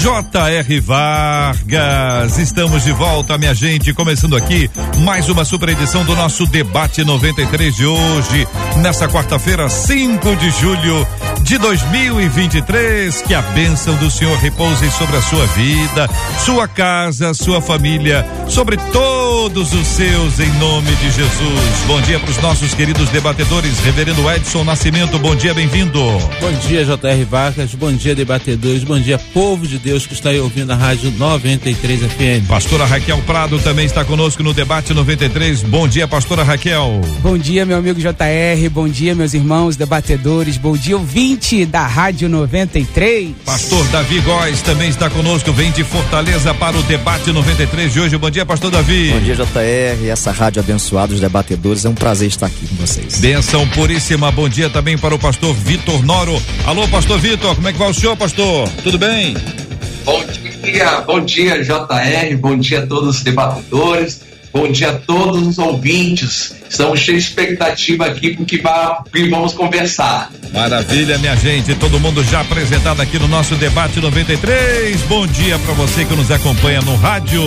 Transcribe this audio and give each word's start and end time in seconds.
J.R. 0.00 0.80
Vargas. 0.80 2.38
Estamos 2.38 2.84
de 2.84 2.92
volta, 2.92 3.36
minha 3.36 3.52
gente, 3.52 3.92
começando 3.92 4.36
aqui 4.36 4.70
mais 4.98 5.28
uma 5.28 5.44
super 5.44 5.70
edição 5.70 6.04
do 6.04 6.14
nosso 6.14 6.46
debate 6.46 7.02
93 7.04 7.74
de 7.74 7.84
hoje, 7.84 8.46
nessa 8.76 9.08
quarta-feira, 9.08 9.68
5 9.68 10.36
de 10.36 10.50
julho 10.52 11.06
de 11.42 11.58
2023. 11.58 13.22
Que 13.22 13.34
a 13.34 13.42
bênção 13.42 13.96
do 13.96 14.08
Senhor 14.08 14.38
repouse 14.38 14.88
sobre 14.92 15.16
a 15.16 15.22
sua 15.22 15.46
vida, 15.46 16.08
sua 16.44 16.68
casa, 16.68 17.34
sua 17.34 17.60
família, 17.60 18.24
sobre 18.46 18.76
todos 18.76 19.27
os 19.56 19.86
seus, 19.86 20.38
em 20.40 20.50
nome 20.58 20.90
de 20.96 21.10
Jesus. 21.10 21.86
Bom 21.86 22.00
dia 22.02 22.20
para 22.20 22.30
os 22.30 22.36
nossos 22.38 22.74
queridos 22.74 23.08
debatedores, 23.08 23.78
Reverendo 23.80 24.30
Edson 24.30 24.62
Nascimento. 24.62 25.18
Bom 25.18 25.34
dia, 25.34 25.54
bem-vindo. 25.54 25.98
Bom 26.40 26.52
dia, 26.66 26.84
J.R. 26.84 27.24
Vargas. 27.24 27.74
Bom 27.74 27.90
dia, 27.92 28.14
debatedores. 28.14 28.84
Bom 28.84 29.00
dia, 29.00 29.18
povo 29.32 29.66
de 29.66 29.78
Deus 29.78 30.06
que 30.06 30.12
está 30.12 30.30
aí 30.30 30.38
ouvindo 30.38 30.70
a 30.72 30.76
Rádio 30.76 31.10
93 31.12 32.00
FM. 32.00 32.46
Pastora 32.46 32.84
Raquel 32.84 33.18
Prado 33.26 33.58
também 33.60 33.86
está 33.86 34.04
conosco 34.04 34.42
no 34.42 34.52
debate 34.52 34.92
93. 34.92 35.62
Bom 35.62 35.88
dia, 35.88 36.06
pastora 36.06 36.42
Raquel. 36.42 37.00
Bom 37.22 37.38
dia, 37.38 37.64
meu 37.64 37.78
amigo 37.78 37.98
JR. 37.98 38.68
Bom 38.70 38.88
dia, 38.88 39.14
meus 39.14 39.32
irmãos 39.32 39.76
debatedores. 39.76 40.58
Bom 40.58 40.76
dia, 40.76 40.96
ouvinte 40.96 41.64
da 41.64 41.86
Rádio 41.86 42.28
93. 42.28 43.30
Pastor 43.46 43.86
Davi 43.88 44.20
Góes 44.20 44.60
também 44.60 44.90
está 44.90 45.08
conosco. 45.08 45.52
Vem 45.52 45.70
de 45.70 45.84
Fortaleza 45.84 46.52
para 46.52 46.76
o 46.76 46.82
debate 46.82 47.32
93 47.32 47.92
de 47.92 48.00
hoje. 48.00 48.18
Bom 48.18 48.30
dia, 48.30 48.44
pastor 48.44 48.70
Davi. 48.70 49.10
Bom 49.12 49.20
dia, 49.20 49.37
JR. 49.44 50.08
Essa 50.08 50.32
rádio 50.32 50.60
abençoada 50.60 51.08
dos 51.08 51.20
debatedores. 51.20 51.84
É 51.84 51.88
um 51.88 51.94
prazer 51.94 52.28
estar 52.28 52.46
aqui 52.46 52.66
com 52.66 52.74
vocês. 52.76 53.18
Benção 53.18 53.66
puríssima. 53.68 54.30
Bom 54.32 54.48
dia 54.48 54.68
também 54.68 54.98
para 54.98 55.14
o 55.14 55.18
pastor 55.18 55.54
Vitor 55.54 56.04
Noro. 56.04 56.40
Alô, 56.66 56.88
pastor 56.88 57.18
Vitor. 57.18 57.54
Como 57.54 57.68
é 57.68 57.72
que 57.72 57.78
vai 57.78 57.90
o 57.90 57.94
senhor, 57.94 58.16
pastor? 58.16 58.68
Tudo 58.82 58.98
bem? 58.98 59.36
Bom 60.04 60.24
dia, 60.62 61.00
bom 61.02 61.20
dia, 61.20 61.62
JR, 61.62 62.36
bom 62.38 62.56
dia 62.56 62.82
a 62.82 62.86
todos 62.86 63.16
os 63.16 63.22
debatedores, 63.22 64.22
bom 64.50 64.70
dia 64.72 64.90
a 64.90 64.94
todos 64.94 65.46
os 65.46 65.58
ouvintes. 65.58 66.54
Estamos 66.68 67.00
cheios 67.00 67.24
de 67.24 67.30
expectativa 67.30 68.06
aqui 68.06 68.36
porque 68.36 68.62
vamos 69.30 69.54
conversar. 69.54 70.30
Maravilha, 70.52 71.18
minha 71.18 71.36
gente. 71.36 71.74
Todo 71.74 71.98
mundo 71.98 72.22
já 72.24 72.40
apresentado 72.40 73.00
aqui 73.00 73.18
no 73.18 73.28
nosso 73.28 73.54
debate 73.54 74.00
93. 74.00 75.00
Bom 75.02 75.26
dia 75.26 75.58
para 75.58 75.74
você 75.74 76.04
que 76.04 76.14
nos 76.14 76.30
acompanha 76.30 76.80
no 76.82 76.96
rádio 76.96 77.40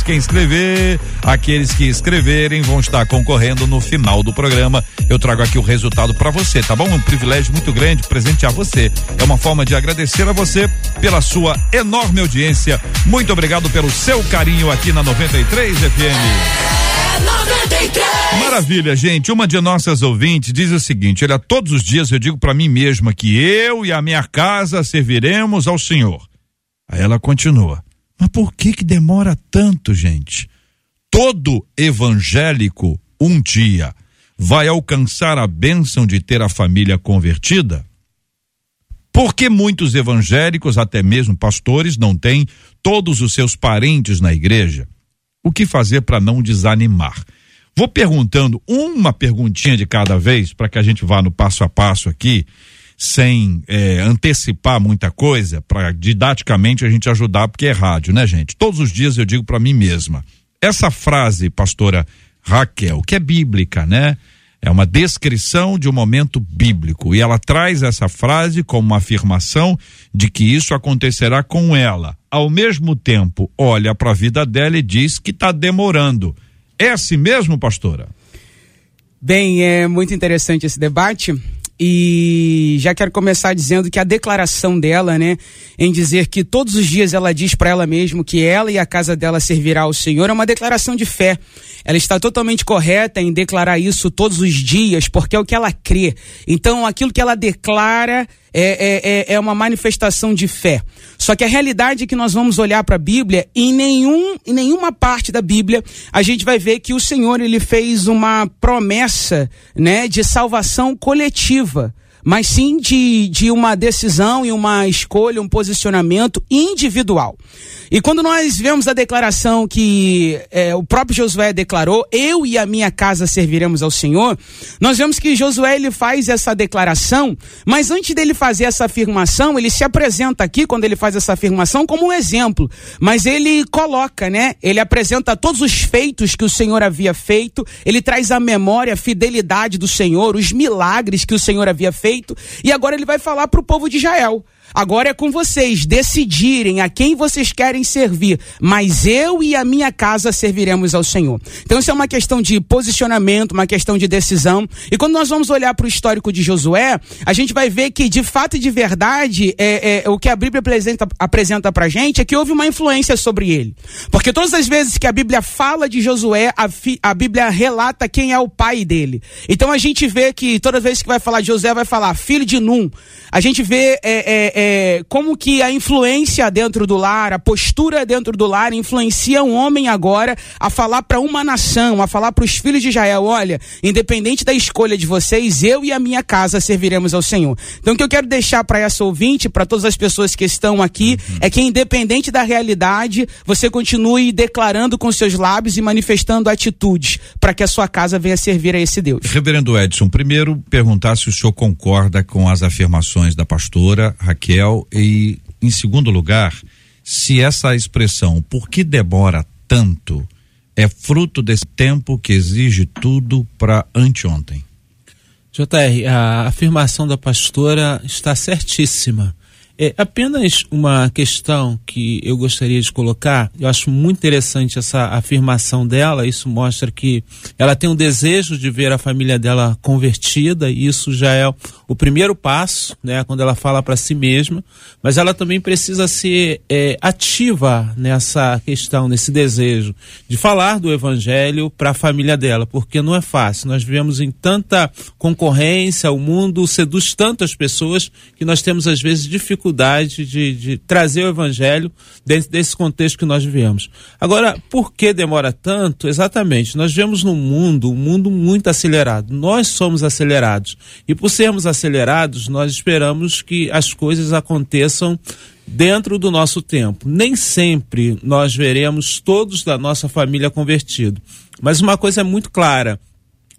Quem 0.05 0.17
escrever, 0.17 0.99
aqueles 1.21 1.73
que 1.73 1.85
escreverem 1.85 2.61
vão 2.61 2.79
estar 2.79 3.05
concorrendo 3.05 3.67
no 3.67 3.81
final 3.81 4.23
do 4.23 4.33
programa. 4.33 4.83
Eu 5.09 5.19
trago 5.19 5.41
aqui 5.41 5.57
o 5.57 5.61
resultado 5.61 6.13
para 6.13 6.29
você, 6.29 6.61
tá 6.61 6.75
bom? 6.75 6.87
Um 6.87 7.01
privilégio 7.01 7.51
muito 7.51 7.73
grande 7.73 8.07
presentear 8.07 8.53
você. 8.53 8.91
É 9.17 9.23
uma 9.23 9.37
forma 9.37 9.65
de 9.65 9.75
agradecer 9.75 10.27
a 10.27 10.31
você 10.31 10.69
pela 11.01 11.21
sua 11.21 11.55
enorme 11.73 12.21
audiência. 12.21 12.81
Muito 13.05 13.33
obrigado 13.33 13.69
pelo 13.69 13.89
seu 13.89 14.23
carinho 14.25 14.71
aqui 14.71 14.93
na 14.93 15.03
93 15.03 15.77
FM. 15.79 16.75
93. 17.23 18.05
Maravilha, 18.39 18.95
gente. 18.95 19.31
Uma 19.31 19.47
de 19.47 19.59
nossas 19.59 20.01
ouvintes 20.01 20.53
diz 20.53 20.71
o 20.71 20.79
seguinte: 20.79 21.23
olha, 21.23 21.39
todos 21.39 21.71
os 21.71 21.83
dias 21.83 22.11
eu 22.11 22.19
digo 22.19 22.37
para 22.37 22.53
mim 22.53 22.69
mesma 22.69 23.13
que 23.13 23.37
eu 23.37 23.85
e 23.85 23.91
a 23.91 24.01
minha 24.01 24.23
casa 24.23 24.83
serviremos 24.83 25.67
ao 25.67 25.77
Senhor. 25.77 26.21
Aí 26.89 27.01
ela 27.01 27.19
continua: 27.19 27.84
mas 28.19 28.29
por 28.29 28.53
que 28.53 28.73
que 28.73 28.83
demora 28.83 29.37
tanto, 29.51 29.93
gente? 29.93 30.49
Todo 31.11 31.65
evangélico 31.77 32.99
um 33.19 33.41
dia 33.41 33.93
vai 34.37 34.67
alcançar 34.67 35.37
a 35.37 35.47
bênção 35.47 36.05
de 36.05 36.19
ter 36.19 36.41
a 36.41 36.49
família 36.49 36.97
convertida? 36.97 37.85
Porque 39.11 39.49
muitos 39.49 39.95
evangélicos, 39.95 40.77
até 40.77 41.01
mesmo 41.01 41.37
pastores, 41.37 41.97
não 41.97 42.15
têm 42.17 42.45
todos 42.83 43.21
os 43.21 43.33
seus 43.33 43.55
parentes 43.55 44.19
na 44.19 44.33
igreja? 44.33 44.87
O 45.41 45.51
que 45.51 45.65
fazer 45.65 46.01
para 46.01 46.19
não 46.19 46.41
desanimar? 46.41 47.23
Vou 47.77 47.87
perguntando 47.87 48.61
uma 48.67 49.13
perguntinha 49.13 49.77
de 49.77 49.85
cada 49.85 50.17
vez 50.17 50.53
para 50.53 50.67
que 50.67 50.77
a 50.77 50.83
gente 50.83 51.05
vá 51.05 51.21
no 51.21 51.31
passo 51.31 51.63
a 51.63 51.69
passo 51.69 52.09
aqui, 52.09 52.45
sem 52.97 53.61
é, 53.67 53.99
antecipar 53.99 54.79
muita 54.79 55.11
coisa, 55.11 55.61
para 55.61 55.91
didaticamente 55.91 56.85
a 56.85 56.89
gente 56.89 57.09
ajudar, 57.09 57.47
porque 57.47 57.67
é 57.67 57.71
rádio, 57.71 58.13
né, 58.13 58.25
gente? 58.25 58.55
Todos 58.55 58.79
os 58.79 58.91
dias 58.91 59.17
eu 59.17 59.25
digo 59.25 59.43
para 59.43 59.59
mim 59.59 59.73
mesma. 59.73 60.23
Essa 60.61 60.89
frase, 60.89 61.49
pastora 61.49 62.05
Raquel, 62.41 63.01
que 63.01 63.15
é 63.15 63.19
bíblica, 63.19 63.85
né? 63.85 64.17
É 64.61 64.71
uma 64.71 64.85
descrição 64.85 65.77
de 65.77 65.87
um 65.87 65.91
momento 65.91 66.39
bíblico 66.39 67.13
e 67.13 67.21
ela 67.21 67.37
traz 67.37 67.83
essa 67.83 68.09
frase 68.09 68.63
como 68.63 68.87
uma 68.87 68.97
afirmação 68.97 69.77
de 70.11 70.27
que 70.29 70.43
isso 70.43 70.73
acontecerá 70.73 71.43
com 71.43 71.75
ela. 71.75 72.17
Ao 72.31 72.49
mesmo 72.49 72.95
tempo, 72.95 73.51
olha 73.55 73.93
para 73.93 74.09
a 74.11 74.15
vida 74.15 74.43
dela 74.43 74.77
e 74.77 74.81
diz 74.81 75.19
que 75.19 75.29
está 75.29 75.51
demorando. 75.51 76.35
É 76.79 76.89
assim 76.89 77.15
mesmo, 77.15 77.59
pastora? 77.59 78.07
Bem, 79.21 79.63
é 79.63 79.87
muito 79.87 80.13
interessante 80.13 80.65
esse 80.65 80.79
debate 80.79 81.39
e 81.79 82.77
já 82.79 82.95
quero 82.95 83.11
começar 83.11 83.53
dizendo 83.53 83.89
que 83.89 83.99
a 83.99 84.03
declaração 84.03 84.79
dela, 84.79 85.19
né, 85.19 85.37
em 85.77 85.91
dizer 85.91 86.27
que 86.27 86.43
todos 86.43 86.75
os 86.75 86.85
dias 86.87 87.13
ela 87.13 87.33
diz 87.33 87.53
para 87.53 87.69
ela 87.69 87.85
mesma 87.85 88.23
que 88.23 88.43
ela 88.43 88.71
e 88.71 88.77
a 88.77 88.85
casa 88.85 89.15
dela 89.15 89.39
servirá 89.39 89.81
ao 89.81 89.93
Senhor, 89.93 90.29
é 90.29 90.33
uma 90.33 90.45
declaração 90.45 90.95
de 90.95 91.05
fé. 91.05 91.37
Ela 91.83 91.97
está 91.97 92.19
totalmente 92.19 92.63
correta 92.63 93.21
em 93.21 93.31
declarar 93.31 93.77
isso 93.77 94.09
todos 94.09 94.39
os 94.39 94.53
dias, 94.53 95.07
porque 95.07 95.35
é 95.35 95.39
o 95.39 95.45
que 95.45 95.53
ela 95.53 95.71
crê. 95.71 96.15
Então, 96.47 96.85
aquilo 96.85 97.11
que 97.11 97.21
ela 97.21 97.35
declara 97.35 98.27
é, 98.57 98.61
é, 98.61 99.33
é, 99.33 99.33
é 99.33 99.39
uma 99.39 99.53
manifestação 99.53 100.33
de 100.33 100.47
fé. 100.47 100.81
Só 101.17 101.35
que 101.35 101.43
a 101.43 101.47
realidade 101.47 102.05
é 102.05 102.07
que 102.07 102.15
nós 102.15 102.31
vamos 102.31 102.57
olhar 102.57 102.81
para 102.85 102.95
a 102.95 102.99
Bíblia 102.99 103.47
e 103.53 103.69
em, 103.69 103.73
nenhum, 103.73 104.37
em 104.45 104.53
nenhuma 104.53 104.93
parte 104.93 105.29
da 105.29 105.41
Bíblia 105.41 105.83
a 106.11 106.21
gente 106.21 106.45
vai 106.45 106.57
ver 106.57 106.79
que 106.79 106.93
o 106.93 106.99
Senhor 106.99 107.41
ele 107.41 107.59
fez 107.59 108.07
uma 108.07 108.47
promessa 108.61 109.49
né, 109.75 110.07
de 110.07 110.23
salvação 110.23 110.95
coletiva 110.95 111.93
mas 112.25 112.47
sim 112.47 112.77
de, 112.77 113.27
de 113.29 113.51
uma 113.51 113.75
decisão 113.75 114.43
e 114.43 114.51
uma 114.51 114.87
escolha, 114.87 115.39
um 115.39 115.47
posicionamento 115.47 116.43
individual. 116.49 117.37
E 117.91 118.01
quando 118.01 118.23
nós 118.23 118.57
vemos 118.57 118.87
a 118.87 118.93
declaração 118.93 119.67
que 119.67 120.41
é, 120.49 120.73
o 120.73 120.83
próprio 120.83 121.15
Josué 121.15 121.53
declarou, 121.53 122.03
eu 122.11 122.43
e 122.43 122.57
a 122.57 122.65
minha 122.65 122.89
casa 122.89 123.27
serviremos 123.27 123.83
ao 123.83 123.91
Senhor, 123.91 124.35
nós 124.81 124.97
vemos 124.97 125.19
que 125.19 125.35
Josué 125.35 125.75
ele 125.75 125.91
faz 125.91 126.27
essa 126.27 126.55
declaração, 126.55 127.37
mas 127.63 127.91
antes 127.91 128.15
dele 128.15 128.33
fazer 128.33 128.63
essa 128.63 128.85
afirmação, 128.85 129.59
ele 129.59 129.69
se 129.69 129.83
apresenta 129.83 130.43
aqui, 130.43 130.65
quando 130.65 130.83
ele 130.83 130.95
faz 130.95 131.15
essa 131.15 131.33
afirmação, 131.33 131.85
como 131.85 132.07
um 132.07 132.11
exemplo. 132.11 132.67
Mas 132.99 133.27
ele 133.27 133.63
coloca, 133.65 134.31
né? 134.31 134.55
Ele 134.63 134.79
apresenta 134.79 135.37
todos 135.37 135.61
os 135.61 135.81
feitos 135.81 136.35
que 136.35 136.43
o 136.43 136.49
Senhor 136.49 136.81
havia 136.81 137.13
feito, 137.13 137.63
ele 137.85 138.01
traz 138.01 138.31
à 138.31 138.39
memória 138.39 138.93
a 138.93 138.97
fidelidade 138.97 139.77
do 139.77 139.87
Senhor, 139.87 140.35
os 140.35 140.51
milagres 140.51 141.23
que 141.23 141.35
o 141.35 141.39
Senhor 141.39 141.69
havia 141.69 141.91
feito 141.91 142.14
e 142.63 142.71
agora 142.71 142.95
ele 142.95 143.05
vai 143.05 143.19
falar 143.19 143.47
para 143.47 143.59
o 143.59 143.63
povo 143.63 143.89
de 143.89 143.97
Israel. 143.97 144.43
Agora 144.73 145.09
é 145.09 145.13
com 145.13 145.31
vocês 145.31 145.85
decidirem 145.85 146.81
a 146.81 146.89
quem 146.89 147.15
vocês 147.15 147.51
querem 147.51 147.83
servir, 147.83 148.39
mas 148.59 149.05
eu 149.05 149.41
e 149.41 149.55
a 149.55 149.63
minha 149.63 149.91
casa 149.91 150.31
serviremos 150.31 150.93
ao 150.93 151.03
Senhor. 151.03 151.39
Então 151.63 151.79
isso 151.79 151.91
é 151.91 151.93
uma 151.93 152.07
questão 152.07 152.41
de 152.41 152.59
posicionamento, 152.59 153.53
uma 153.53 153.67
questão 153.67 153.97
de 153.97 154.07
decisão. 154.07 154.67
E 154.91 154.97
quando 154.97 155.13
nós 155.13 155.29
vamos 155.29 155.49
olhar 155.49 155.73
para 155.73 155.85
o 155.85 155.87
histórico 155.87 156.31
de 156.31 156.41
Josué, 156.41 156.99
a 157.25 157.33
gente 157.33 157.53
vai 157.53 157.69
ver 157.69 157.91
que 157.91 158.09
de 158.09 158.23
fato 158.23 158.57
e 158.57 158.59
de 158.59 158.69
verdade 158.69 159.53
é, 159.57 160.03
é 160.05 160.09
o 160.09 160.19
que 160.19 160.29
a 160.29 160.35
Bíblia 160.35 160.59
apresenta, 160.59 161.07
apresenta 161.17 161.71
para 161.71 161.87
gente 161.87 162.21
é 162.21 162.25
que 162.25 162.35
houve 162.35 162.51
uma 162.51 162.67
influência 162.67 163.15
sobre 163.15 163.51
ele. 163.51 163.75
Porque 164.11 164.33
todas 164.33 164.53
as 164.53 164.67
vezes 164.67 164.97
que 164.97 165.07
a 165.07 165.11
Bíblia 165.11 165.41
fala 165.41 165.87
de 165.87 166.01
Josué, 166.01 166.51
a, 166.55 166.69
fi, 166.69 166.99
a 167.01 167.13
Bíblia 167.13 167.49
relata 167.49 168.09
quem 168.09 168.33
é 168.33 168.39
o 168.39 168.49
pai 168.49 168.83
dele. 168.83 169.21
Então 169.47 169.71
a 169.71 169.77
gente 169.77 170.07
vê 170.07 170.33
que 170.33 170.59
toda 170.59 170.79
vez 170.79 171.01
que 171.01 171.07
vai 171.07 171.19
falar 171.19 171.41
de 171.41 171.47
Josué, 171.47 171.73
vai 171.73 171.85
falar 171.85 172.13
filho 172.15 172.45
de 172.45 172.59
Num. 172.59 172.89
A 173.31 173.39
gente 173.41 173.61
vê 173.63 173.99
é, 174.03 174.54
é, 174.57 175.03
como 175.09 175.35
que 175.35 175.61
a 175.61 175.69
influência 175.69 176.49
dentro 176.49 176.87
do 176.87 176.95
lar, 176.95 177.33
a 177.33 177.39
postura 177.39 178.05
dentro 178.05 178.37
do 178.37 178.47
lar 178.47 178.71
influencia 178.71 179.43
um 179.43 179.53
homem 179.53 179.89
agora 179.89 180.37
a 180.57 180.69
falar 180.69 181.03
para 181.03 181.19
uma 181.19 181.43
nação, 181.43 182.01
a 182.01 182.07
falar 182.07 182.31
para 182.31 182.45
os 182.45 182.55
filhos 182.55 182.81
de 182.81 182.87
Israel, 182.87 183.25
olha, 183.25 183.59
independente 183.83 184.45
da 184.45 184.53
escolha 184.53 184.97
de 184.97 185.05
vocês, 185.05 185.61
eu 185.61 185.83
e 185.83 185.91
a 185.91 185.99
minha 185.99 186.23
casa 186.23 186.61
serviremos 186.61 187.13
ao 187.13 187.21
Senhor. 187.21 187.57
Então 187.79 187.95
o 187.95 187.97
que 187.97 188.03
eu 188.03 188.07
quero 188.07 188.25
deixar 188.27 188.63
para 188.63 188.79
essa 188.79 189.03
ouvinte, 189.03 189.49
para 189.49 189.65
todas 189.65 189.83
as 189.83 189.97
pessoas 189.97 190.37
que 190.37 190.45
estão 190.45 190.81
aqui, 190.81 191.17
uhum. 191.29 191.37
é 191.41 191.49
que 191.49 191.61
independente 191.61 192.31
da 192.31 192.43
realidade, 192.43 193.27
você 193.45 193.69
continue 193.69 194.31
declarando 194.31 194.97
com 194.97 195.11
seus 195.11 195.33
lábios 195.33 195.75
e 195.75 195.81
manifestando 195.81 196.49
atitudes 196.49 197.19
para 197.41 197.53
que 197.53 197.63
a 197.63 197.67
sua 197.67 197.89
casa 197.89 198.17
venha 198.17 198.37
servir 198.37 198.73
a 198.73 198.79
esse 198.79 199.01
Deus. 199.01 199.19
Reverendo 199.25 199.77
Edson, 199.77 200.07
primeiro 200.07 200.63
perguntar 200.69 201.17
se 201.17 201.27
o 201.27 201.31
senhor 201.33 201.51
concorda 201.51 202.23
com 202.23 202.47
as 202.47 202.63
afirmações 202.63 203.35
da 203.35 203.45
pastora 203.45 204.15
Raquel 204.17 204.44
Raquel, 204.45 204.87
e 204.93 205.39
em 205.61 205.71
segundo 205.71 206.11
lugar, 206.11 206.55
se 207.03 207.41
essa 207.41 207.75
expressão, 207.75 208.41
por 208.41 208.69
que 208.69 208.83
demora 208.83 209.45
tanto, 209.67 210.27
é 210.75 210.87
fruto 210.87 211.41
desse 211.41 211.65
tempo 211.65 212.17
que 212.19 212.33
exige 212.33 212.85
tudo 212.85 213.47
para 213.57 213.85
anteontem? 213.95 214.63
JR, 215.51 216.07
a 216.07 216.47
afirmação 216.47 217.07
da 217.07 217.17
pastora 217.17 218.01
está 218.03 218.35
certíssima. 218.35 219.35
É 219.77 219.93
apenas 219.97 220.63
uma 220.71 221.09
questão 221.09 221.77
que 221.85 222.21
eu 222.23 222.37
gostaria 222.37 222.79
de 222.79 222.91
colocar. 222.93 223.51
Eu 223.59 223.67
acho 223.67 223.91
muito 223.91 224.17
interessante 224.17 224.79
essa 224.79 225.07
afirmação 225.07 225.85
dela. 225.85 226.25
Isso 226.25 226.47
mostra 226.47 226.89
que 226.89 227.21
ela 227.59 227.75
tem 227.75 227.89
um 227.89 227.95
desejo 227.95 228.57
de 228.57 228.69
ver 228.69 228.93
a 228.93 228.97
família 228.97 229.37
dela 229.37 229.77
convertida. 229.81 230.71
E 230.71 230.85
isso 230.85 231.11
já 231.11 231.33
é 231.33 231.45
o 231.89 231.95
primeiro 231.95 232.33
passo, 232.33 232.95
né? 233.03 233.25
Quando 233.25 233.41
ela 233.41 233.53
fala 233.53 233.83
para 233.83 233.97
si 233.97 234.15
mesma. 234.15 234.63
Mas 235.03 235.17
ela 235.17 235.33
também 235.33 235.59
precisa 235.59 236.07
ser 236.07 236.61
é, 236.69 236.97
ativa 237.01 237.93
nessa 237.97 238.61
questão, 238.65 239.09
nesse 239.09 239.29
desejo 239.29 239.93
de 240.25 240.37
falar 240.37 240.79
do 240.79 240.93
evangelho 240.93 241.69
para 241.69 241.89
a 241.89 241.93
família 241.93 242.37
dela, 242.37 242.65
porque 242.65 243.01
não 243.01 243.13
é 243.13 243.21
fácil. 243.21 243.67
Nós 243.67 243.83
vivemos 243.83 244.21
em 244.21 244.31
tanta 244.31 244.89
concorrência, 245.17 246.11
o 246.11 246.17
mundo 246.17 246.65
seduz 246.65 247.13
tantas 247.13 247.53
pessoas 247.53 248.09
que 248.37 248.45
nós 248.45 248.61
temos 248.61 248.87
às 248.87 249.01
vezes 249.01 249.25
dificuldade 249.27 249.64
dificuldade 249.65 250.25
de, 250.25 250.53
de 250.53 250.77
trazer 250.77 251.23
o 251.23 251.29
evangelho 251.29 251.91
dentro 252.25 252.49
desse 252.49 252.75
contexto 252.75 253.17
que 253.17 253.25
nós 253.25 253.43
vivemos. 253.43 253.89
Agora, 254.19 254.57
por 254.69 254.93
que 254.93 255.13
demora 255.13 255.51
tanto? 255.51 256.07
Exatamente, 256.07 256.77
nós 256.77 256.91
vivemos 256.91 257.23
num 257.23 257.35
mundo, 257.35 257.91
um 257.91 257.95
mundo 257.95 258.29
muito 258.29 258.69
acelerado. 258.69 259.33
Nós 259.33 259.67
somos 259.67 260.03
acelerados. 260.03 260.77
E 261.07 261.15
por 261.15 261.29
sermos 261.29 261.65
acelerados, 261.65 262.47
nós 262.47 262.71
esperamos 262.71 263.41
que 263.41 263.71
as 263.71 263.93
coisas 263.93 264.33
aconteçam 264.33 265.19
dentro 265.65 266.19
do 266.19 266.29
nosso 266.29 266.61
tempo. 266.61 267.09
Nem 267.09 267.35
sempre 267.35 268.19
nós 268.21 268.55
veremos 268.55 269.19
todos 269.19 269.63
da 269.63 269.77
nossa 269.77 270.07
família 270.07 270.51
convertido. 270.51 271.19
Mas 271.61 271.81
uma 271.81 271.97
coisa 271.97 272.21
é 272.21 272.23
muito 272.23 272.51
clara: 272.51 272.99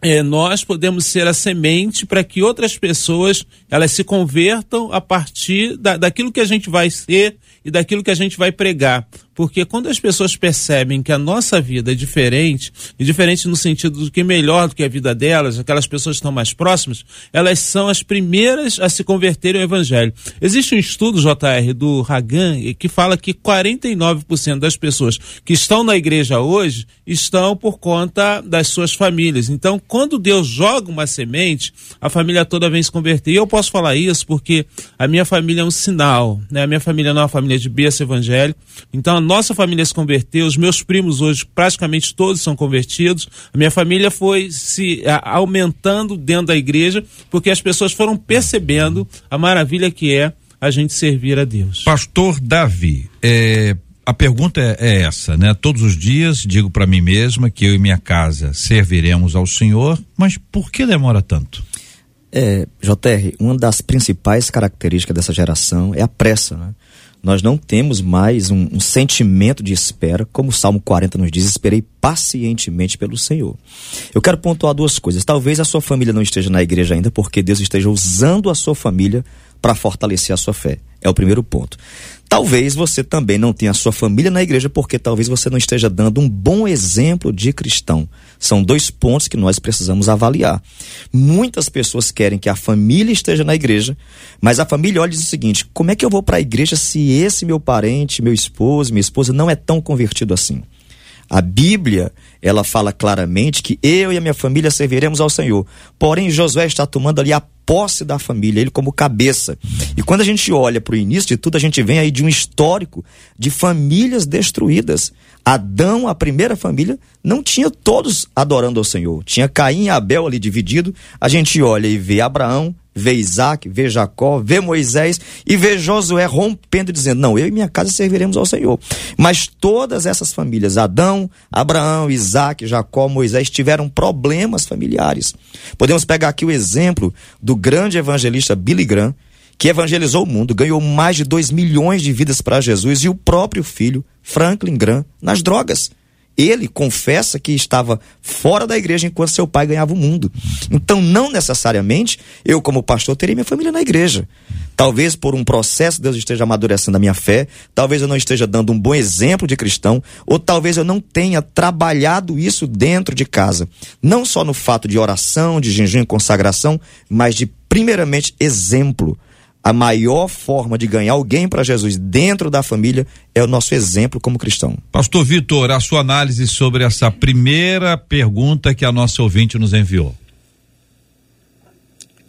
é, 0.02 0.22
nós 0.22 0.62
podemos 0.62 1.06
ser 1.06 1.26
a 1.26 1.32
semente 1.32 2.04
para 2.04 2.22
que 2.22 2.42
outras 2.42 2.76
pessoas 2.76 3.44
elas 3.70 3.92
se 3.92 4.04
convertam 4.04 4.92
a 4.92 5.00
partir 5.00 5.76
da, 5.76 5.96
daquilo 5.96 6.30
que 6.30 6.40
a 6.40 6.44
gente 6.44 6.68
vai 6.68 6.90
ser 6.90 7.36
e 7.64 7.70
daquilo 7.70 8.02
que 8.02 8.10
a 8.10 8.14
gente 8.14 8.36
vai 8.36 8.52
pregar. 8.52 9.06
Porque 9.36 9.66
quando 9.66 9.88
as 9.88 10.00
pessoas 10.00 10.34
percebem 10.34 11.02
que 11.02 11.12
a 11.12 11.18
nossa 11.18 11.60
vida 11.60 11.92
é 11.92 11.94
diferente, 11.94 12.72
e 12.98 13.04
diferente 13.04 13.46
no 13.46 13.54
sentido 13.54 14.00
do 14.00 14.10
que 14.10 14.24
melhor 14.24 14.68
do 14.68 14.74
que 14.74 14.82
a 14.82 14.88
vida 14.88 15.14
delas, 15.14 15.58
aquelas 15.58 15.86
pessoas 15.86 16.16
que 16.16 16.20
estão 16.20 16.32
mais 16.32 16.54
próximas, 16.54 17.04
elas 17.32 17.58
são 17.58 17.86
as 17.86 18.02
primeiras 18.02 18.80
a 18.80 18.88
se 18.88 19.04
converterem 19.04 19.60
ao 19.60 19.66
evangelho. 19.66 20.12
Existe 20.40 20.74
um 20.74 20.78
estudo, 20.78 21.20
JR, 21.20 21.74
do 21.74 22.04
Hagan, 22.08 22.56
que 22.78 22.88
fala 22.88 23.16
que 23.16 23.34
49% 23.34 24.58
das 24.58 24.76
pessoas 24.76 25.18
que 25.44 25.52
estão 25.52 25.84
na 25.84 25.96
igreja 25.96 26.40
hoje 26.40 26.86
estão 27.06 27.54
por 27.54 27.78
conta 27.78 28.40
das 28.40 28.68
suas 28.68 28.94
famílias. 28.94 29.50
Então, 29.50 29.78
quando 29.86 30.18
Deus 30.18 30.46
joga 30.46 30.90
uma 30.90 31.06
semente, 31.06 31.74
a 32.00 32.08
família 32.08 32.44
toda 32.44 32.70
vem 32.70 32.82
se 32.82 32.90
converter. 32.90 33.32
E 33.32 33.36
eu 33.36 33.46
posso 33.46 33.70
falar 33.70 33.96
isso 33.96 34.26
porque 34.26 34.64
a 34.98 35.06
minha 35.06 35.26
família 35.26 35.60
é 35.60 35.64
um 35.64 35.70
sinal, 35.70 36.40
né? 36.50 36.62
A 36.62 36.66
minha 36.66 36.80
família 36.80 37.12
não 37.12 37.20
é 37.20 37.24
uma 37.24 37.28
família 37.28 37.58
de 37.58 37.68
berço 37.68 38.02
evangélico. 38.02 38.58
Então, 38.92 39.20
nossa 39.26 39.54
família 39.54 39.84
se 39.84 39.92
converteu, 39.92 40.46
os 40.46 40.56
meus 40.56 40.82
primos 40.82 41.20
hoje 41.20 41.44
praticamente 41.44 42.14
todos 42.14 42.40
são 42.40 42.54
convertidos. 42.54 43.28
A 43.52 43.58
minha 43.58 43.70
família 43.70 44.10
foi 44.10 44.50
se 44.50 45.02
aumentando 45.22 46.16
dentro 46.16 46.46
da 46.46 46.56
igreja, 46.56 47.04
porque 47.30 47.50
as 47.50 47.60
pessoas 47.60 47.92
foram 47.92 48.16
percebendo 48.16 49.06
a 49.28 49.36
maravilha 49.36 49.90
que 49.90 50.14
é 50.14 50.32
a 50.60 50.70
gente 50.70 50.92
servir 50.92 51.38
a 51.38 51.44
Deus. 51.44 51.82
Pastor 51.84 52.40
Davi, 52.40 53.10
é, 53.22 53.76
a 54.06 54.14
pergunta 54.14 54.60
é, 54.60 54.76
é, 54.78 55.02
essa, 55.02 55.36
né? 55.36 55.52
Todos 55.52 55.82
os 55.82 55.96
dias 55.96 56.38
digo 56.38 56.70
para 56.70 56.86
mim 56.86 57.00
mesma 57.00 57.50
que 57.50 57.66
eu 57.66 57.74
e 57.74 57.78
minha 57.78 57.98
casa 57.98 58.54
serviremos 58.54 59.34
ao 59.34 59.46
Senhor, 59.46 59.98
mas 60.16 60.38
por 60.50 60.70
que 60.70 60.86
demora 60.86 61.20
tanto? 61.20 61.64
É, 62.32 62.66
JR, 62.80 63.34
uma 63.40 63.56
das 63.56 63.80
principais 63.80 64.50
características 64.50 65.14
dessa 65.14 65.32
geração 65.32 65.94
é 65.94 66.02
a 66.02 66.08
pressa, 66.08 66.56
né? 66.56 66.74
Nós 67.26 67.42
não 67.42 67.56
temos 67.58 68.00
mais 68.00 68.52
um, 68.52 68.68
um, 68.70 68.78
sentimento 68.78 69.60
de 69.60 69.72
espera, 69.72 70.24
como 70.32 70.50
o 70.50 70.52
Salmo 70.52 70.80
40 70.80 71.18
nos 71.18 71.28
diz: 71.28 71.44
esperei 71.44 71.82
pacientemente 72.00 72.96
pelo 72.96 73.18
Senhor. 73.18 73.56
Eu 74.14 74.22
quero 74.22 74.38
pontuar 74.38 74.72
duas 74.72 75.00
coisas. 75.00 75.24
Talvez 75.24 75.58
a 75.58 75.64
sua 75.64 75.80
família 75.80 76.12
não 76.12 76.22
esteja 76.22 76.48
na 76.50 76.62
igreja 76.62 76.94
ainda, 76.94 77.10
porque 77.10 77.42
Deus 77.42 77.58
esteja 77.58 77.90
usando 77.90 78.48
a 78.48 78.54
sua 78.54 78.76
família 78.76 79.24
para 79.60 79.74
fortalecer 79.74 80.32
a 80.32 80.36
sua 80.36 80.54
fé. 80.54 80.78
É 81.02 81.08
o 81.08 81.14
primeiro 81.14 81.42
ponto. 81.42 81.76
Talvez 82.28 82.74
você 82.74 83.04
também 83.04 83.38
não 83.38 83.52
tenha 83.52 83.72
sua 83.72 83.92
família 83.92 84.30
na 84.30 84.42
igreja, 84.42 84.68
porque 84.68 84.98
talvez 84.98 85.28
você 85.28 85.48
não 85.48 85.56
esteja 85.56 85.88
dando 85.88 86.20
um 86.20 86.28
bom 86.28 86.66
exemplo 86.66 87.32
de 87.32 87.52
cristão. 87.52 88.08
São 88.38 88.62
dois 88.62 88.90
pontos 88.90 89.28
que 89.28 89.36
nós 89.36 89.58
precisamos 89.58 90.08
avaliar. 90.08 90.62
Muitas 91.12 91.68
pessoas 91.68 92.10
querem 92.10 92.38
que 92.38 92.48
a 92.48 92.56
família 92.56 93.12
esteja 93.12 93.44
na 93.44 93.54
igreja, 93.54 93.96
mas 94.40 94.58
a 94.58 94.66
família 94.66 95.00
olha 95.00 95.10
e 95.10 95.12
diz 95.12 95.22
o 95.22 95.26
seguinte: 95.26 95.66
como 95.72 95.90
é 95.90 95.96
que 95.96 96.04
eu 96.04 96.10
vou 96.10 96.22
para 96.22 96.38
a 96.38 96.40
igreja 96.40 96.76
se 96.76 97.10
esse 97.12 97.46
meu 97.46 97.60
parente, 97.60 98.22
meu 98.22 98.34
esposo, 98.34 98.92
minha 98.92 99.00
esposa 99.00 99.32
não 99.32 99.48
é 99.48 99.54
tão 99.54 99.80
convertido 99.80 100.34
assim? 100.34 100.62
A 101.28 101.40
Bíblia, 101.40 102.12
ela 102.40 102.62
fala 102.62 102.92
claramente 102.92 103.62
que 103.62 103.78
eu 103.82 104.12
e 104.12 104.16
a 104.16 104.20
minha 104.20 104.34
família 104.34 104.70
serviremos 104.70 105.20
ao 105.20 105.28
Senhor. 105.28 105.66
Porém, 105.98 106.30
Josué 106.30 106.66
está 106.66 106.86
tomando 106.86 107.20
ali 107.20 107.32
a 107.32 107.40
posse 107.40 108.04
da 108.04 108.16
família, 108.16 108.60
ele 108.60 108.70
como 108.70 108.92
cabeça. 108.92 109.58
E 109.96 110.02
quando 110.02 110.20
a 110.20 110.24
gente 110.24 110.52
olha 110.52 110.80
para 110.80 110.94
o 110.94 110.96
início 110.96 111.28
de 111.28 111.36
tudo, 111.36 111.56
a 111.56 111.60
gente 111.60 111.82
vem 111.82 111.98
aí 111.98 112.12
de 112.12 112.22
um 112.22 112.28
histórico 112.28 113.04
de 113.36 113.50
famílias 113.50 114.24
destruídas. 114.24 115.12
Adão, 115.44 116.06
a 116.06 116.14
primeira 116.14 116.54
família, 116.54 116.96
não 117.22 117.42
tinha 117.42 117.68
todos 117.68 118.28
adorando 118.34 118.78
ao 118.78 118.84
Senhor. 118.84 119.24
Tinha 119.24 119.48
Caim 119.48 119.84
e 119.84 119.90
Abel 119.90 120.26
ali 120.26 120.38
dividido. 120.38 120.94
A 121.20 121.28
gente 121.28 121.60
olha 121.60 121.88
e 121.88 121.98
vê 121.98 122.20
Abraão, 122.20 122.72
vê 122.96 123.12
Isaac, 123.12 123.68
vê 123.68 123.90
Jacó, 123.90 124.40
vê 124.42 124.58
Moisés 124.58 125.20
e 125.46 125.54
vê 125.56 125.78
Josué 125.78 126.24
rompendo, 126.24 126.90
dizendo: 126.90 127.20
Não, 127.20 127.38
eu 127.38 127.46
e 127.46 127.50
minha 127.50 127.68
casa 127.68 127.90
serviremos 127.90 128.36
ao 128.36 128.46
Senhor. 128.46 128.80
Mas 129.18 129.46
todas 129.46 130.06
essas 130.06 130.32
famílias, 130.32 130.78
Adão, 130.78 131.30
Abraão, 131.52 132.10
Isaac, 132.10 132.66
Jacó, 132.66 133.08
Moisés, 133.08 133.50
tiveram 133.50 133.88
problemas 133.88 134.64
familiares. 134.64 135.34
Podemos 135.76 136.06
pegar 136.06 136.28
aqui 136.28 136.46
o 136.46 136.50
exemplo 136.50 137.12
do 137.42 137.54
grande 137.54 137.98
evangelista 137.98 138.56
Billy 138.56 138.86
Graham, 138.86 139.14
que 139.58 139.68
evangelizou 139.68 140.24
o 140.24 140.26
mundo, 140.26 140.54
ganhou 140.54 140.80
mais 140.80 141.16
de 141.16 141.24
2 141.24 141.50
milhões 141.50 142.02
de 142.02 142.12
vidas 142.12 142.40
para 142.40 142.60
Jesus 142.60 143.04
e 143.04 143.08
o 143.08 143.14
próprio 143.14 143.62
filho, 143.62 144.04
Franklin 144.22 144.76
Graham, 144.76 145.04
nas 145.20 145.42
drogas. 145.42 145.90
Ele 146.36 146.68
confessa 146.68 147.38
que 147.38 147.52
estava 147.52 147.98
fora 148.20 148.66
da 148.66 148.76
igreja 148.76 149.06
enquanto 149.06 149.30
seu 149.30 149.46
pai 149.46 149.66
ganhava 149.66 149.92
o 149.92 149.96
mundo. 149.96 150.30
Então, 150.70 151.00
não 151.00 151.30
necessariamente 151.30 152.18
eu, 152.44 152.60
como 152.60 152.82
pastor, 152.82 153.16
teria 153.16 153.34
minha 153.34 153.44
família 153.44 153.72
na 153.72 153.80
igreja. 153.80 154.28
Talvez 154.76 155.16
por 155.16 155.34
um 155.34 155.42
processo 155.42 156.02
Deus 156.02 156.16
esteja 156.16 156.44
amadurecendo 156.44 156.98
a 156.98 157.00
minha 157.00 157.14
fé, 157.14 157.48
talvez 157.74 158.02
eu 158.02 158.08
não 158.08 158.16
esteja 158.16 158.46
dando 158.46 158.72
um 158.72 158.78
bom 158.78 158.94
exemplo 158.94 159.48
de 159.48 159.56
cristão, 159.56 160.02
ou 160.26 160.38
talvez 160.38 160.76
eu 160.76 160.84
não 160.84 161.00
tenha 161.00 161.40
trabalhado 161.40 162.38
isso 162.38 162.66
dentro 162.66 163.14
de 163.14 163.24
casa. 163.24 163.66
Não 164.02 164.24
só 164.24 164.44
no 164.44 164.52
fato 164.52 164.86
de 164.86 164.98
oração, 164.98 165.60
de 165.60 165.72
jejum 165.72 166.00
e 166.00 166.06
consagração, 166.06 166.78
mas 167.08 167.34
de, 167.34 167.46
primeiramente, 167.68 168.34
exemplo 168.38 169.18
a 169.66 169.72
maior 169.72 170.28
forma 170.28 170.78
de 170.78 170.86
ganhar 170.86 171.14
alguém 171.14 171.48
para 171.48 171.64
Jesus 171.64 171.96
dentro 171.96 172.48
da 172.48 172.62
família 172.62 173.04
é 173.34 173.42
o 173.42 173.48
nosso 173.48 173.74
exemplo 173.74 174.20
como 174.20 174.38
cristão. 174.38 174.78
Pastor 174.92 175.24
Vitor, 175.24 175.72
a 175.72 175.80
sua 175.80 176.02
análise 176.02 176.46
sobre 176.46 176.84
essa 176.84 177.10
primeira 177.10 177.98
pergunta 177.98 178.72
que 178.76 178.84
a 178.84 178.92
nossa 178.92 179.20
ouvinte 179.24 179.58
nos 179.58 179.72
enviou. 179.72 180.14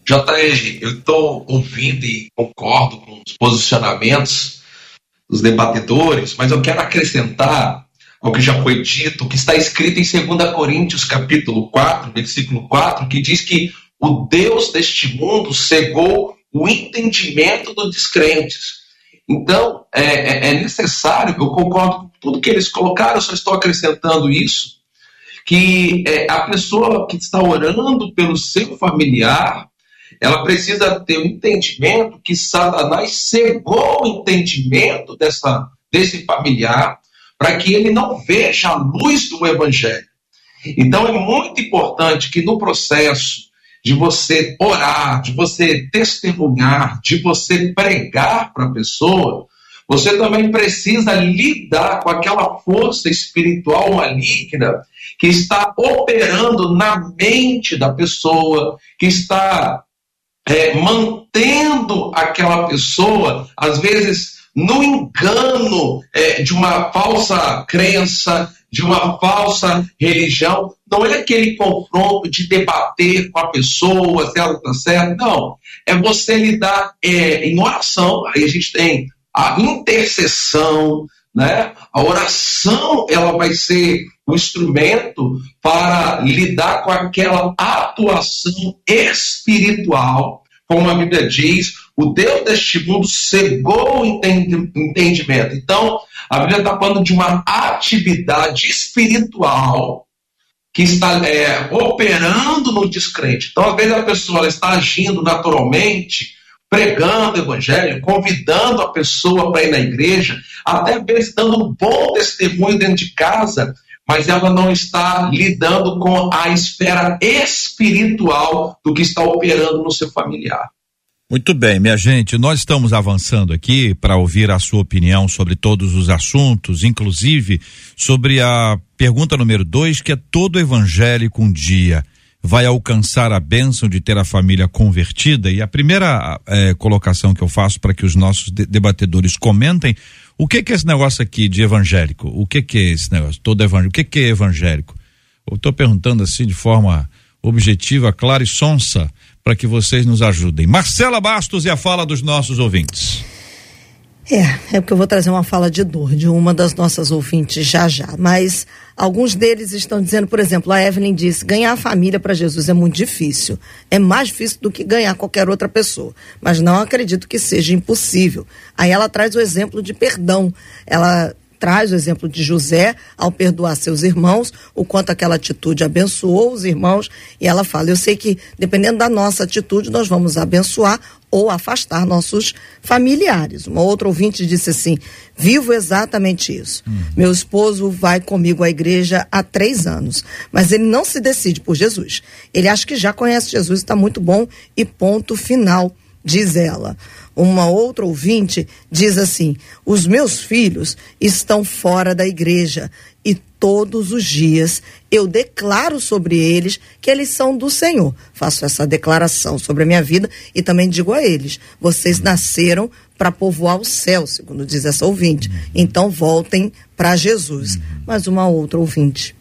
JR, 0.04 0.80
eu 0.82 0.94
estou 0.98 1.46
ouvindo 1.48 2.08
e 2.08 2.28
concordo 2.36 2.98
com 3.02 3.22
os 3.24 3.38
posicionamentos 3.38 4.62
dos 5.30 5.40
debatedores, 5.40 6.34
mas 6.36 6.50
eu 6.50 6.60
quero 6.60 6.82
acrescentar 6.82 7.86
ao 8.20 8.32
que 8.32 8.42
já 8.42 8.64
foi 8.64 8.82
dito, 8.82 9.30
que 9.30 9.36
está 9.36 9.54
escrito 9.54 10.00
em 10.00 10.26
2 10.26 10.54
Coríntios 10.56 11.06
capítulo 11.06 11.70
4, 11.70 12.12
versículo 12.14 12.68
4, 12.68 13.08
que 13.08 13.22
diz 13.22 13.42
que 13.42 13.72
o 14.02 14.28
Deus 14.28 14.72
deste 14.72 15.16
mundo 15.16 15.54
cegou 15.54 16.37
o 16.54 16.68
entendimento 16.68 17.74
dos 17.74 17.92
descrentes. 17.92 18.88
Então, 19.30 19.86
é, 19.94 20.04
é, 20.04 20.50
é, 20.50 20.54
necessário, 20.54 21.36
eu 21.38 21.50
concordo 21.50 22.00
com 22.00 22.12
tudo 22.20 22.42
que 22.42 22.50
eles 22.50 22.70
colocaram, 22.70 23.20
só 23.20 23.34
estou 23.34 23.54
acrescentando 23.54 24.32
isso, 24.32 24.78
que 25.46 26.04
é, 26.08 26.32
a 26.32 26.42
pessoa 26.42 27.08
que 27.08 27.18
está 27.18 27.42
orando 27.42 28.14
pelo 28.14 28.38
seu 28.38 28.78
familiar, 28.78 29.68
ela 30.22 30.44
precisa 30.44 31.00
ter 31.02 31.18
o 31.18 31.22
um 31.22 31.26
entendimento 31.26 32.20
que 32.24 32.36
Satanás 32.36 33.12
cegou 33.12 34.04
o 34.04 34.08
entendimento 34.08 35.16
dessa, 35.18 35.68
desse 35.92 36.26
familiar 36.26 37.00
para 37.38 37.58
que 37.58 37.74
ele 37.74 37.92
não 37.92 38.18
veja 38.26 38.70
a 38.70 38.76
luz 38.76 39.30
do 39.30 39.46
evangelho. 39.46 40.08
Então, 40.66 41.08
é 41.08 41.12
muito 41.12 41.62
importante 41.62 42.32
que 42.32 42.42
no 42.42 42.58
processo 42.58 43.47
de 43.84 43.94
você 43.94 44.56
orar, 44.60 45.22
de 45.22 45.32
você 45.34 45.88
testemunhar, 45.92 47.00
de 47.02 47.22
você 47.22 47.74
pregar 47.74 48.54
para 48.54 48.66
a 48.66 48.72
pessoa, 48.72 49.48
você 49.88 50.18
também 50.18 50.52
precisa 50.52 51.14
lidar 51.14 52.02
com 52.02 52.10
aquela 52.10 52.60
força 52.60 53.10
espiritual 53.10 53.94
maligna 53.94 54.82
que 55.18 55.28
está 55.28 55.74
operando 55.78 56.76
na 56.76 57.10
mente 57.18 57.78
da 57.78 57.94
pessoa, 57.94 58.78
que 59.00 59.08
está 59.08 59.84
é, 60.48 60.76
mantendo 60.76 62.12
aquela 62.14 62.68
pessoa, 62.68 63.50
às 63.56 63.80
vezes, 63.80 64.38
no 64.56 64.84
engano 64.84 66.02
é, 66.14 66.42
de 66.42 66.54
uma 66.54 66.92
falsa 66.92 67.66
crença, 67.68 68.54
de 68.72 68.82
uma 68.82 69.18
falsa 69.20 69.86
religião. 70.00 70.74
Não 70.90 71.06
é 71.06 71.20
aquele 71.20 71.56
confronto 71.56 72.30
de 72.30 72.48
debater 72.48 73.32
com 73.32 73.40
a 73.40 73.48
pessoa 73.48 74.32
se 74.32 74.40
ela 74.40 74.54
está 74.54 74.74
certa. 74.74 75.16
Não. 75.16 75.58
É 75.86 75.96
você 75.96 76.38
lidar 76.38 76.94
é, 77.04 77.46
em 77.46 77.60
oração. 77.60 78.24
Aí 78.28 78.44
a 78.44 78.48
gente 78.48 78.72
tem 78.72 79.08
a 79.34 79.60
intercessão, 79.60 81.06
né? 81.34 81.72
A 81.94 82.02
oração 82.02 83.06
ela 83.10 83.38
vai 83.38 83.54
ser 83.54 84.06
o 84.26 84.34
instrumento 84.34 85.40
para 85.62 86.22
lidar 86.22 86.84
com 86.84 86.92
aquela 86.92 87.54
atuação 87.58 88.76
espiritual, 88.88 90.44
como 90.68 90.90
a 90.90 90.96
Bíblia 90.96 91.28
diz, 91.28 91.76
o 91.96 92.14
Deus 92.14 92.44
deste 92.44 92.86
mundo 92.86 93.08
cegou 93.08 94.02
o 94.02 94.06
entendimento. 94.06 95.56
Então, 95.56 96.00
a 96.30 96.40
Bíblia 96.40 96.58
está 96.60 96.78
falando 96.78 97.04
de 97.04 97.14
uma 97.14 97.44
atividade 97.48 98.68
espiritual 98.68 100.06
que 100.74 100.84
está 100.84 101.26
é, 101.28 101.70
operando 101.74 102.72
no 102.72 102.88
descrente. 102.88 103.50
Então, 103.52 103.70
às 103.70 103.76
vezes, 103.76 103.94
a 103.94 104.04
pessoa 104.04 104.48
está 104.48 104.70
agindo 104.72 105.24
naturalmente, 105.24 106.36
pregando 106.70 107.40
o 107.40 107.44
evangelho, 107.44 108.02
convidando 108.02 108.82
a 108.82 108.92
pessoa 108.92 109.52
para 109.52 109.64
ir 109.64 109.72
na 109.72 109.80
igreja, 109.80 110.38
até 110.66 111.02
mesmo 111.02 111.34
dando 111.36 111.66
um 111.66 111.74
bom 111.74 112.14
testemunho 112.14 112.78
dentro 112.78 112.96
de 112.96 113.14
casa, 113.14 113.74
mas 114.08 114.28
ela 114.28 114.50
não 114.50 114.72
está 114.72 115.30
lidando 115.32 116.00
com 116.00 116.34
a 116.34 116.50
esfera 116.50 117.20
espiritual 117.22 118.80
do 118.84 118.94
que 118.94 119.02
está 119.02 119.22
operando 119.24 119.84
no 119.84 119.92
seu 119.92 120.10
familiar. 120.12 120.70
Muito 121.30 121.54
bem, 121.54 121.78
minha 121.78 121.98
gente, 121.98 122.38
nós 122.38 122.60
estamos 122.60 122.94
avançando 122.94 123.52
aqui 123.52 123.94
para 123.94 124.16
ouvir 124.16 124.50
a 124.50 124.60
sua 124.60 124.80
opinião 124.80 125.28
sobre 125.28 125.58
todos 125.58 125.94
os 125.94 126.10
assuntos, 126.10 126.84
inclusive 126.84 127.60
sobre 127.98 128.40
a 128.40 128.80
pergunta 128.96 129.36
número 129.36 129.66
dois, 129.66 130.02
que 130.02 130.14
é 130.14 130.18
todo 130.32 130.58
evangélico 130.58 131.42
um 131.44 131.52
dia 131.52 132.02
vai 132.42 132.66
alcançar 132.66 133.34
a 133.34 133.40
bênção 133.40 133.90
de 133.90 134.00
ter 134.00 134.18
a 134.18 134.24
família 134.24 134.68
convertida? 134.68 135.52
E 135.52 135.62
a 135.62 135.68
primeira 135.68 136.40
eh, 136.48 136.74
colocação 136.76 137.34
que 137.34 137.42
eu 137.42 137.48
faço 137.50 137.80
para 137.80 137.94
que 137.94 138.06
os 138.06 138.16
nossos 138.16 138.52
debatedores 138.52 139.36
comentem, 139.36 139.96
o 140.38 140.48
que, 140.48 140.62
que 140.62 140.72
é 140.72 140.76
esse 140.76 140.86
negócio 140.86 141.24
aqui 141.24 141.50
de 141.50 141.62
evangélico? 141.62 142.28
O 142.28 142.46
que, 142.46 142.62
que 142.62 142.78
é 142.78 142.92
esse 142.92 143.12
negócio? 143.12 143.42
Todo 143.42 143.64
evangélico. 143.64 143.90
O 143.90 143.94
que, 143.94 144.04
que 144.04 144.20
é 144.20 144.28
evangélico? 144.28 144.96
Eu 145.50 145.56
estou 145.56 145.74
perguntando 145.74 146.24
assim 146.24 146.46
de 146.46 146.54
forma 146.54 147.10
objetiva, 147.42 148.12
clara 148.12 148.44
e 148.44 148.48
sonsa 148.48 149.10
para 149.44 149.56
que 149.56 149.66
vocês 149.66 150.06
nos 150.06 150.22
ajudem. 150.22 150.68
Marcela 150.68 151.22
Bastos 151.22 151.66
e 151.66 151.70
a 151.70 151.78
fala 151.78 152.06
dos 152.06 152.22
nossos 152.22 152.60
ouvintes. 152.60 153.24
É, 154.30 154.76
é 154.76 154.82
porque 154.82 154.92
eu 154.92 154.98
vou 154.98 155.08
trazer 155.08 155.30
uma 155.30 155.44
fala 155.44 155.72
de 155.72 155.86
dor 155.86 156.14
de 156.14 156.28
uma 156.28 156.54
das 156.54 156.76
nossas 156.76 157.12
ouvintes 157.12 157.66
já 157.66 157.88
já. 157.88 158.10
Mas 158.18 158.68
alguns 158.96 159.34
deles 159.34 159.72
estão 159.72 160.02
dizendo, 160.02 160.28
por 160.28 160.38
exemplo, 160.40 160.72
a 160.74 160.84
Evelyn 160.84 161.16
disse: 161.16 161.46
ganhar 161.46 161.72
a 161.72 161.78
família 161.78 162.20
para 162.20 162.34
Jesus 162.34 162.68
é 162.68 162.74
muito 162.74 162.96
difícil. 162.96 163.58
É 163.90 163.98
mais 163.98 164.28
difícil 164.28 164.58
do 164.62 164.70
que 164.70 164.84
ganhar 164.84 165.16
qualquer 165.16 165.50
outra 165.50 165.70
pessoa. 165.70 166.14
Mas 166.42 166.60
não 166.60 166.82
acredito 166.82 167.28
que 167.28 167.40
seja 167.40 167.74
impossível. 167.74 168.46
Aí 168.78 168.92
ela 168.92 169.08
traz 169.08 169.34
o 169.34 169.40
exemplo 169.40 169.82
de 169.82 169.94
perdão. 169.94 170.54
Ela 170.86 171.34
traz 171.60 171.92
o 171.92 171.96
exemplo 171.96 172.28
de 172.30 172.44
José 172.44 172.96
ao 173.18 173.32
perdoar 173.32 173.76
seus 173.76 174.04
irmãos, 174.04 174.54
o 174.76 174.86
quanto 174.86 175.10
aquela 175.10 175.36
atitude 175.36 175.84
abençoou 175.84 176.54
os 176.54 176.64
irmãos, 176.64 177.10
e 177.40 177.48
ela 177.48 177.64
fala: 177.64 177.90
Eu 177.90 177.96
sei 177.96 178.16
que 178.16 178.38
dependendo 178.58 178.98
da 178.98 179.10
nossa 179.10 179.44
atitude, 179.44 179.90
nós 179.90 180.08
vamos 180.08 180.38
abençoar 180.38 181.00
ou 181.30 181.50
afastar 181.50 182.06
nossos 182.06 182.54
familiares. 182.82 183.68
Uma 183.68 183.82
outra 183.82 184.08
ouvinte 184.08 184.46
disse 184.46 184.70
assim: 184.70 184.98
Vivo 185.36 185.74
exatamente 185.74 186.56
isso. 186.56 186.84
Uhum. 186.88 187.04
Meu 187.16 187.32
esposo 187.32 187.90
vai 187.90 188.20
comigo 188.20 188.64
à 188.64 188.70
igreja 188.70 189.28
há 189.32 189.44
três 189.44 189.86
anos, 189.86 190.24
mas 190.52 190.72
ele 190.72 190.86
não 190.86 191.04
se 191.04 191.20
decide 191.20 191.62
por 191.62 191.76
Jesus. 191.76 192.22
Ele 192.54 192.68
acha 192.68 192.86
que 192.86 192.96
já 192.96 193.12
conhece 193.12 193.52
Jesus, 193.52 193.80
está 193.80 193.96
muito 193.96 194.22
bom 194.22 194.48
e 194.76 194.86
ponto 194.86 195.36
final, 195.36 195.96
diz 196.24 196.56
ela 196.56 196.98
uma 197.38 197.68
outra 197.68 198.04
ouvinte 198.04 198.68
diz 198.92 199.18
assim: 199.18 199.56
os 199.86 200.08
meus 200.08 200.40
filhos 200.40 200.98
estão 201.22 201.64
fora 201.64 202.16
da 202.16 202.26
igreja 202.26 202.90
e 203.24 203.36
todos 203.36 204.12
os 204.12 204.24
dias 204.24 204.82
eu 205.12 205.28
declaro 205.28 206.00
sobre 206.00 206.38
eles 206.38 206.80
que 207.00 207.12
eles 207.12 207.30
são 207.30 207.56
do 207.56 207.70
Senhor. 207.70 208.16
Faço 208.34 208.66
essa 208.66 208.88
declaração 208.88 209.60
sobre 209.60 209.84
a 209.84 209.86
minha 209.86 210.02
vida 210.02 210.28
e 210.56 210.64
também 210.64 210.90
digo 210.90 211.14
a 211.14 211.24
eles: 211.24 211.60
vocês 211.80 212.20
nasceram 212.20 212.90
para 213.16 213.32
povoar 213.32 213.80
o 213.80 213.86
céu, 213.86 214.26
segundo 214.26 214.66
diz 214.66 214.84
essa 214.84 215.06
ouvinte. 215.06 215.52
Então 215.76 216.10
voltem 216.10 216.72
para 216.96 217.16
Jesus. 217.16 217.78
Mas 218.06 218.26
uma 218.26 218.48
outra 218.48 218.80
ouvinte 218.80 219.36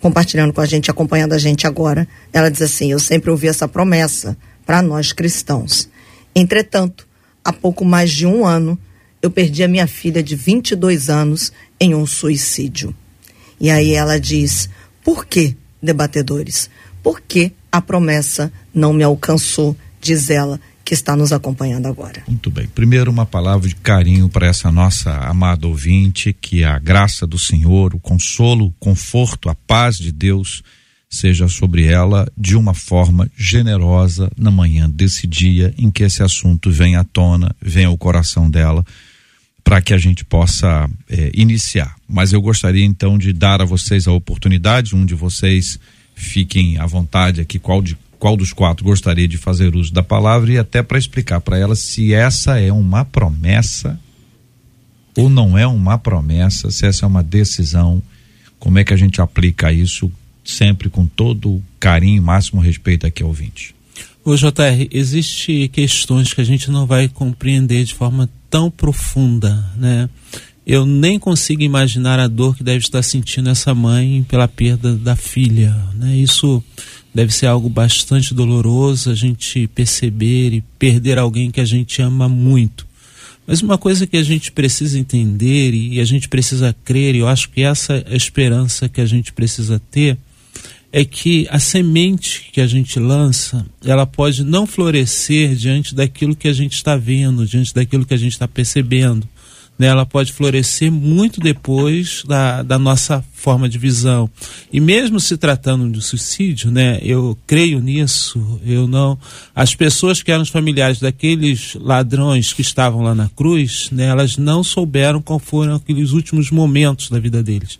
compartilhando 0.00 0.52
com 0.52 0.60
a 0.60 0.66
gente, 0.66 0.88
acompanhando 0.88 1.32
a 1.32 1.38
gente 1.38 1.66
agora, 1.66 2.06
ela 2.32 2.48
diz 2.48 2.62
assim: 2.62 2.92
eu 2.92 3.00
sempre 3.00 3.28
ouvi 3.28 3.48
essa 3.48 3.66
promessa 3.66 4.36
para 4.64 4.80
nós 4.82 5.12
cristãos. 5.12 5.88
Entretanto, 6.34 7.07
há 7.44 7.52
pouco 7.52 7.84
mais 7.84 8.10
de 8.10 8.26
um 8.26 8.46
ano, 8.46 8.78
eu 9.20 9.30
perdi 9.30 9.62
a 9.62 9.68
minha 9.68 9.86
filha 9.86 10.22
de 10.22 10.36
22 10.36 11.08
anos 11.08 11.52
em 11.80 11.94
um 11.94 12.06
suicídio. 12.06 12.94
E 13.60 13.70
aí 13.70 13.92
ela 13.92 14.18
diz: 14.18 14.68
por 15.04 15.26
que, 15.26 15.56
debatedores? 15.82 16.70
Por 17.02 17.20
que 17.20 17.52
a 17.70 17.80
promessa 17.80 18.52
não 18.72 18.92
me 18.92 19.02
alcançou? 19.02 19.76
Diz 20.00 20.30
ela, 20.30 20.60
que 20.88 20.94
está 20.94 21.14
nos 21.14 21.32
acompanhando 21.32 21.86
agora. 21.86 22.22
Muito 22.26 22.50
bem. 22.50 22.66
Primeiro, 22.66 23.10
uma 23.10 23.26
palavra 23.26 23.68
de 23.68 23.74
carinho 23.74 24.26
para 24.26 24.46
essa 24.46 24.72
nossa 24.72 25.10
amada 25.18 25.66
ouvinte, 25.66 26.32
que 26.32 26.64
a 26.64 26.78
graça 26.78 27.26
do 27.26 27.38
Senhor, 27.38 27.94
o 27.94 28.00
consolo, 28.00 28.68
o 28.68 28.74
conforto, 28.80 29.50
a 29.50 29.54
paz 29.54 29.98
de 29.98 30.10
Deus 30.10 30.62
seja 31.08 31.48
sobre 31.48 31.86
ela 31.86 32.30
de 32.36 32.56
uma 32.56 32.74
forma 32.74 33.30
generosa 33.36 34.30
na 34.36 34.50
manhã 34.50 34.88
desse 34.88 35.26
dia 35.26 35.74
em 35.78 35.90
que 35.90 36.02
esse 36.02 36.22
assunto 36.22 36.70
vem 36.70 36.96
à 36.96 37.04
tona, 37.04 37.54
vem 37.60 37.86
ao 37.86 37.96
coração 37.96 38.50
dela, 38.50 38.84
para 39.64 39.80
que 39.80 39.94
a 39.94 39.98
gente 39.98 40.24
possa 40.24 40.88
é, 41.08 41.30
iniciar. 41.34 41.94
Mas 42.08 42.32
eu 42.32 42.40
gostaria 42.40 42.84
então 42.84 43.18
de 43.18 43.32
dar 43.32 43.60
a 43.60 43.64
vocês 43.64 44.06
a 44.06 44.12
oportunidade, 44.12 44.94
um 44.94 45.04
de 45.04 45.14
vocês 45.14 45.78
fiquem 46.14 46.78
à 46.78 46.86
vontade 46.86 47.40
aqui, 47.40 47.58
qual, 47.58 47.80
de, 47.80 47.96
qual 48.18 48.36
dos 48.36 48.52
quatro 48.52 48.84
gostaria 48.84 49.28
de 49.28 49.38
fazer 49.38 49.76
uso 49.76 49.92
da 49.92 50.02
palavra 50.02 50.52
e 50.52 50.58
até 50.58 50.82
para 50.82 50.98
explicar 50.98 51.40
para 51.40 51.58
ela 51.58 51.74
se 51.74 52.12
essa 52.12 52.58
é 52.58 52.72
uma 52.72 53.04
promessa 53.04 53.98
ou 55.16 55.28
não 55.28 55.56
é 55.56 55.66
uma 55.66 55.98
promessa, 55.98 56.70
se 56.70 56.86
essa 56.86 57.04
é 57.04 57.08
uma 57.08 57.22
decisão, 57.22 58.02
como 58.58 58.78
é 58.78 58.84
que 58.84 58.94
a 58.94 58.96
gente 58.96 59.20
aplica 59.20 59.72
isso 59.72 60.10
sempre 60.48 60.88
com 60.88 61.06
todo 61.06 61.62
carinho, 61.78 62.22
máximo 62.22 62.60
respeito 62.60 63.06
aqui 63.06 63.22
ao 63.22 63.28
ouvinte. 63.28 63.74
Ô 64.24 64.34
JR, 64.34 64.88
existe 64.90 65.68
questões 65.68 66.32
que 66.32 66.40
a 66.40 66.44
gente 66.44 66.70
não 66.70 66.86
vai 66.86 67.06
compreender 67.06 67.84
de 67.84 67.94
forma 67.94 68.28
tão 68.48 68.70
profunda, 68.70 69.64
né? 69.76 70.08
Eu 70.66 70.84
nem 70.84 71.18
consigo 71.18 71.62
imaginar 71.62 72.18
a 72.18 72.26
dor 72.26 72.56
que 72.56 72.62
deve 72.62 72.78
estar 72.78 73.02
sentindo 73.02 73.48
essa 73.48 73.74
mãe 73.74 74.24
pela 74.28 74.48
perda 74.48 74.94
da 74.94 75.16
filha, 75.16 75.74
né? 75.94 76.16
Isso 76.16 76.62
deve 77.14 77.32
ser 77.32 77.46
algo 77.46 77.68
bastante 77.68 78.34
doloroso 78.34 79.10
a 79.10 79.14
gente 79.14 79.66
perceber 79.68 80.52
e 80.52 80.60
perder 80.78 81.18
alguém 81.18 81.50
que 81.50 81.60
a 81.60 81.64
gente 81.64 82.00
ama 82.00 82.28
muito. 82.28 82.86
Mas 83.46 83.62
uma 83.62 83.78
coisa 83.78 84.06
que 84.06 84.16
a 84.16 84.22
gente 84.22 84.52
precisa 84.52 84.98
entender 84.98 85.72
e 85.72 86.00
a 86.00 86.04
gente 86.04 86.28
precisa 86.28 86.74
crer, 86.84 87.14
e 87.14 87.18
eu 87.18 87.28
acho 87.28 87.48
que 87.50 87.62
essa 87.62 87.94
é 87.94 88.12
a 88.12 88.16
esperança 88.16 88.90
que 88.90 89.00
a 89.00 89.06
gente 89.06 89.32
precisa 89.32 89.80
ter, 89.90 90.18
é 90.92 91.04
que 91.04 91.46
a 91.50 91.58
semente 91.58 92.48
que 92.52 92.60
a 92.60 92.66
gente 92.66 92.98
lança, 92.98 93.66
ela 93.84 94.06
pode 94.06 94.42
não 94.42 94.66
florescer 94.66 95.54
diante 95.54 95.94
daquilo 95.94 96.34
que 96.34 96.48
a 96.48 96.52
gente 96.52 96.74
está 96.74 96.96
vendo, 96.96 97.46
diante 97.46 97.74
daquilo 97.74 98.06
que 98.06 98.14
a 98.14 98.18
gente 98.18 98.32
está 98.32 98.48
percebendo. 98.48 99.28
Né? 99.78 99.86
Ela 99.86 100.04
pode 100.04 100.32
florescer 100.32 100.90
muito 100.90 101.40
depois 101.40 102.24
da, 102.26 102.62
da 102.62 102.78
nossa 102.78 103.24
forma 103.32 103.68
de 103.68 103.78
visão. 103.78 104.28
E 104.72 104.80
mesmo 104.80 105.20
se 105.20 105.36
tratando 105.36 105.88
de 105.90 106.02
suicídio, 106.02 106.70
né, 106.70 106.98
eu 107.00 107.38
creio 107.46 107.78
nisso, 107.78 108.60
eu 108.66 108.88
não. 108.88 109.16
As 109.54 109.76
pessoas 109.76 110.20
que 110.20 110.32
eram 110.32 110.42
os 110.42 110.48
familiares 110.48 110.98
daqueles 110.98 111.76
ladrões 111.76 112.52
que 112.52 112.62
estavam 112.62 113.02
lá 113.02 113.14
na 113.14 113.28
cruz, 113.28 113.88
né, 113.92 114.06
elas 114.06 114.36
não 114.36 114.64
souberam 114.64 115.22
qual 115.22 115.38
foram 115.38 115.76
aqueles 115.76 116.10
últimos 116.10 116.50
momentos 116.50 117.08
da 117.08 117.20
vida 117.20 117.40
deles 117.40 117.78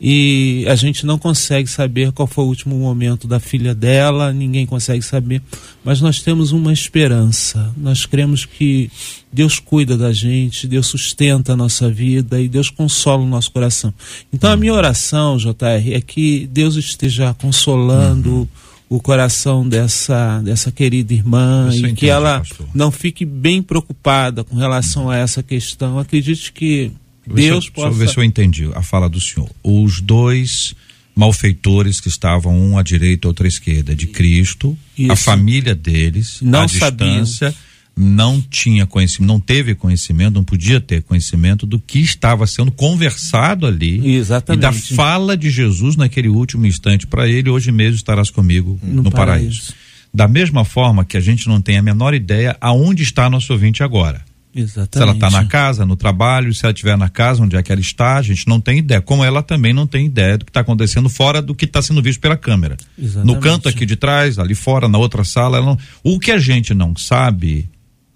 e 0.00 0.64
a 0.68 0.76
gente 0.76 1.04
não 1.04 1.18
consegue 1.18 1.68
saber 1.68 2.12
qual 2.12 2.28
foi 2.28 2.44
o 2.44 2.48
último 2.48 2.78
momento 2.78 3.26
da 3.26 3.40
filha 3.40 3.74
dela, 3.74 4.32
ninguém 4.32 4.64
consegue 4.64 5.02
saber, 5.02 5.42
mas 5.84 6.00
nós 6.00 6.22
temos 6.22 6.52
uma 6.52 6.72
esperança. 6.72 7.74
Nós 7.76 8.06
cremos 8.06 8.44
que 8.44 8.90
Deus 9.32 9.58
cuida 9.58 9.96
da 9.96 10.12
gente, 10.12 10.68
Deus 10.68 10.86
sustenta 10.86 11.52
a 11.52 11.56
nossa 11.56 11.90
vida 11.90 12.40
e 12.40 12.48
Deus 12.48 12.70
consola 12.70 13.24
o 13.24 13.28
nosso 13.28 13.50
coração. 13.50 13.92
Então 14.32 14.52
a 14.52 14.56
minha 14.56 14.72
oração, 14.72 15.36
JR, 15.36 15.92
é 15.92 16.00
que 16.00 16.48
Deus 16.52 16.76
esteja 16.76 17.34
consolando 17.34 18.30
uhum. 18.30 18.48
o 18.88 19.00
coração 19.00 19.68
dessa, 19.68 20.40
dessa 20.42 20.70
querida 20.70 21.12
irmã 21.12 21.70
e 21.74 21.92
que 21.92 22.08
ela 22.08 22.38
pastor. 22.38 22.68
não 22.72 22.92
fique 22.92 23.24
bem 23.24 23.60
preocupada 23.60 24.44
com 24.44 24.54
relação 24.54 25.10
a 25.10 25.16
essa 25.16 25.42
questão. 25.42 25.98
Acredite 25.98 26.52
que 26.52 26.92
Deus 27.34 27.66
eu, 27.66 27.72
possa. 27.72 27.88
Deixa 27.88 28.02
eu 28.02 28.06
ver 28.06 28.12
se 28.12 28.16
eu 28.18 28.24
entendi 28.24 28.70
a 28.74 28.82
fala 28.82 29.08
do 29.08 29.20
senhor. 29.20 29.50
Os 29.62 30.00
dois 30.00 30.74
malfeitores 31.14 32.00
que 32.00 32.08
estavam 32.08 32.56
um 32.56 32.78
à 32.78 32.82
direita 32.82 33.26
outra 33.26 33.46
à 33.46 33.48
esquerda 33.48 33.94
de 33.94 34.06
Cristo, 34.06 34.78
Isso. 34.96 35.10
a 35.10 35.16
família 35.16 35.74
deles, 35.74 36.38
não 36.40 36.62
à 36.62 36.66
distância, 36.66 37.52
não 37.96 38.40
tinha 38.40 38.86
conhecimento, 38.86 39.26
não 39.26 39.40
teve 39.40 39.74
conhecimento, 39.74 40.34
não 40.34 40.44
podia 40.44 40.80
ter 40.80 41.02
conhecimento 41.02 41.66
do 41.66 41.80
que 41.80 41.98
estava 41.98 42.46
sendo 42.46 42.70
conversado 42.70 43.66
ali 43.66 44.14
Exatamente. 44.14 44.60
e 44.60 44.62
da 44.62 44.72
fala 44.72 45.36
de 45.36 45.50
Jesus 45.50 45.96
naquele 45.96 46.28
último 46.28 46.64
instante 46.64 47.04
para 47.04 47.28
ele, 47.28 47.50
hoje 47.50 47.72
mesmo 47.72 47.96
estarás 47.96 48.30
comigo 48.30 48.78
no, 48.80 49.02
no 49.02 49.10
paraíso. 49.10 49.62
paraíso. 49.62 49.74
Da 50.14 50.28
mesma 50.28 50.64
forma 50.64 51.04
que 51.04 51.16
a 51.16 51.20
gente 51.20 51.48
não 51.48 51.60
tem 51.60 51.76
a 51.76 51.82
menor 51.82 52.14
ideia 52.14 52.56
aonde 52.60 53.02
está 53.02 53.28
nosso 53.28 53.52
ouvinte 53.52 53.82
agora. 53.82 54.24
Exatamente. 54.60 54.96
Se 54.96 55.02
ela 55.02 55.12
está 55.12 55.30
na 55.30 55.46
casa, 55.46 55.86
no 55.86 55.96
trabalho, 55.96 56.52
se 56.52 56.64
ela 56.64 56.72
estiver 56.72 56.96
na 56.96 57.08
casa, 57.08 57.42
onde 57.42 57.56
é 57.56 57.62
que 57.62 57.70
ela 57.70 57.80
está, 57.80 58.16
a 58.16 58.22
gente 58.22 58.46
não 58.48 58.60
tem 58.60 58.78
ideia. 58.78 59.00
Como 59.00 59.24
ela 59.24 59.42
também 59.42 59.72
não 59.72 59.86
tem 59.86 60.06
ideia 60.06 60.36
do 60.36 60.44
que 60.44 60.50
está 60.50 60.60
acontecendo 60.60 61.08
fora 61.08 61.40
do 61.40 61.54
que 61.54 61.64
está 61.64 61.80
sendo 61.80 62.02
visto 62.02 62.20
pela 62.20 62.36
câmera. 62.36 62.76
Exatamente. 62.98 63.34
No 63.34 63.40
canto 63.40 63.68
aqui 63.68 63.86
de 63.86 63.96
trás, 63.96 64.38
ali 64.38 64.54
fora, 64.54 64.88
na 64.88 64.98
outra 64.98 65.24
sala, 65.24 65.60
não... 65.60 65.78
o 66.02 66.18
que 66.18 66.32
a 66.32 66.38
gente 66.38 66.74
não 66.74 66.96
sabe 66.96 67.68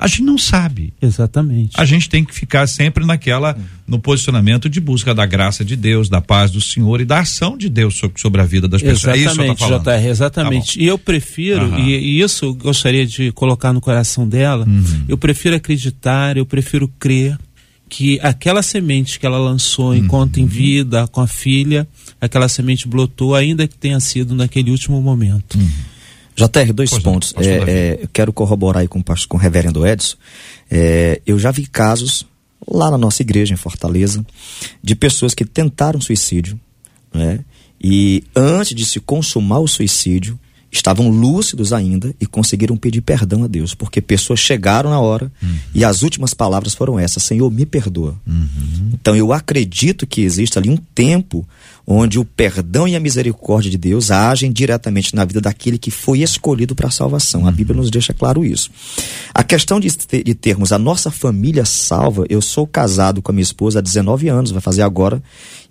a 0.02 0.08
gente 0.08 0.22
não 0.22 0.36
sabe. 0.36 0.92
Exatamente. 1.00 1.80
A 1.80 1.84
gente 1.84 2.08
tem 2.08 2.24
que 2.24 2.34
ficar 2.34 2.66
sempre 2.66 3.06
naquela, 3.06 3.56
no 3.86 4.00
posicionamento 4.00 4.68
de 4.68 4.80
busca 4.80 5.14
da 5.14 5.24
graça 5.24 5.64
de 5.64 5.76
Deus, 5.76 6.08
da 6.08 6.20
paz 6.20 6.50
do 6.50 6.60
Senhor 6.60 7.00
e 7.00 7.04
da 7.04 7.20
ação 7.20 7.56
de 7.56 7.68
Deus 7.68 7.96
sobre, 7.96 8.20
sobre 8.20 8.40
a 8.40 8.44
vida 8.44 8.66
das 8.66 8.82
pessoas. 8.82 9.16
Exatamente, 9.16 9.62
é 9.62 9.66
isso 9.66 9.78
JR, 9.78 10.08
exatamente. 10.08 10.78
Tá 10.78 10.84
e 10.84 10.88
eu 10.88 10.98
prefiro, 10.98 11.66
uhum. 11.66 11.78
e, 11.78 11.94
e, 11.94 12.20
isso 12.20 12.46
eu 12.46 12.54
gostaria 12.54 13.06
de 13.06 13.30
colocar 13.30 13.72
no 13.72 13.80
coração 13.80 14.28
dela, 14.28 14.66
uhum. 14.66 15.04
eu 15.06 15.16
prefiro 15.16 15.54
acreditar, 15.54 16.36
eu 16.36 16.44
prefiro 16.44 16.88
crer 16.98 17.38
que 17.88 18.18
aquela 18.22 18.62
semente 18.62 19.20
que 19.20 19.26
ela 19.26 19.38
lançou 19.38 19.90
uhum. 19.90 19.96
enquanto 19.96 20.40
em 20.40 20.46
vida 20.46 21.06
com 21.08 21.20
a 21.20 21.28
filha, 21.28 21.86
aquela 22.20 22.48
semente 22.48 22.88
brotou, 22.88 23.36
ainda 23.36 23.68
que 23.68 23.78
tenha 23.78 24.00
sido 24.00 24.34
naquele 24.34 24.72
último 24.72 25.00
momento. 25.00 25.56
Uhum. 25.56 25.70
JR, 26.48 26.72
dois 26.72 26.90
pois 26.90 27.02
pontos. 27.02 27.34
É, 27.36 27.44
é, 27.44 27.98
eu 28.02 28.08
quero 28.12 28.32
corroborar 28.32 28.82
aí 28.82 28.88
com, 28.88 29.02
com 29.02 29.36
o 29.36 29.40
reverendo 29.40 29.86
Edson. 29.86 30.16
É, 30.70 31.20
eu 31.26 31.38
já 31.38 31.50
vi 31.50 31.66
casos 31.66 32.26
lá 32.68 32.90
na 32.90 32.98
nossa 32.98 33.22
igreja 33.22 33.52
em 33.52 33.56
Fortaleza 33.56 34.24
de 34.82 34.94
pessoas 34.94 35.34
que 35.34 35.44
tentaram 35.44 36.00
suicídio, 36.00 36.58
né? 37.12 37.40
E 37.82 38.22
antes 38.36 38.74
de 38.74 38.84
se 38.84 39.00
consumar 39.00 39.58
o 39.58 39.66
suicídio, 39.66 40.38
estavam 40.72 41.10
lúcidos 41.10 41.70
ainda 41.70 42.14
e 42.18 42.24
conseguiram 42.24 42.78
pedir 42.78 43.02
perdão 43.02 43.44
a 43.44 43.46
Deus, 43.46 43.74
porque 43.74 44.00
pessoas 44.00 44.40
chegaram 44.40 44.88
na 44.88 44.98
hora 44.98 45.30
uhum. 45.42 45.54
e 45.74 45.84
as 45.84 46.02
últimas 46.02 46.32
palavras 46.32 46.74
foram 46.74 46.98
essas: 46.98 47.22
Senhor, 47.22 47.50
me 47.50 47.66
perdoa. 47.66 48.16
Uhum. 48.26 48.92
Então 48.94 49.14
eu 49.14 49.34
acredito 49.34 50.06
que 50.06 50.22
existe 50.22 50.58
ali 50.58 50.70
um 50.70 50.78
tempo 50.94 51.46
onde 51.86 52.18
o 52.18 52.24
perdão 52.24 52.88
e 52.88 52.96
a 52.96 53.00
misericórdia 53.00 53.70
de 53.70 53.76
Deus 53.76 54.10
agem 54.10 54.50
diretamente 54.50 55.14
na 55.14 55.24
vida 55.24 55.40
daquele 55.40 55.76
que 55.76 55.90
foi 55.90 56.20
escolhido 56.20 56.74
para 56.74 56.88
a 56.88 56.92
salvação. 56.92 57.42
Uhum. 57.42 57.48
A 57.48 57.52
Bíblia 57.52 57.76
nos 57.76 57.90
deixa 57.90 58.14
claro 58.14 58.42
isso. 58.42 58.70
A 59.34 59.44
questão 59.44 59.78
de, 59.78 59.88
de 59.90 60.34
termos 60.34 60.72
a 60.72 60.78
nossa 60.78 61.10
família 61.10 61.66
salva, 61.66 62.24
eu 62.30 62.40
sou 62.40 62.66
casado 62.66 63.20
com 63.20 63.30
a 63.30 63.34
minha 63.34 63.42
esposa 63.42 63.80
há 63.80 63.82
19 63.82 64.28
anos, 64.28 64.52
vai 64.52 64.62
fazer 64.62 64.82
agora, 64.82 65.22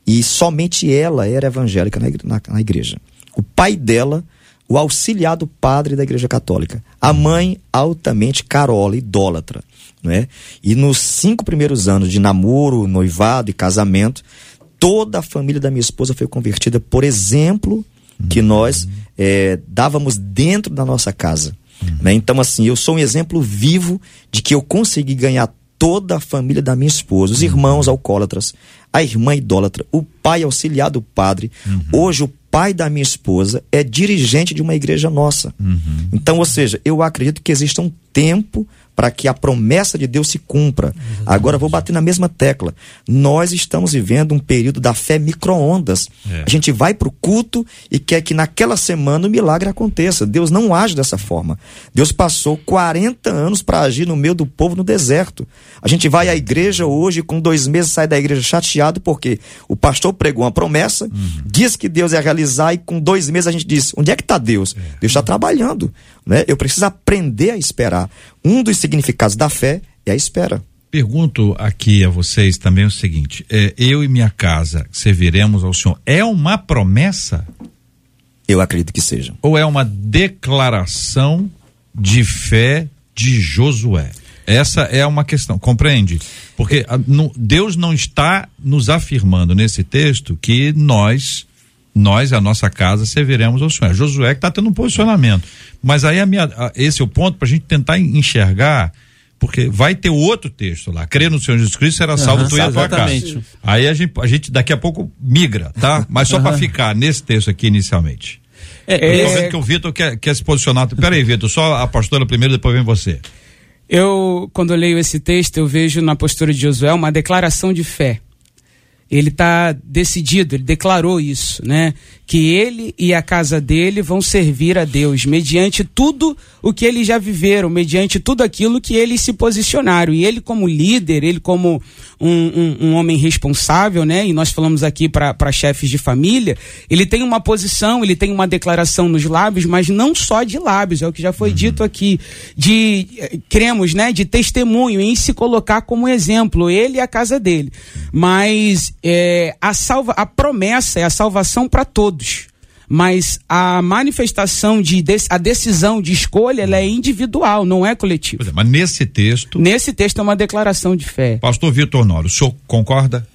e 0.06 0.22
somente 0.22 0.94
ela 0.94 1.28
era 1.28 1.48
evangélica 1.48 2.00
na, 2.00 2.08
na, 2.24 2.42
na 2.48 2.62
igreja. 2.62 2.98
O 3.36 3.42
pai 3.42 3.76
dela 3.76 4.24
o 4.72 4.78
auxiliado 4.78 5.46
padre 5.46 5.98
da 5.98 6.04
Igreja 6.04 6.30
Católica. 6.30 6.82
A 7.02 7.12
mãe, 7.12 7.58
altamente 7.74 8.46
carola, 8.46 8.96
idólatra. 8.96 9.62
Né? 10.02 10.30
E 10.64 10.76
nos 10.76 10.98
cinco 10.98 11.44
primeiros 11.44 11.90
anos 11.90 12.10
de 12.10 12.20
namoro, 12.20 12.88
noivado 12.88 13.52
e 13.52 13.54
casamento, 13.54 14.24
toda 14.80 15.20
a 15.20 15.22
família 15.22 15.60
da 15.60 15.70
minha 15.70 15.82
esposa 15.82 16.14
foi 16.14 16.26
convertida 16.26 16.80
por 16.80 17.04
exemplo 17.04 17.86
que 18.30 18.42
nós 18.42 18.88
é, 19.18 19.60
dávamos 19.68 20.18
dentro 20.18 20.74
da 20.74 20.86
nossa 20.86 21.12
casa. 21.12 21.54
Né? 22.02 22.14
Então, 22.14 22.40
assim, 22.40 22.66
eu 22.66 22.78
sou 22.78 22.96
um 22.96 23.00
exemplo 23.00 23.42
vivo 23.42 24.00
de 24.32 24.42
que 24.42 24.56
eu 24.56 24.62
consegui 24.62 25.16
ganhar 25.16 25.54
toda 25.78 26.16
a 26.16 26.20
família 26.22 26.62
da 26.62 26.78
minha 26.78 26.88
esposa, 26.88 27.34
os 27.34 27.44
irmãos 27.44 27.90
alcoólatras, 27.90 28.54
a 28.94 29.04
irmã 29.04 29.36
idólatra, 29.36 29.86
o 29.92 30.02
pai 30.02 30.44
auxiliado 30.44 31.02
padre. 31.02 31.52
Uhum. 31.66 31.82
Hoje 31.92 32.24
o 32.24 32.32
pai 32.52 32.74
da 32.74 32.90
minha 32.90 33.02
esposa 33.02 33.64
é 33.72 33.82
dirigente 33.82 34.54
de 34.54 34.62
uma 34.62 34.76
igreja 34.76 35.10
nossa. 35.10 35.54
Uhum. 35.58 36.10
Então, 36.12 36.38
ou 36.38 36.46
seja, 36.46 36.80
eu 36.84 37.02
acredito 37.02 37.42
que 37.42 37.52
existe 37.52 37.80
um 37.80 37.92
tempo 38.12 38.68
para 39.02 39.10
que 39.10 39.28
a 39.28 39.34
promessa 39.34 39.98
de 39.98 40.06
Deus 40.06 40.28
se 40.28 40.38
cumpra. 40.38 40.90
Exatamente. 40.90 41.24
Agora 41.26 41.58
vou 41.58 41.68
bater 41.68 41.92
na 41.92 42.02
mesma 42.02 42.30
tecla. 42.30 42.72
Nós 43.10 43.52
estamos 43.52 43.94
vivendo 43.94 44.32
um 44.32 44.38
período 44.38 44.80
da 44.80 44.94
fé 44.94 45.18
micro-ondas. 45.18 46.08
É. 46.30 46.44
A 46.46 46.50
gente 46.52 46.72
vai 46.72 46.94
para 46.94 47.08
o 47.08 47.12
culto 47.12 47.66
e 47.90 47.98
quer 47.98 48.22
que 48.22 48.36
naquela 48.36 48.78
semana 48.78 49.28
o 49.28 49.32
milagre 49.32 49.68
aconteça. 49.68 50.24
Deus 50.24 50.52
não 50.52 50.76
age 50.76 50.96
dessa 50.96 51.18
forma. 51.18 51.58
Deus 51.96 52.12
passou 52.12 52.56
40 52.58 53.32
anos 53.32 53.64
para 53.64 53.80
agir 53.80 54.08
no 54.08 54.16
meio 54.16 54.36
do 54.36 54.46
povo 54.46 54.76
no 54.76 54.84
deserto. 54.84 55.48
A 55.82 55.88
gente 55.88 56.08
vai 56.08 56.30
à 56.30 56.36
igreja 56.36 56.86
hoje, 56.86 57.24
com 57.24 57.40
dois 57.40 57.66
meses 57.66 57.92
sai 57.92 58.08
da 58.08 58.20
igreja 58.20 58.44
chateado, 58.44 59.02
porque 59.02 59.40
o 59.68 59.76
pastor 59.76 60.14
pregou 60.14 60.44
uma 60.44 60.52
promessa, 60.52 61.06
uhum. 61.06 61.42
diz 61.44 61.76
que 61.76 61.90
Deus 61.90 62.12
ia 62.12 62.22
realizar, 62.22 62.76
e 62.76 62.78
com 62.78 63.00
dois 63.00 63.32
meses 63.32 63.48
a 63.48 63.52
gente 63.52 63.66
diz: 63.66 63.94
onde 63.98 64.12
é 64.12 64.16
que 64.16 64.22
está 64.22 64.38
Deus? 64.38 64.76
É. 64.78 65.00
Deus 65.00 65.10
está 65.10 65.24
trabalhando. 65.24 65.92
Né? 66.24 66.44
Eu 66.48 66.56
preciso 66.56 66.86
aprender 66.86 67.50
a 67.50 67.58
esperar. 67.58 68.08
Um 68.44 68.64
dos 68.64 68.78
significados 68.78 69.36
da 69.36 69.50
fé 69.50 69.82
é 70.06 70.12
a 70.12 70.16
espera. 70.16 70.64
Pergunto 70.90 71.56
aqui 71.58 72.04
a 72.04 72.10
vocês 72.10 72.58
também 72.58 72.84
o 72.84 72.92
seguinte: 72.92 73.46
é, 73.50 73.74
eu 73.78 74.04
e 74.04 74.08
minha 74.08 74.30
casa 74.30 74.86
serviremos 74.92 75.64
ao 75.64 75.74
Senhor. 75.74 76.00
É 76.06 76.24
uma 76.24 76.58
promessa? 76.58 77.48
Eu 78.48 78.60
acredito 78.60 78.92
que 78.92 79.02
seja. 79.02 79.34
Ou 79.42 79.58
é 79.58 79.66
uma 79.66 79.86
declaração 79.86 81.50
de 81.96 82.24
fé 82.24 82.88
de 83.16 83.40
Josué? 83.40 84.12
Essa 84.46 84.82
é 84.82 85.06
uma 85.06 85.24
questão, 85.24 85.58
compreende? 85.58 86.20
Porque 86.58 86.86
a, 86.90 86.98
no, 86.98 87.32
Deus 87.38 87.78
não 87.78 87.94
está 87.94 88.50
nos 88.60 88.90
afirmando 88.90 89.56
nesse 89.56 89.84
texto 89.84 90.38
que 90.42 90.74
nós 90.74 91.48
nós, 91.94 92.32
a 92.34 92.40
nossa 92.40 92.70
casa, 92.70 93.06
serviremos 93.06 93.62
ao 93.62 93.70
Senhor. 93.70 93.92
É 93.92 93.94
Josué 93.94 94.34
que 94.34 94.38
está 94.38 94.50
tendo 94.50 94.70
um 94.70 94.74
posicionamento. 94.74 95.44
Mas 95.84 96.04
aí 96.04 96.20
a 96.20 96.26
minha, 96.26 96.46
a, 96.46 96.72
esse 96.76 97.02
é 97.02 97.04
o 97.04 97.08
ponto 97.08 97.38
para 97.38 97.46
a 97.46 97.50
gente 97.50 97.64
tentar 97.64 98.00
enxergar, 98.00 98.92
porque 99.38 99.68
vai 99.70 99.94
ter 99.94 100.10
outro 100.10 100.50
texto 100.50 100.92
lá. 100.92 101.06
Crer 101.06 101.30
no 101.30 101.40
Senhor 101.40 101.58
Jesus 101.58 101.76
Cristo 101.76 101.98
será 101.98 102.18
salvo 102.18 102.44
uhum, 102.44 102.50
tu 102.50 102.58
e 102.58 102.62
a 102.62 102.72
tua 102.72 102.88
casa. 102.88 103.42
Aí 103.62 103.88
a 103.88 103.94
gente, 103.94 104.14
a 104.20 104.28
gente 104.28 104.52
daqui 104.52 104.72
a 104.72 104.78
pouco 104.78 105.12
migra, 105.20 105.72
tá? 105.80 106.06
Mas 106.10 106.30
só 106.30 106.38
uhum. 106.38 106.44
para 106.44 106.58
ficar 106.58 106.96
nesse 106.96 107.24
texto 107.24 107.50
aqui 107.50 107.68
inicialmente. 107.68 108.42
É, 108.88 109.22
Eu 109.22 109.28
tô 109.28 109.34
vendo 109.34 109.50
que 109.50 109.56
o 109.56 109.62
Vitor 109.62 109.94
quer, 109.94 110.18
quer 110.18 110.36
se 110.36 110.44
posicionar. 110.44 110.88
Peraí, 110.88 111.24
Vitor, 111.24 111.50
só 111.50 111.76
a 111.76 111.88
pastora 111.88 112.26
primeiro, 112.26 112.54
depois 112.54 112.74
vem 112.74 112.84
você. 112.84 113.20
Eu, 113.90 114.50
quando 114.54 114.74
eu 114.74 114.78
leio 114.78 114.98
esse 114.98 115.20
texto, 115.20 115.58
eu 115.58 115.68
vejo 115.68 116.02
na 116.02 116.16
postura 116.16 116.54
de 116.54 116.62
Josué 116.62 116.94
uma 116.94 117.12
declaração 117.12 117.74
de 117.74 117.84
fé 117.84 118.22
ele 119.12 119.28
está 119.28 119.74
decidido, 119.74 120.56
ele 120.56 120.64
declarou 120.64 121.20
isso, 121.20 121.62
né? 121.68 121.94
Que 122.26 122.54
ele 122.54 122.96
e 122.98 123.14
a 123.14 123.22
casa 123.22 123.60
dele 123.60 124.02
vão 124.02 124.22
servir 124.22 124.78
a 124.78 124.86
Deus 124.86 125.26
mediante 125.26 125.84
tudo 125.84 126.38
o 126.62 126.72
que 126.74 126.86
eles 126.86 127.06
já 127.06 127.18
viveram, 127.18 127.70
mediante 127.70 128.22
tudo 128.22 128.42
aquilo 128.42 128.80
que 128.80 128.96
eles 128.96 129.20
se 129.20 129.34
posicionaram. 129.34 130.14
E 130.14 130.24
ele, 130.24 130.40
como 130.40 130.66
líder, 130.66 131.26
ele, 131.26 131.42
como 131.42 131.82
um, 132.22 132.30
um, 132.30 132.78
um 132.88 132.94
homem 132.94 133.18
responsável, 133.18 134.06
né? 134.06 134.26
E 134.26 134.32
nós 134.32 134.52
falamos 134.52 134.82
aqui 134.82 135.10
para 135.10 135.52
chefes 135.52 135.90
de 135.90 135.98
família, 135.98 136.56
ele 136.90 137.06
tem 137.06 137.22
uma 137.22 137.42
posição, 137.42 138.06
ele 138.06 138.16
tem 138.16 138.32
uma 138.32 138.48
declaração 138.48 139.10
nos 139.10 139.26
lábios, 139.26 139.66
mas 139.66 139.90
não 139.90 140.16
só 140.16 140.44
de 140.44 140.58
lábios, 140.58 141.02
é 141.02 141.08
o 141.08 141.12
que 141.12 141.22
já 141.22 141.34
foi 141.34 141.50
uhum. 141.50 141.56
dito 141.56 141.84
aqui, 141.84 142.18
de 142.56 143.08
cremos, 143.50 143.94
né? 143.94 144.14
De 144.14 144.24
testemunho, 144.24 145.02
em 145.02 145.18
se 145.18 145.34
colocar 145.34 145.82
como 145.82 146.08
exemplo, 146.08 146.70
ele 146.70 146.96
e 146.96 147.02
a 147.02 147.08
casa 147.08 147.38
dele. 147.38 147.74
Mas 148.14 148.94
é, 149.04 149.56
a, 149.62 149.74
salva, 149.74 150.14
a 150.14 150.26
promessa 150.26 151.00
é 151.00 151.04
a 151.04 151.10
salvação 151.10 151.68
para 151.68 151.86
todos. 151.86 152.48
Mas 152.94 153.40
a 153.48 153.82
manifestação 153.82 154.82
de, 154.82 155.02
a 155.30 155.38
decisão 155.38 156.02
de 156.02 156.12
escolha 156.12 156.64
ela 156.64 156.76
é 156.76 156.86
individual, 156.86 157.64
não 157.64 157.86
é 157.86 157.96
coletiva. 157.96 158.44
É, 158.44 158.52
mas 158.52 158.68
nesse 158.68 159.06
texto. 159.06 159.58
Nesse 159.58 159.94
texto 159.94 160.20
é 160.20 160.22
uma 160.22 160.36
declaração 160.36 160.94
de 160.94 161.06
fé. 161.06 161.38
Pastor 161.38 161.72
Vitor 161.72 162.04
Noro, 162.04 162.28
o 162.28 162.30
senhor 162.30 162.54
concorda? 162.68 163.26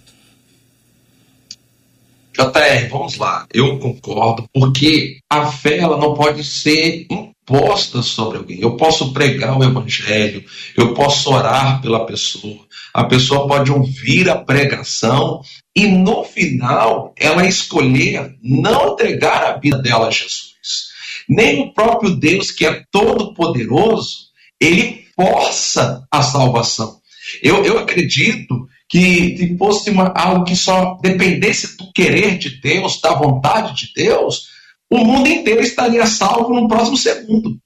JR, 2.36 2.88
vamos 2.90 3.16
lá. 3.16 3.46
Eu 3.50 3.78
concordo, 3.78 4.46
porque 4.52 5.20
a 5.30 5.46
fé 5.46 5.78
ela 5.78 5.96
não 5.96 6.12
pode 6.12 6.44
ser 6.44 7.06
imposta 7.10 8.02
sobre 8.02 8.36
alguém. 8.36 8.60
Eu 8.60 8.76
posso 8.76 9.10
pregar 9.14 9.58
o 9.58 9.64
evangelho, 9.64 10.44
eu 10.76 10.92
posso 10.92 11.32
orar 11.32 11.80
pela 11.80 12.04
pessoa, 12.04 12.65
a 12.96 13.04
pessoa 13.04 13.46
pode 13.46 13.70
ouvir 13.70 14.30
a 14.30 14.36
pregação 14.36 15.42
e 15.76 15.86
no 15.86 16.24
final 16.24 17.12
ela 17.14 17.46
escolher 17.46 18.34
não 18.42 18.94
entregar 18.94 19.44
a 19.44 19.58
vida 19.58 19.76
dela 19.76 20.08
a 20.08 20.10
Jesus. 20.10 20.86
Nem 21.28 21.60
o 21.60 21.74
próprio 21.74 22.16
Deus, 22.16 22.50
que 22.50 22.64
é 22.64 22.82
todo 22.90 23.34
poderoso, 23.34 24.30
ele 24.58 25.04
força 25.14 26.06
a 26.10 26.22
salvação. 26.22 26.98
Eu, 27.42 27.62
eu 27.66 27.78
acredito 27.78 28.66
que 28.88 29.36
se 29.36 29.58
fosse 29.58 29.90
uma, 29.90 30.14
algo 30.16 30.46
que 30.46 30.56
só 30.56 30.96
dependesse 31.02 31.76
do 31.76 31.92
querer 31.92 32.38
de 32.38 32.62
Deus, 32.62 32.98
da 33.02 33.12
vontade 33.12 33.74
de 33.74 33.92
Deus, 33.92 34.48
o 34.90 34.96
mundo 35.04 35.28
inteiro 35.28 35.60
estaria 35.60 36.06
salvo 36.06 36.54
no 36.54 36.66
próximo 36.66 36.96
segundo. 36.96 37.58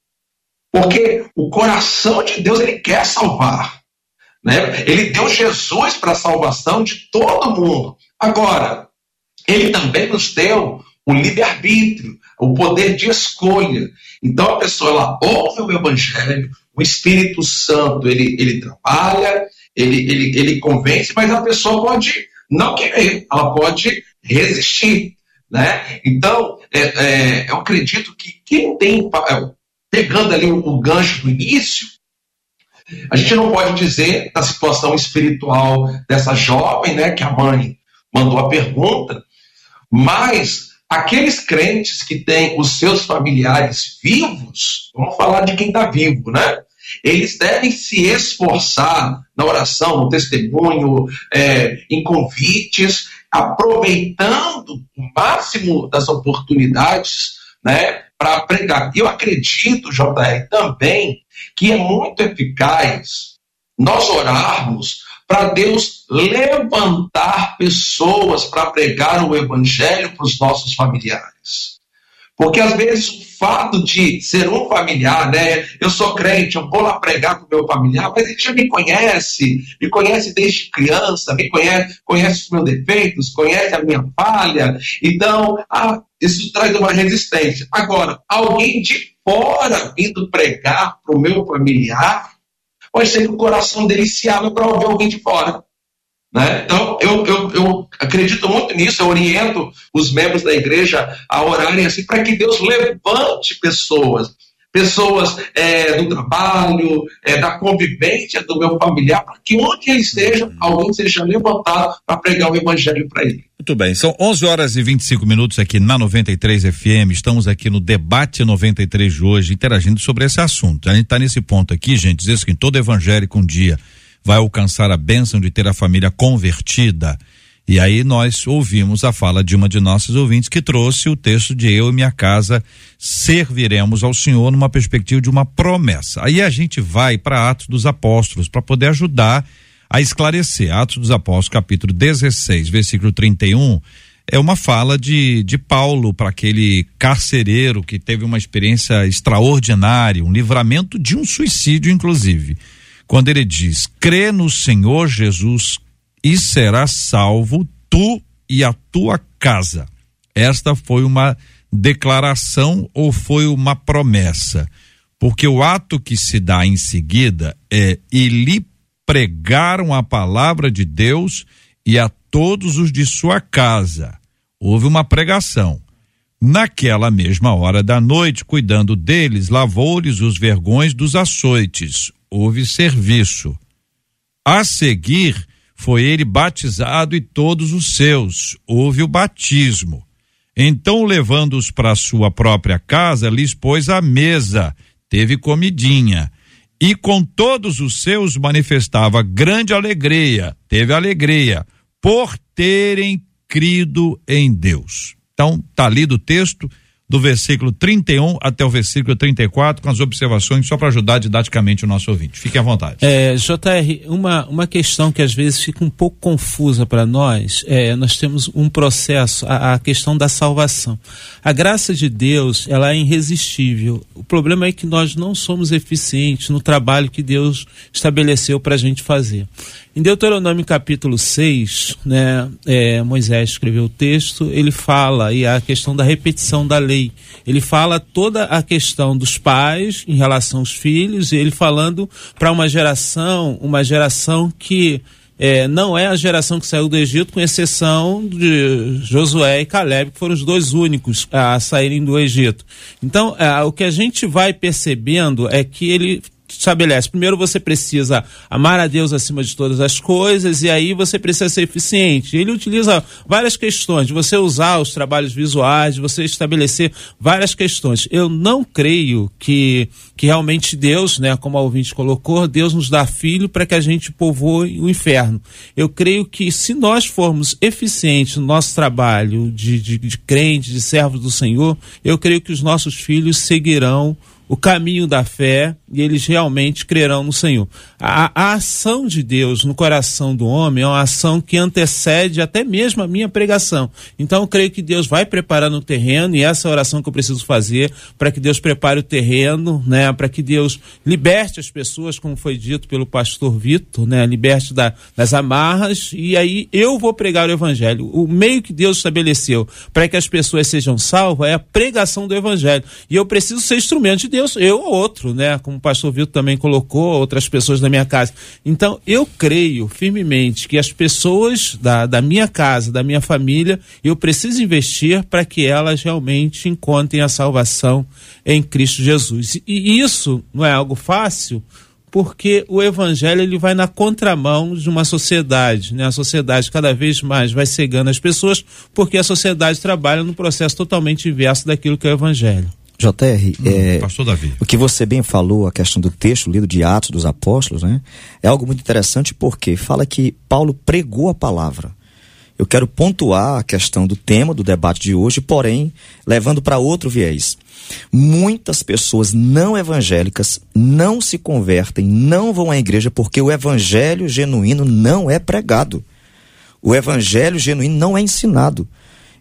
Porque 0.72 1.24
o 1.36 1.50
coração 1.50 2.24
de 2.24 2.40
Deus 2.40 2.58
ele 2.58 2.80
quer 2.80 3.06
salvar. 3.06 3.79
Né? 4.42 4.84
Ele 4.86 5.10
deu 5.10 5.28
Jesus 5.28 5.94
para 5.94 6.12
a 6.12 6.16
salvação 6.16 6.82
de 6.82 7.10
todo 7.10 7.54
mundo. 7.54 7.96
Agora, 8.18 8.88
ele 9.46 9.70
também 9.70 10.08
nos 10.08 10.34
deu 10.34 10.82
o 11.06 11.12
livre-arbítrio, 11.12 12.18
o 12.38 12.54
poder 12.54 12.96
de 12.96 13.10
escolha. 13.10 13.88
Então 14.22 14.54
a 14.54 14.58
pessoa 14.58 14.90
ela 14.90 15.18
ouve 15.22 15.62
o 15.62 15.72
evangelho, 15.72 16.50
o 16.74 16.82
Espírito 16.82 17.42
Santo 17.42 18.08
ele, 18.08 18.36
ele 18.38 18.60
trabalha, 18.60 19.46
ele, 19.74 20.10
ele, 20.10 20.38
ele 20.38 20.60
convence, 20.60 21.12
mas 21.14 21.30
a 21.30 21.42
pessoa 21.42 21.84
pode 21.84 22.26
não 22.50 22.74
querer, 22.74 23.26
ela 23.30 23.54
pode 23.54 24.02
resistir. 24.22 25.16
Né? 25.50 26.00
Então, 26.04 26.58
é, 26.72 26.80
é, 26.80 27.50
eu 27.50 27.56
acredito 27.56 28.14
que 28.16 28.40
quem 28.44 28.78
tem, 28.78 29.10
é, 29.28 29.50
pegando 29.90 30.32
ali 30.32 30.46
o, 30.46 30.58
o 30.58 30.80
gancho 30.80 31.22
do 31.22 31.30
início, 31.30 31.86
a 33.10 33.16
gente 33.16 33.34
não 33.34 33.50
pode 33.50 33.74
dizer 33.74 34.30
da 34.34 34.42
situação 34.42 34.94
espiritual 34.94 35.88
dessa 36.08 36.34
jovem, 36.34 36.94
né, 36.94 37.10
que 37.12 37.22
a 37.22 37.30
mãe 37.30 37.76
mandou 38.12 38.38
a 38.38 38.48
pergunta, 38.48 39.22
mas 39.90 40.70
aqueles 40.88 41.40
crentes 41.40 42.02
que 42.02 42.18
têm 42.18 42.58
os 42.58 42.78
seus 42.78 43.04
familiares 43.04 43.98
vivos, 44.02 44.90
vamos 44.94 45.16
falar 45.16 45.42
de 45.42 45.54
quem 45.54 45.68
está 45.68 45.90
vivo, 45.90 46.30
né? 46.30 46.58
Eles 47.04 47.38
devem 47.38 47.70
se 47.70 48.02
esforçar 48.02 49.20
na 49.36 49.44
oração, 49.44 49.98
no 49.98 50.08
testemunho, 50.08 51.06
é, 51.32 51.78
em 51.88 52.02
convites, 52.02 53.08
aproveitando 53.30 54.82
o 54.96 55.02
máximo 55.16 55.88
das 55.88 56.08
oportunidades, 56.08 57.34
né, 57.64 58.02
para 58.20 58.42
pregar. 58.42 58.92
E 58.94 58.98
eu 58.98 59.08
acredito, 59.08 59.90
JR, 59.90 60.46
também 60.50 61.22
que 61.56 61.72
é 61.72 61.78
muito 61.78 62.20
eficaz 62.20 63.36
nós 63.78 64.10
orarmos 64.10 65.04
para 65.26 65.48
Deus 65.54 66.04
levantar 66.10 67.56
pessoas 67.56 68.44
para 68.44 68.70
pregar 68.72 69.24
o 69.24 69.34
evangelho 69.34 70.14
para 70.14 70.26
os 70.26 70.38
nossos 70.38 70.74
familiares. 70.74 71.79
Porque 72.40 72.58
às 72.58 72.74
vezes 72.74 73.08
o 73.10 73.36
fato 73.38 73.84
de 73.84 74.18
ser 74.22 74.48
um 74.48 74.66
familiar, 74.66 75.30
né? 75.30 75.68
Eu 75.78 75.90
sou 75.90 76.14
crente, 76.14 76.56
eu 76.56 76.70
vou 76.70 76.80
lá 76.80 76.98
pregar 76.98 77.38
com 77.38 77.54
meu 77.54 77.66
familiar, 77.66 78.10
mas 78.16 78.26
ele 78.26 78.38
já 78.38 78.50
me 78.50 78.66
conhece, 78.66 79.62
me 79.78 79.90
conhece 79.90 80.32
desde 80.32 80.70
criança, 80.70 81.34
me 81.34 81.50
conhece, 81.50 82.00
conhece 82.02 82.44
os 82.44 82.48
meus 82.48 82.64
defeitos, 82.64 83.28
conhece 83.28 83.74
a 83.74 83.84
minha 83.84 84.02
falha. 84.18 84.78
Então, 85.02 85.62
ah, 85.68 86.00
isso 86.18 86.50
traz 86.50 86.74
uma 86.74 86.92
resistência. 86.92 87.68
Agora, 87.70 88.18
alguém 88.26 88.80
de 88.80 89.10
fora 89.22 89.92
vindo 89.94 90.30
pregar 90.30 90.96
para 91.04 91.14
o 91.14 91.20
meu 91.20 91.44
familiar, 91.44 92.30
pode 92.90 93.10
ser 93.10 93.26
que 93.26 93.34
o 93.34 93.36
coração 93.36 93.86
dele 93.86 94.06
se 94.06 94.30
abra 94.30 94.50
para 94.50 94.66
ouvir 94.66 94.86
alguém 94.86 95.10
de 95.10 95.18
fora. 95.18 95.62
Né? 96.32 96.62
Então, 96.64 96.96
eu, 97.00 97.26
eu, 97.26 97.50
eu 97.50 97.88
acredito 97.98 98.48
muito 98.48 98.74
nisso, 98.76 99.02
eu 99.02 99.08
oriento 99.08 99.72
os 99.92 100.12
membros 100.12 100.42
da 100.42 100.54
igreja 100.54 101.16
a 101.28 101.42
orarem 101.42 101.86
assim 101.86 102.04
para 102.04 102.22
que 102.22 102.36
Deus 102.36 102.60
levante 102.60 103.58
pessoas, 103.60 104.30
pessoas 104.72 105.36
é, 105.56 106.00
do 106.00 106.08
trabalho, 106.08 107.02
é, 107.24 107.38
da 107.38 107.58
convivência 107.58 108.44
do 108.44 108.60
meu 108.60 108.78
familiar, 108.78 109.24
para 109.24 109.34
que 109.44 109.56
onde 109.56 109.90
ele 109.90 110.00
esteja, 110.00 110.48
alguém 110.60 110.92
seja 110.92 111.24
levantado 111.24 111.96
para 112.06 112.16
pregar 112.18 112.52
o 112.52 112.56
evangelho 112.56 113.08
para 113.08 113.24
ele. 113.24 113.44
Muito 113.58 113.74
bem, 113.74 113.92
são 113.96 114.14
11 114.18 114.46
horas 114.46 114.76
e 114.76 114.82
25 114.84 115.26
minutos 115.26 115.58
aqui 115.58 115.80
na 115.80 115.98
93 115.98 116.62
FM. 116.62 117.10
Estamos 117.10 117.48
aqui 117.48 117.68
no 117.68 117.80
debate 117.80 118.44
93 118.44 119.12
de 119.12 119.24
hoje, 119.24 119.52
interagindo 119.52 119.98
sobre 119.98 120.24
esse 120.24 120.40
assunto. 120.40 120.88
A 120.88 120.94
gente 120.94 121.04
está 121.04 121.18
nesse 121.18 121.40
ponto 121.40 121.74
aqui, 121.74 121.96
gente, 121.96 122.20
dizer 122.20 122.38
que 122.44 122.54
todo 122.54 122.78
evangélico 122.78 123.36
um 123.36 123.44
dia 123.44 123.76
vai 124.24 124.36
alcançar 124.36 124.90
a 124.90 124.96
bênção 124.96 125.40
de 125.40 125.50
ter 125.50 125.66
a 125.66 125.74
família 125.74 126.10
convertida. 126.10 127.18
E 127.66 127.78
aí 127.78 128.02
nós 128.02 128.46
ouvimos 128.46 129.04
a 129.04 129.12
fala 129.12 129.44
de 129.44 129.54
uma 129.54 129.68
de 129.68 129.78
nossas 129.78 130.16
ouvintes 130.16 130.48
que 130.48 130.60
trouxe 130.60 131.08
o 131.08 131.14
texto 131.14 131.54
de 131.54 131.72
eu 131.72 131.88
e 131.88 131.92
minha 131.92 132.10
casa 132.10 132.64
serviremos 132.98 134.02
ao 134.02 134.12
Senhor 134.12 134.50
numa 134.50 134.68
perspectiva 134.68 135.20
de 135.20 135.30
uma 135.30 135.44
promessa. 135.44 136.20
Aí 136.24 136.42
a 136.42 136.50
gente 136.50 136.80
vai 136.80 137.16
para 137.16 137.48
Atos 137.48 137.68
dos 137.68 137.86
Apóstolos 137.86 138.48
para 138.48 138.60
poder 138.60 138.88
ajudar 138.88 139.46
a 139.88 140.00
esclarecer. 140.00 140.74
Atos 140.74 140.96
dos 140.96 141.10
Apóstolos, 141.12 141.48
capítulo 141.48 141.92
16, 141.92 142.68
versículo 142.68 143.12
31, 143.12 143.80
é 144.26 144.38
uma 144.38 144.56
fala 144.56 144.98
de, 144.98 145.44
de 145.44 145.56
Paulo 145.56 146.12
para 146.12 146.28
aquele 146.28 146.84
carcereiro 146.98 147.84
que 147.84 148.00
teve 148.00 148.24
uma 148.24 148.38
experiência 148.38 149.06
extraordinária, 149.06 150.24
um 150.24 150.32
livramento 150.32 150.98
de 150.98 151.16
um 151.16 151.24
suicídio, 151.24 151.92
inclusive 151.92 152.56
quando 153.10 153.26
ele 153.28 153.44
diz: 153.44 153.88
crê 153.98 154.30
no 154.30 154.48
Senhor 154.48 155.08
Jesus 155.08 155.80
e 156.22 156.38
serás 156.38 156.92
salvo, 156.92 157.68
tu 157.88 158.22
e 158.48 158.62
a 158.62 158.72
tua 158.72 159.20
casa. 159.36 159.88
Esta 160.32 160.76
foi 160.76 161.02
uma 161.02 161.36
declaração 161.72 162.88
ou 162.94 163.10
foi 163.10 163.48
uma 163.48 163.74
promessa? 163.74 164.68
Porque 165.18 165.48
o 165.48 165.60
ato 165.60 165.98
que 165.98 166.16
se 166.16 166.38
dá 166.38 166.64
em 166.64 166.76
seguida 166.76 167.56
é 167.68 167.98
e 168.12 168.28
lhe 168.28 168.64
pregaram 169.04 169.92
a 169.92 170.04
palavra 170.04 170.70
de 170.70 170.84
Deus 170.84 171.44
e 171.84 171.98
a 171.98 172.08
todos 172.30 172.76
os 172.76 172.92
de 172.92 173.04
sua 173.04 173.40
casa. 173.40 174.16
Houve 174.60 174.86
uma 174.86 175.02
pregação. 175.02 175.82
Naquela 176.40 177.10
mesma 177.10 177.56
hora 177.56 177.82
da 177.82 178.00
noite, 178.00 178.44
cuidando 178.44 178.94
deles, 178.94 179.48
lavou-lhes 179.48 180.20
os 180.20 180.38
vergões 180.38 180.94
dos 180.94 181.16
açoites 181.16 182.12
houve 182.30 182.64
serviço. 182.64 183.58
A 184.44 184.64
seguir, 184.64 185.46
foi 185.74 186.02
ele 186.04 186.24
batizado 186.24 187.16
e 187.16 187.20
todos 187.20 187.72
os 187.72 187.96
seus, 187.96 188.56
houve 188.66 189.02
o 189.02 189.08
batismo. 189.08 190.06
Então, 190.56 191.04
levando-os 191.04 191.70
para 191.70 191.94
sua 191.94 192.30
própria 192.30 192.78
casa, 192.78 193.30
lhes 193.30 193.54
pôs 193.54 193.88
a 193.88 194.00
mesa, 194.00 194.74
teve 195.08 195.36
comidinha. 195.36 196.30
E 196.80 196.94
com 196.94 197.24
todos 197.24 197.80
os 197.80 198.02
seus 198.02 198.36
manifestava 198.36 199.22
grande 199.22 199.72
alegria, 199.72 200.56
teve 200.68 200.92
alegria, 200.92 201.66
por 202.00 202.38
terem 202.54 203.22
crido 203.48 204.20
em 204.26 204.52
Deus. 204.52 205.14
Então, 205.32 205.62
tá 205.74 205.88
lido 205.88 206.16
o 206.16 206.18
texto, 206.18 206.70
do 207.10 207.18
versículo 207.18 207.72
31 207.72 208.38
até 208.40 208.64
o 208.64 208.70
versículo 208.70 209.16
34, 209.16 209.82
com 209.82 209.90
as 209.90 209.98
observações, 209.98 210.64
só 210.68 210.76
para 210.76 210.86
ajudar 210.86 211.18
didaticamente 211.18 211.84
o 211.84 211.88
nosso 211.88 212.08
ouvinte. 212.08 212.38
Fique 212.38 212.56
à 212.56 212.62
vontade. 212.62 212.98
É, 213.00 213.34
JR, 213.34 214.06
uma, 214.06 214.46
uma 214.46 214.64
questão 214.64 215.10
que 215.10 215.20
às 215.20 215.34
vezes 215.34 215.60
fica 215.60 215.84
um 215.84 215.90
pouco 215.90 216.16
confusa 216.20 216.86
para 216.86 217.04
nós, 217.04 217.64
é, 217.66 217.96
nós 217.96 218.16
temos 218.16 218.48
um 218.54 218.68
processo, 218.68 219.44
a, 219.46 219.74
a, 219.74 219.78
questão 219.80 220.16
da 220.16 220.28
salvação. 220.28 220.96
A 221.42 221.50
graça 221.52 221.92
de 221.92 222.08
Deus, 222.08 222.68
ela 222.68 222.92
é 222.92 222.98
irresistível. 222.98 224.06
O 224.14 224.22
problema 224.22 224.66
é 224.66 224.72
que 224.72 224.86
nós 224.86 225.16
não 225.16 225.34
somos 225.34 225.72
eficientes 225.72 226.48
no 226.50 226.60
trabalho 226.60 227.10
que 227.10 227.24
Deus 227.24 227.66
estabeleceu 227.92 228.60
para 228.60 228.76
a 228.76 228.78
gente 228.78 229.02
fazer. 229.02 229.48
Em 229.94 230.02
Deuteronômio 230.02 230.64
capítulo 230.64 231.18
6, 231.18 231.96
né, 232.06 232.48
é, 232.64 233.02
Moisés 233.02 233.50
escreveu 233.50 233.84
o 233.84 233.88
texto, 233.88 234.48
ele 234.52 234.70
fala, 234.70 235.32
e 235.32 235.44
a 235.44 235.60
questão 235.60 235.96
da 235.96 236.04
repetição 236.04 236.64
da 236.64 236.78
lei, 236.78 236.99
ele 237.46 237.60
fala 237.60 238.00
toda 238.00 238.44
a 238.44 238.62
questão 238.62 239.16
dos 239.16 239.38
pais 239.38 240.04
em 240.08 240.16
relação 240.16 240.60
aos 240.60 240.72
filhos, 240.72 241.32
e 241.32 241.36
ele 241.36 241.50
falando 241.50 242.08
para 242.38 242.50
uma 242.50 242.68
geração, 242.68 243.58
uma 243.60 243.84
geração 243.84 244.52
que 244.58 245.00
é, 245.42 245.66
não 245.66 245.96
é 245.96 246.06
a 246.06 246.16
geração 246.16 246.60
que 246.60 246.66
saiu 246.66 246.86
do 246.86 246.98
Egito, 246.98 247.32
com 247.32 247.40
exceção 247.40 248.26
de 248.26 248.98
Josué 249.02 249.62
e 249.62 249.64
Caleb, 249.64 250.10
que 250.10 250.18
foram 250.18 250.34
os 250.34 250.44
dois 250.44 250.74
únicos 250.74 251.26
a 251.32 251.58
saírem 251.58 252.04
do 252.04 252.18
Egito. 252.18 252.62
Então, 253.02 253.34
é, 253.38 253.62
o 253.62 253.72
que 253.72 253.84
a 253.84 253.90
gente 253.90 254.26
vai 254.26 254.52
percebendo 254.52 255.48
é 255.48 255.64
que 255.64 255.88
ele 255.88 256.22
estabelece. 256.60 257.08
Primeiro 257.08 257.36
você 257.36 257.58
precisa 257.58 258.22
amar 258.48 258.78
a 258.78 258.86
Deus 258.86 259.12
acima 259.12 259.42
de 259.42 259.56
todas 259.56 259.80
as 259.80 259.98
coisas 259.98 260.62
e 260.62 260.70
aí 260.70 260.92
você 260.92 261.18
precisa 261.18 261.48
ser 261.48 261.62
eficiente. 261.62 262.36
Ele 262.36 262.52
utiliza 262.52 263.02
várias 263.26 263.56
questões, 263.56 264.06
de 264.06 264.12
você 264.12 264.36
usar 264.36 264.78
os 264.78 264.92
trabalhos 264.92 265.32
visuais, 265.32 265.94
de 265.94 266.00
você 266.00 266.22
estabelecer 266.22 266.92
várias 267.18 267.54
questões. 267.54 268.06
Eu 268.10 268.28
não 268.28 268.62
creio 268.62 269.30
que, 269.38 269.88
que 270.16 270.26
realmente 270.26 270.76
Deus, 270.76 271.18
né, 271.18 271.36
como 271.36 271.56
a 271.56 271.62
ouvinte 271.62 271.94
colocou, 271.94 272.46
Deus 272.46 272.74
nos 272.74 272.90
dá 272.90 273.06
filho 273.06 273.48
para 273.48 273.64
que 273.64 273.74
a 273.74 273.80
gente 273.80 274.12
povoe 274.12 274.78
o 274.80 274.88
inferno. 274.88 275.40
Eu 275.74 275.88
creio 275.88 276.26
que 276.26 276.52
se 276.52 276.74
nós 276.74 277.06
formos 277.06 277.56
eficientes 277.60 278.36
no 278.36 278.44
nosso 278.44 278.74
trabalho 278.74 279.50
de, 279.50 279.80
de, 279.80 279.98
de 279.98 280.18
crente, 280.18 280.70
de 280.70 280.80
servos 280.80 281.20
do 281.20 281.30
Senhor, 281.30 281.76
eu 282.04 282.18
creio 282.18 282.40
que 282.40 282.52
os 282.52 282.62
nossos 282.62 282.94
filhos 282.94 283.38
seguirão 283.38 284.16
o 284.50 284.56
caminho 284.56 285.06
da 285.06 285.22
fé 285.22 285.76
e 285.90 286.02
eles 286.02 286.26
realmente 286.26 286.84
crerão 286.84 287.22
no 287.22 287.32
Senhor. 287.32 287.68
A, 287.98 288.32
a, 288.34 288.52
ação 288.54 289.06
de 289.06 289.22
Deus 289.22 289.64
no 289.64 289.74
coração 289.74 290.34
do 290.34 290.46
homem 290.46 290.84
é 290.84 290.86
uma 290.86 291.00
ação 291.00 291.40
que 291.40 291.56
antecede 291.56 292.40
até 292.40 292.64
mesmo 292.64 293.02
a 293.02 293.06
minha 293.08 293.28
pregação. 293.28 293.90
Então 294.18 294.42
eu 294.42 294.48
creio 294.48 294.70
que 294.70 294.82
Deus 294.82 295.06
vai 295.06 295.24
preparando 295.24 295.76
o 295.76 295.80
terreno 295.80 296.36
e 296.36 296.42
essa 296.42 296.68
é 296.68 296.70
oração 296.70 297.02
que 297.02 297.08
eu 297.08 297.12
preciso 297.12 297.44
fazer 297.44 297.92
para 298.18 298.30
que 298.30 298.40
Deus 298.40 298.58
prepare 298.58 299.00
o 299.00 299.02
terreno, 299.02 299.82
né, 299.86 300.12
para 300.12 300.28
que 300.28 300.42
Deus 300.42 300.80
liberte 301.06 301.60
as 301.60 301.70
pessoas, 301.70 302.18
como 302.18 302.36
foi 302.36 302.56
dito 302.56 302.88
pelo 302.88 303.06
pastor 303.06 303.56
Vitor, 303.56 304.06
né, 304.06 304.26
liberte 304.26 304.74
da, 304.74 304.92
das 305.16 305.32
amarras 305.32 306.10
e 306.12 306.36
aí 306.36 306.68
eu 306.72 306.98
vou 306.98 307.14
pregar 307.14 307.48
o 307.48 307.52
evangelho. 307.52 308.10
O 308.12 308.26
meio 308.26 308.60
que 308.62 308.72
Deus 308.72 308.96
estabeleceu 308.96 309.66
para 309.92 310.08
que 310.08 310.16
as 310.16 310.26
pessoas 310.26 310.66
sejam 310.66 310.98
salvas 310.98 311.50
é 311.50 311.54
a 311.54 311.58
pregação 311.58 312.26
do 312.26 312.34
evangelho. 312.34 312.84
E 313.08 313.16
eu 313.16 313.24
preciso 313.24 313.60
ser 313.60 313.76
instrumento 313.76 314.20
de 314.20 314.28
Deus 314.28 314.40
Deus, 314.40 314.56
eu 314.56 314.80
ou 314.80 314.94
outro, 314.94 315.34
né? 315.34 315.58
Como 315.58 315.78
o 315.80 315.82
pastor 315.82 316.12
Vitor 316.12 316.32
também 316.32 316.58
colocou, 316.58 317.18
outras 317.18 317.48
pessoas 317.48 317.80
da 317.80 317.88
minha 317.88 318.04
casa. 318.04 318.34
Então, 318.64 319.00
eu 319.06 319.26
creio 319.26 319.88
firmemente 319.88 320.68
que 320.68 320.76
as 320.76 320.92
pessoas 320.92 321.76
da, 321.80 322.04
da 322.04 322.20
minha 322.20 322.46
casa, 322.46 322.92
da 322.92 323.02
minha 323.02 323.20
família, 323.20 323.80
eu 324.04 324.14
preciso 324.14 324.62
investir 324.62 325.24
para 325.24 325.44
que 325.44 325.66
elas 325.66 326.02
realmente 326.02 326.68
encontrem 326.68 327.22
a 327.22 327.28
salvação 327.28 328.06
em 328.44 328.62
Cristo 328.62 329.02
Jesus. 329.02 329.56
E 329.66 330.00
isso 330.00 330.44
não 330.52 330.66
é 330.66 330.72
algo 330.72 330.94
fácil, 330.94 331.62
porque 332.10 332.64
o 332.68 332.82
evangelho 332.82 333.40
ele 333.40 333.56
vai 333.56 333.72
na 333.72 333.88
contramão 333.88 334.74
de 334.74 334.88
uma 334.88 335.04
sociedade, 335.04 335.94
né? 335.94 336.06
A 336.06 336.12
sociedade 336.12 336.70
cada 336.70 336.92
vez 336.92 337.22
mais 337.22 337.52
vai 337.52 337.64
cegando 337.64 338.10
as 338.10 338.18
pessoas, 338.18 338.62
porque 338.92 339.16
a 339.16 339.22
sociedade 339.22 339.80
trabalha 339.80 340.22
num 340.22 340.34
processo 340.34 340.76
totalmente 340.76 341.28
inverso 341.28 341.66
daquilo 341.66 341.96
que 341.96 342.06
é 342.06 342.10
o 342.10 342.14
evangelho. 342.14 342.68
JR, 343.00 343.12
hum, 343.58 343.62
é, 343.64 343.98
Pastor 343.98 344.26
Davi. 344.26 344.52
o 344.60 344.66
que 344.66 344.76
você 344.76 345.06
bem 345.06 345.22
falou, 345.22 345.66
a 345.66 345.72
questão 345.72 346.02
do 346.02 346.10
texto 346.10 346.50
lido 346.50 346.66
de 346.66 346.84
Atos 346.84 347.08
dos 347.08 347.24
Apóstolos, 347.24 347.82
né? 347.82 348.02
É 348.42 348.48
algo 348.48 348.66
muito 348.66 348.80
interessante 348.80 349.32
porque 349.32 349.74
fala 349.74 350.04
que 350.04 350.34
Paulo 350.46 350.74
pregou 350.74 351.30
a 351.30 351.34
palavra. 351.34 351.98
Eu 352.58 352.66
quero 352.66 352.86
pontuar 352.86 353.58
a 353.58 353.62
questão 353.62 354.06
do 354.06 354.14
tema 354.14 354.52
do 354.52 354.62
debate 354.62 355.00
de 355.00 355.14
hoje, 355.14 355.40
porém, 355.40 355.90
levando 356.26 356.60
para 356.60 356.76
outro 356.76 357.08
viés. 357.08 357.56
Muitas 358.12 358.82
pessoas 358.82 359.32
não 359.32 359.78
evangélicas 359.78 360.60
não 360.74 361.22
se 361.22 361.38
convertem, 361.38 362.04
não 362.04 362.52
vão 362.52 362.70
à 362.70 362.76
igreja 362.76 363.10
porque 363.10 363.40
o 363.40 363.50
evangelho 363.50 364.28
genuíno 364.28 364.84
não 364.84 365.30
é 365.30 365.38
pregado. 365.38 366.04
O 366.82 366.94
evangelho 366.94 367.58
genuíno 367.58 367.96
não 367.96 368.16
é 368.16 368.20
ensinado. 368.20 368.86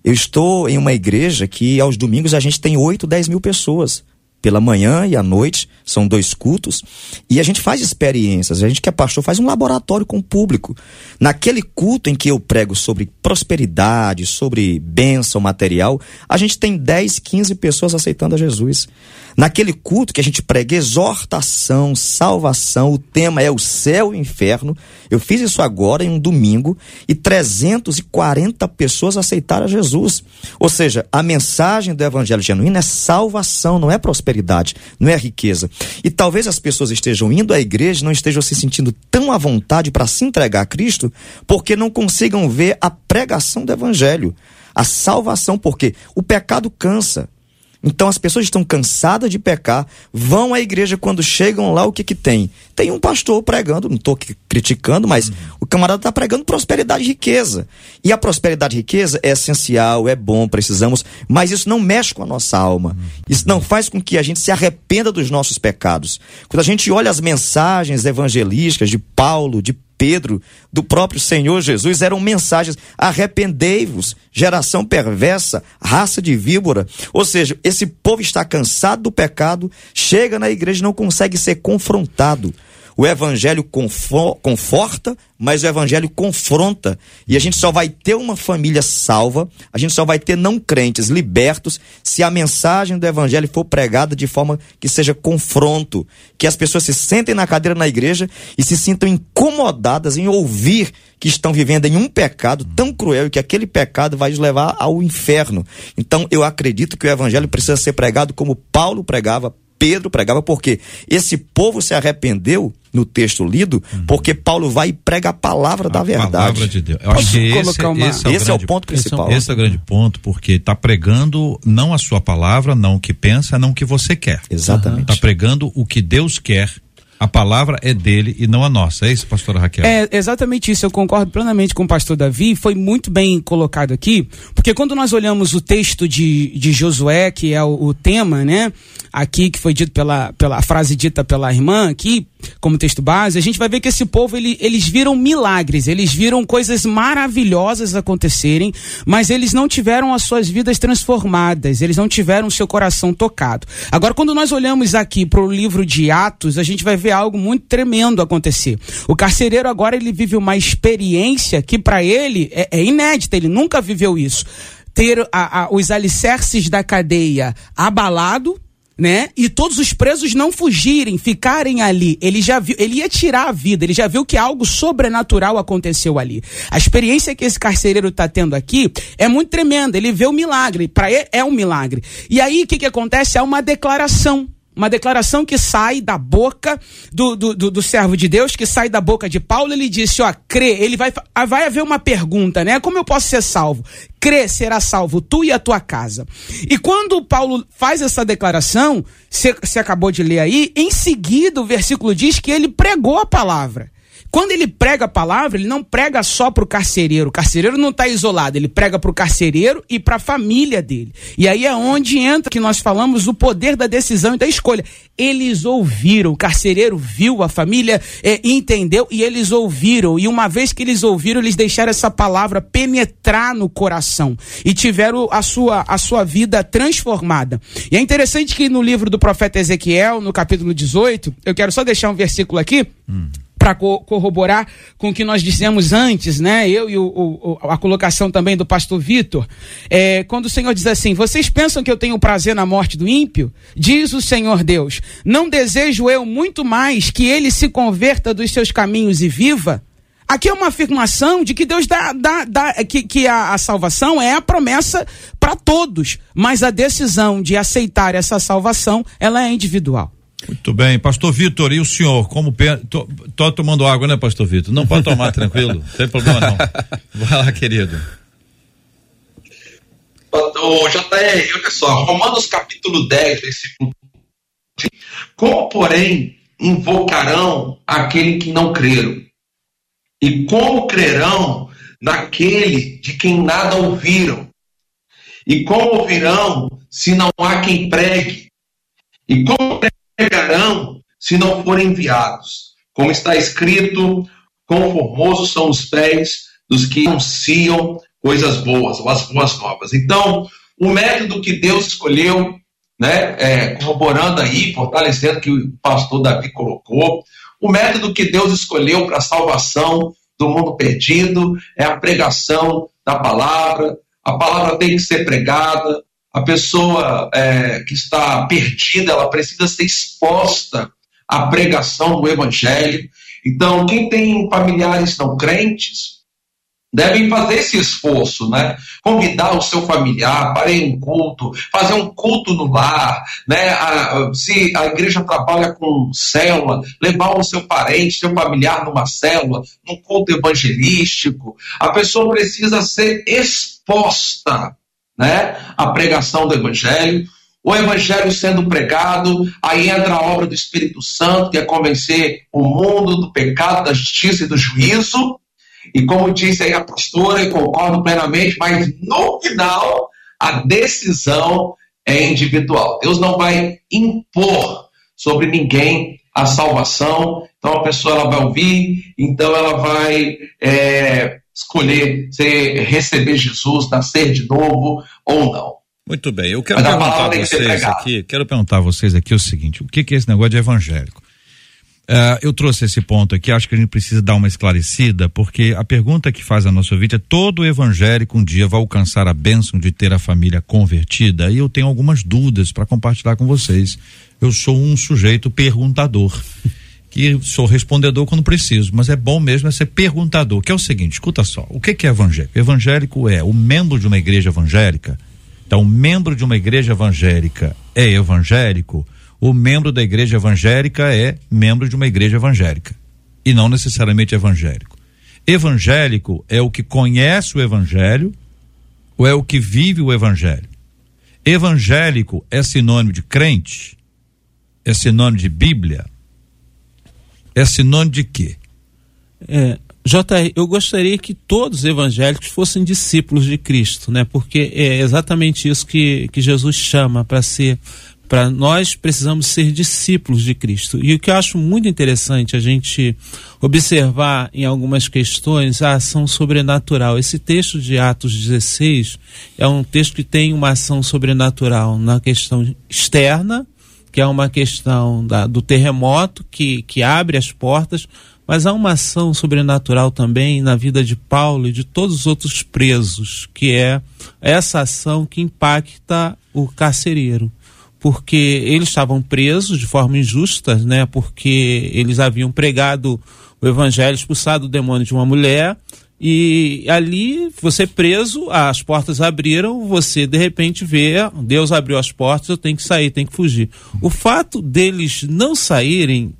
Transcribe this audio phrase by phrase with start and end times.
[0.03, 4.03] Eu estou em uma igreja que aos domingos a gente tem 8, 10 mil pessoas
[4.41, 6.83] pela manhã e à noite, são dois cultos,
[7.29, 10.23] e a gente faz experiências, a gente que é pastor faz um laboratório com o
[10.23, 10.75] público.
[11.19, 17.19] Naquele culto em que eu prego sobre prosperidade, sobre bênção material, a gente tem 10,
[17.19, 18.87] 15 pessoas aceitando a Jesus.
[19.37, 24.19] Naquele culto que a gente prega exortação, salvação, o tema é o céu e o
[24.19, 24.75] inferno.
[25.09, 30.23] Eu fiz isso agora em um domingo e 340 pessoas aceitaram Jesus.
[30.59, 35.69] Ou seja, a mensagem do evangelho genuíno é salvação, não é prosperidade, não é riqueza.
[36.03, 39.91] E talvez as pessoas estejam indo à igreja, não estejam se sentindo tão à vontade
[39.91, 41.11] para se entregar a Cristo,
[41.47, 44.35] porque não consigam ver a pregação do evangelho,
[44.73, 47.29] a salvação, porque o pecado cansa.
[47.81, 52.03] Então as pessoas estão cansadas de pecar, vão à igreja quando chegam lá, o que
[52.03, 52.49] que tem?
[52.75, 54.17] Tem um pastor pregando, não estou
[54.49, 55.35] criticando, mas uhum.
[55.61, 57.67] o camarada está pregando prosperidade e riqueza.
[58.03, 62.23] E a prosperidade e riqueza é essencial, é bom, precisamos, mas isso não mexe com
[62.23, 62.97] a nossa alma.
[62.97, 63.05] Uhum.
[63.29, 66.19] Isso não faz com que a gente se arrependa dos nossos pecados.
[66.49, 72.01] Quando a gente olha as mensagens evangelísticas de Paulo, de Pedro, do próprio Senhor Jesus,
[72.01, 76.87] eram mensagens: arrependei-vos, geração perversa, raça de víbora.
[77.13, 81.55] Ou seja, esse povo está cansado do pecado, chega na igreja e não consegue ser
[81.55, 82.53] confrontado.
[82.99, 86.99] O evangelho conforta, mas o evangelho confronta.
[87.25, 90.59] E a gente só vai ter uma família salva, a gente só vai ter não
[90.59, 96.05] crentes libertos se a mensagem do evangelho for pregada de forma que seja confronto,
[96.37, 100.91] que as pessoas se sentem na cadeira na igreja e se sintam incomodadas em ouvir
[101.21, 104.75] que estão vivendo em um pecado tão cruel e que aquele pecado vai os levar
[104.77, 105.65] ao inferno.
[105.97, 110.79] Então eu acredito que o evangelho precisa ser pregado como Paulo pregava, Pedro pregava, porque
[111.09, 114.05] esse povo se arrependeu no texto lido, uhum.
[114.05, 116.31] porque Paulo vai e prega a palavra a da verdade.
[116.31, 116.99] palavra de Deus.
[117.01, 118.07] Eu acho que esse, uma...
[118.07, 119.31] esse, é, o, esse grande, é o ponto principal.
[119.31, 123.13] Esse é o grande ponto, porque está pregando não a sua palavra, não o que
[123.13, 124.41] pensa, não o que você quer.
[124.49, 125.01] Exatamente.
[125.01, 126.69] Está pregando o que Deus quer
[127.19, 129.05] a palavra é dele e não a nossa.
[129.05, 129.85] É isso, pastora Raquel?
[129.85, 130.85] É exatamente isso.
[130.85, 132.55] Eu concordo plenamente com o pastor Davi.
[132.55, 137.53] Foi muito bem colocado aqui, porque quando nós olhamos o texto de, de Josué, que
[137.53, 138.71] é o, o tema, né?
[139.11, 142.25] Aqui, que foi dito pela, pela frase dita pela irmã aqui,
[142.61, 146.13] como texto base, a gente vai ver que esse povo ele, eles viram milagres, eles
[146.13, 148.71] viram coisas maravilhosas acontecerem,
[149.05, 153.67] mas eles não tiveram as suas vidas transformadas, eles não tiveram o seu coração tocado.
[153.91, 157.37] Agora, quando nós olhamos aqui para o livro de Atos, a gente vai ver algo
[157.37, 158.79] muito tremendo acontecer.
[159.07, 163.81] O carcereiro agora ele vive uma experiência que para ele é, é inédita, ele nunca
[163.81, 164.45] viveu isso.
[164.93, 168.59] Ter a, a, os alicerces da cadeia abalado,
[168.99, 169.29] né?
[169.35, 172.17] E todos os presos não fugirem, ficarem ali.
[172.21, 176.19] Ele já viu, ele ia tirar a vida, ele já viu que algo sobrenatural aconteceu
[176.19, 176.43] ali.
[176.69, 179.97] A experiência que esse carcereiro está tendo aqui é muito tremenda.
[179.97, 182.03] Ele vê o milagre, para ele é um milagre.
[182.29, 183.37] E aí o que que acontece?
[183.37, 184.47] É uma declaração
[184.79, 186.79] uma declaração que sai da boca
[187.11, 190.21] do, do, do, do, servo de Deus, que sai da boca de Paulo, ele disse,
[190.21, 191.11] ó, crê, ele vai,
[191.45, 192.79] vai haver uma pergunta, né?
[192.79, 193.83] Como eu posso ser salvo?
[194.21, 196.25] Crê, será salvo tu e a tua casa.
[196.69, 202.15] E quando Paulo faz essa declaração, você acabou de ler aí, em seguida o versículo
[202.15, 203.91] diz que ele pregou a palavra.
[204.31, 207.29] Quando ele prega a palavra, ele não prega só para o carcereiro.
[207.29, 211.11] O carcereiro não está isolado, ele prega para o carcereiro e para a família dele.
[211.37, 214.85] E aí é onde entra que nós falamos o poder da decisão e da escolha.
[215.17, 220.19] Eles ouviram, o carcereiro viu, a família é, entendeu e eles ouviram.
[220.19, 225.27] E uma vez que eles ouviram, eles deixaram essa palavra penetrar no coração e tiveram
[225.31, 227.59] a sua, a sua vida transformada.
[227.91, 231.83] E é interessante que no livro do profeta Ezequiel, no capítulo 18, eu quero só
[231.83, 232.85] deixar um versículo aqui.
[233.09, 233.29] Hum
[233.69, 236.67] para co corroborar com o que nós dissemos antes, né?
[236.69, 239.47] Eu e o, o, a colocação também do pastor Vitor,
[239.89, 243.07] é, quando o Senhor diz assim: Vocês pensam que eu tenho prazer na morte do
[243.07, 243.53] ímpio?
[243.75, 248.71] Diz o Senhor Deus: Não desejo eu muito mais que ele se converta dos seus
[248.71, 249.83] caminhos e viva?
[250.27, 254.21] Aqui é uma afirmação de que Deus dá, dá, dá que, que a, a salvação
[254.21, 255.05] é a promessa
[255.39, 260.11] para todos, mas a decisão de aceitar essa salvação ela é individual.
[260.47, 262.55] Muito bem, pastor Vitor, e o senhor, como
[262.89, 264.73] tô, tô, tomando água, né, pastor Vitor?
[264.73, 266.57] Não pode tomar, tranquilo, não tem problema não.
[267.13, 267.99] Vai lá, querido.
[270.31, 273.91] O JR, olha só, Romanos capítulo 10, versículo
[275.35, 279.21] Como, porém, invocarão aquele que não creram?
[280.21, 281.69] E como crerão
[282.01, 284.49] naquele de quem nada ouviram?
[285.47, 288.49] E como ouvirão se não há quem pregue?
[289.27, 289.68] E como
[290.49, 292.69] pregarão se não forem enviados.
[292.93, 294.27] Como está escrito,
[294.65, 299.93] quão formosos são os pés dos que anunciam coisas boas, ou as boas novas.
[299.93, 300.47] Então,
[300.79, 302.55] o método que Deus escolheu,
[302.99, 307.23] né, é, corroborando aí, fortalecendo que o pastor Davi colocou,
[307.61, 313.19] o método que Deus escolheu para a salvação do mundo perdido é a pregação da
[313.19, 313.97] palavra.
[314.23, 316.01] A palavra tem que ser pregada.
[316.33, 320.91] A pessoa é, que está perdida, ela precisa ser exposta
[321.27, 323.09] à pregação do evangelho.
[323.45, 326.19] Então, quem tem familiares não crentes,
[326.93, 328.75] devem fazer esse esforço, né?
[329.03, 333.69] Convidar o seu familiar para ir em culto, fazer um culto no lar, né?
[333.69, 339.61] A, se a igreja trabalha com célula, levar o seu parente, seu familiar numa célula,
[339.87, 344.75] num culto evangelístico, a pessoa precisa ser exposta,
[345.19, 345.57] né?
[345.75, 347.25] À pregação do evangelho.
[347.61, 352.63] O evangelho sendo pregado, aí entra a obra do Espírito Santo, que é convencer o
[352.63, 355.37] mundo do pecado, da justiça e do juízo,
[355.93, 360.09] e como disse aí a pastora, e concordo plenamente, mas no final
[360.39, 362.97] a decisão é individual.
[363.01, 367.43] Deus não vai impor sobre ninguém a salvação.
[367.57, 374.31] Então a pessoa ela vai ouvir, então ela vai é, escolher se receber Jesus, nascer
[374.33, 375.75] de novo ou não.
[376.07, 379.83] Muito bem, eu quero perguntar a vocês aqui, quero perguntar a vocês aqui o seguinte:
[379.83, 381.21] o que, que é esse negócio de evangélico?
[382.09, 385.75] Uh, eu trouxe esse ponto aqui, acho que a gente precisa dar uma esclarecida, porque
[385.77, 389.33] a pergunta que faz a nossa ouvinte é: todo evangélico um dia vai alcançar a
[389.33, 391.51] bênção de ter a família convertida?
[391.51, 393.99] E eu tenho algumas dúvidas para compartilhar com vocês.
[394.41, 396.35] Eu sou um sujeito perguntador,
[397.09, 400.79] que sou respondedor quando preciso, mas é bom mesmo é ser perguntador, que é o
[400.79, 402.57] seguinte: escuta só, o que, que é evangélico?
[402.57, 405.17] Evangélico é o membro de uma igreja evangélica.
[405.65, 409.05] Então, membro de uma igreja evangélica é evangélico
[409.41, 412.93] o membro da igreja evangélica é membro de uma igreja evangélica
[413.45, 414.97] e não necessariamente evangélico.
[415.47, 418.33] Evangélico é o que conhece o evangelho
[419.17, 420.67] ou é o que vive o evangelho.
[421.45, 423.97] Evangélico é sinônimo de crente?
[424.83, 426.05] É sinônimo de Bíblia?
[427.59, 428.55] É sinônimo de quê?
[429.47, 434.25] É, JR, eu gostaria que todos os evangélicos fossem discípulos de Cristo, né?
[434.25, 437.77] Porque é exatamente isso que, que Jesus chama para ser
[438.29, 441.03] para nós precisamos ser discípulos de Cristo.
[441.03, 443.17] E o que eu acho muito interessante a gente
[443.59, 447.17] observar em algumas questões a ação sobrenatural.
[447.17, 449.17] Esse texto de Atos 16
[449.57, 453.65] é um texto que tem uma ação sobrenatural na questão externa,
[454.11, 458.07] que é uma questão da, do terremoto que, que abre as portas,
[458.47, 462.63] mas há uma ação sobrenatural também na vida de Paulo e de todos os outros
[462.63, 464.01] presos, que é
[464.41, 467.51] essa ação que impacta o carcereiro
[467.99, 471.05] porque eles estavam presos de forma injusta, né?
[471.05, 473.19] Porque eles haviam pregado
[473.61, 475.75] o evangelho, expulsado o demônio de uma mulher,
[476.19, 482.49] e ali, você preso, as portas abriram, você de repente vê, Deus abriu as portas,
[482.49, 483.69] eu tenho que sair, tenho que fugir.
[484.01, 486.33] O fato deles não saírem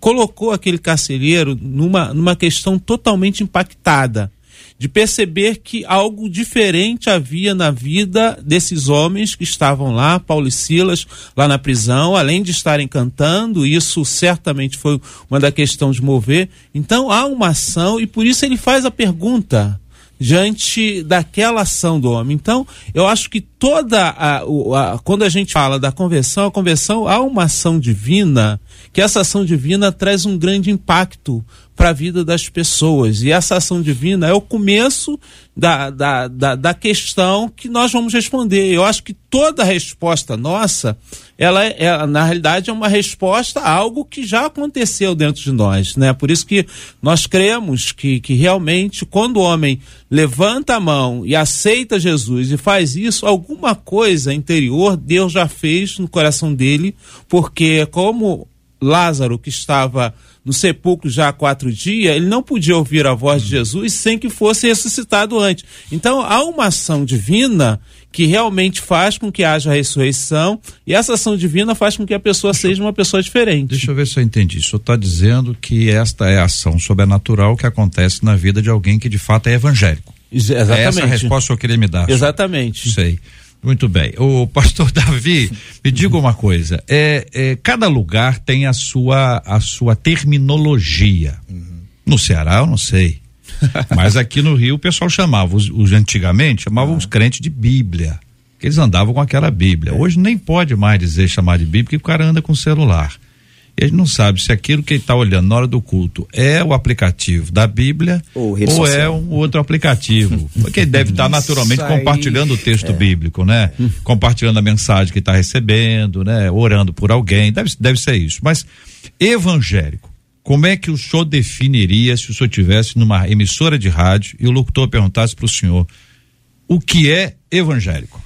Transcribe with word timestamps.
colocou 0.00 0.52
aquele 0.52 0.78
carcereiro 0.78 1.54
numa, 1.60 2.14
numa 2.14 2.36
questão 2.36 2.78
totalmente 2.78 3.42
impactada 3.42 4.32
de 4.78 4.88
perceber 4.88 5.56
que 5.56 5.84
algo 5.86 6.28
diferente 6.28 7.08
havia 7.08 7.54
na 7.54 7.70
vida 7.70 8.38
desses 8.44 8.88
homens 8.88 9.34
que 9.34 9.44
estavam 9.44 9.94
lá, 9.94 10.20
Paulo 10.20 10.48
e 10.48 10.52
Silas, 10.52 11.06
lá 11.36 11.48
na 11.48 11.58
prisão, 11.58 12.14
além 12.14 12.42
de 12.42 12.50
estarem 12.50 12.86
cantando, 12.86 13.66
isso 13.66 14.04
certamente 14.04 14.76
foi 14.76 15.00
uma 15.30 15.40
da 15.40 15.50
questão 15.50 15.90
de 15.90 16.02
mover. 16.02 16.48
Então 16.74 17.10
há 17.10 17.24
uma 17.24 17.48
ação 17.48 17.98
e 17.98 18.06
por 18.06 18.26
isso 18.26 18.44
ele 18.44 18.56
faz 18.56 18.84
a 18.84 18.90
pergunta 18.90 19.80
diante 20.18 21.02
daquela 21.02 21.62
ação 21.62 22.00
do 22.00 22.10
homem. 22.10 22.34
Então, 22.34 22.66
eu 22.94 23.06
acho 23.06 23.28
que 23.28 23.40
toda 23.40 24.08
a, 24.08 24.38
a, 24.38 24.98
quando 25.04 25.24
a 25.24 25.28
gente 25.28 25.52
fala 25.52 25.78
da 25.78 25.92
conversão, 25.92 26.46
a 26.46 26.50
conversão 26.50 27.06
há 27.06 27.20
uma 27.20 27.44
ação 27.44 27.78
divina, 27.78 28.60
que 28.92 29.00
essa 29.00 29.20
ação 29.20 29.44
divina 29.44 29.92
traz 29.92 30.24
um 30.24 30.38
grande 30.38 30.70
impacto 30.70 31.44
para 31.76 31.90
a 31.90 31.92
vida 31.92 32.24
das 32.24 32.48
pessoas. 32.48 33.22
E 33.22 33.30
essa 33.30 33.56
ação 33.56 33.82
divina 33.82 34.26
é 34.26 34.32
o 34.32 34.40
começo 34.40 35.20
da, 35.54 35.90
da, 35.90 36.26
da, 36.26 36.54
da, 36.54 36.74
questão 36.74 37.48
que 37.54 37.68
nós 37.68 37.92
vamos 37.92 38.12
responder. 38.12 38.72
Eu 38.72 38.84
acho 38.84 39.02
que 39.02 39.12
toda 39.12 39.62
resposta 39.62 40.36
nossa, 40.36 40.96
ela 41.38 41.64
é, 41.64 41.76
é, 41.78 42.06
na 42.06 42.24
realidade, 42.24 42.70
é 42.70 42.72
uma 42.72 42.88
resposta 42.88 43.60
a 43.60 43.70
algo 43.70 44.04
que 44.04 44.26
já 44.26 44.46
aconteceu 44.46 45.14
dentro 45.14 45.42
de 45.42 45.52
nós. 45.52 45.96
Né? 45.96 46.12
Por 46.14 46.30
isso 46.30 46.46
que 46.46 46.66
nós 47.02 47.26
cremos 47.26 47.92
que, 47.92 48.20
que 48.20 48.34
realmente, 48.34 49.04
quando 49.04 49.36
o 49.36 49.42
homem 49.42 49.78
levanta 50.10 50.76
a 50.76 50.80
mão 50.80 51.26
e 51.26 51.36
aceita 51.36 52.00
Jesus 52.00 52.50
e 52.50 52.56
faz 52.56 52.96
isso, 52.96 53.26
alguma 53.26 53.74
coisa 53.74 54.32
interior 54.32 54.96
Deus 54.96 55.32
já 55.32 55.46
fez 55.46 55.98
no 55.98 56.08
coração 56.08 56.54
dele, 56.54 56.94
porque 57.28 57.84
como 57.86 58.48
Lázaro, 58.80 59.38
que 59.38 59.48
estava 59.48 60.14
no 60.44 60.52
sepulcro 60.52 61.10
já 61.10 61.28
há 61.28 61.32
quatro 61.32 61.72
dias, 61.72 62.14
ele 62.14 62.26
não 62.26 62.42
podia 62.42 62.76
ouvir 62.76 63.06
a 63.06 63.14
voz 63.14 63.42
de 63.42 63.48
Jesus 63.48 63.92
sem 63.94 64.18
que 64.18 64.30
fosse 64.30 64.68
ressuscitado 64.68 65.38
antes. 65.38 65.64
Então 65.90 66.20
há 66.20 66.44
uma 66.44 66.66
ação 66.66 67.04
divina 67.04 67.80
que 68.12 68.26
realmente 68.26 68.80
faz 68.80 69.18
com 69.18 69.30
que 69.30 69.42
haja 69.44 69.72
ressurreição 69.72 70.60
e 70.86 70.94
essa 70.94 71.14
ação 71.14 71.36
divina 71.36 71.74
faz 71.74 71.96
com 71.96 72.06
que 72.06 72.14
a 72.14 72.20
pessoa 72.20 72.52
deixa, 72.52 72.68
seja 72.68 72.82
uma 72.82 72.92
pessoa 72.92 73.22
diferente. 73.22 73.70
Deixa 73.70 73.90
eu 73.90 73.94
ver 73.94 74.06
se 74.06 74.18
eu 74.18 74.22
entendi. 74.22 74.58
O 74.58 74.62
senhor 74.62 74.80
está 74.80 74.96
dizendo 74.96 75.56
que 75.60 75.90
esta 75.90 76.28
é 76.28 76.38
a 76.38 76.44
ação 76.44 76.78
sobrenatural 76.78 77.56
que 77.56 77.66
acontece 77.66 78.24
na 78.24 78.36
vida 78.36 78.62
de 78.62 78.70
alguém 78.70 78.98
que 78.98 79.08
de 79.08 79.18
fato 79.18 79.48
é 79.48 79.54
evangélico. 79.54 80.14
Exatamente. 80.30 80.80
É 80.80 80.84
essa 80.84 81.02
a 81.02 81.06
resposta 81.06 81.48
que 81.48 81.52
eu 81.52 81.58
queria 81.58 81.76
me 81.76 81.88
dar. 81.88 82.08
Exatamente. 82.08 82.90
Sei. 82.90 83.18
Muito 83.62 83.88
bem. 83.88 84.14
O 84.18 84.46
pastor 84.46 84.90
Davi, 84.92 85.50
me 85.84 85.90
diga 85.90 86.16
uma 86.16 86.34
coisa. 86.34 86.82
É, 86.88 87.26
é, 87.32 87.56
cada 87.56 87.88
lugar 87.88 88.38
tem 88.38 88.66
a 88.66 88.72
sua, 88.72 89.42
a 89.44 89.60
sua 89.60 89.96
terminologia. 89.96 91.36
Uhum. 91.48 91.80
No 92.04 92.18
Ceará, 92.18 92.58
eu 92.58 92.66
não 92.66 92.76
sei. 92.76 93.20
Mas 93.94 94.16
aqui 94.16 94.42
no 94.42 94.54
Rio 94.54 94.76
o 94.76 94.78
pessoal 94.78 95.10
chamava, 95.10 95.56
os, 95.56 95.70
os 95.70 95.92
antigamente, 95.92 96.64
chamavam 96.64 96.94
ah. 96.94 96.98
os 96.98 97.06
crentes 97.06 97.40
de 97.40 97.50
Bíblia. 97.50 98.18
Que 98.58 98.66
eles 98.66 98.78
andavam 98.78 99.12
com 99.12 99.20
aquela 99.20 99.50
Bíblia. 99.50 99.92
É. 99.92 99.94
Hoje 99.94 100.18
nem 100.18 100.38
pode 100.38 100.74
mais 100.74 100.98
dizer 100.98 101.28
chamar 101.28 101.58
de 101.58 101.64
Bíblia, 101.64 101.84
porque 101.84 101.96
o 101.96 102.00
cara 102.00 102.24
anda 102.24 102.40
com 102.40 102.54
celular. 102.54 103.14
Ele 103.76 103.92
não 103.94 104.06
sabe 104.06 104.42
se 104.42 104.50
aquilo 104.50 104.82
que 104.82 104.94
ele 104.94 105.00
está 105.00 105.14
olhando 105.14 105.48
na 105.48 105.54
hora 105.54 105.66
do 105.66 105.82
culto 105.82 106.26
é 106.32 106.64
o 106.64 106.72
aplicativo 106.72 107.52
da 107.52 107.66
Bíblia 107.66 108.22
ou, 108.34 108.56
ou 108.58 108.86
é 108.86 109.08
um 109.08 109.30
outro 109.30 109.60
aplicativo. 109.60 110.50
Porque 110.60 110.80
ele 110.80 110.90
deve 110.90 111.10
estar 111.10 111.28
naturalmente 111.28 111.84
compartilhando 111.84 112.54
o 112.54 112.58
texto 112.58 112.90
é. 112.90 112.94
bíblico, 112.94 113.44
né? 113.44 113.70
Compartilhando 114.02 114.58
a 114.58 114.62
mensagem 114.62 115.12
que 115.12 115.18
está 115.18 115.32
recebendo, 115.32 116.24
né? 116.24 116.50
Orando 116.50 116.94
por 116.94 117.12
alguém, 117.12 117.52
deve, 117.52 117.70
deve 117.78 118.00
ser 118.00 118.16
isso. 118.16 118.40
Mas 118.42 118.64
evangélico, 119.20 120.10
como 120.42 120.66
é 120.66 120.76
que 120.76 120.90
o 120.90 120.96
senhor 120.96 121.24
definiria 121.24 122.16
se 122.16 122.30
o 122.30 122.34
senhor 122.34 122.48
tivesse 122.48 122.98
numa 122.98 123.28
emissora 123.28 123.78
de 123.78 123.90
rádio 123.90 124.36
e 124.40 124.46
o 124.46 124.50
locutor 124.50 124.88
perguntasse 124.88 125.36
para 125.36 125.44
o 125.44 125.48
senhor 125.48 125.86
o 126.66 126.80
que 126.80 127.10
é 127.10 127.34
evangélico? 127.50 128.24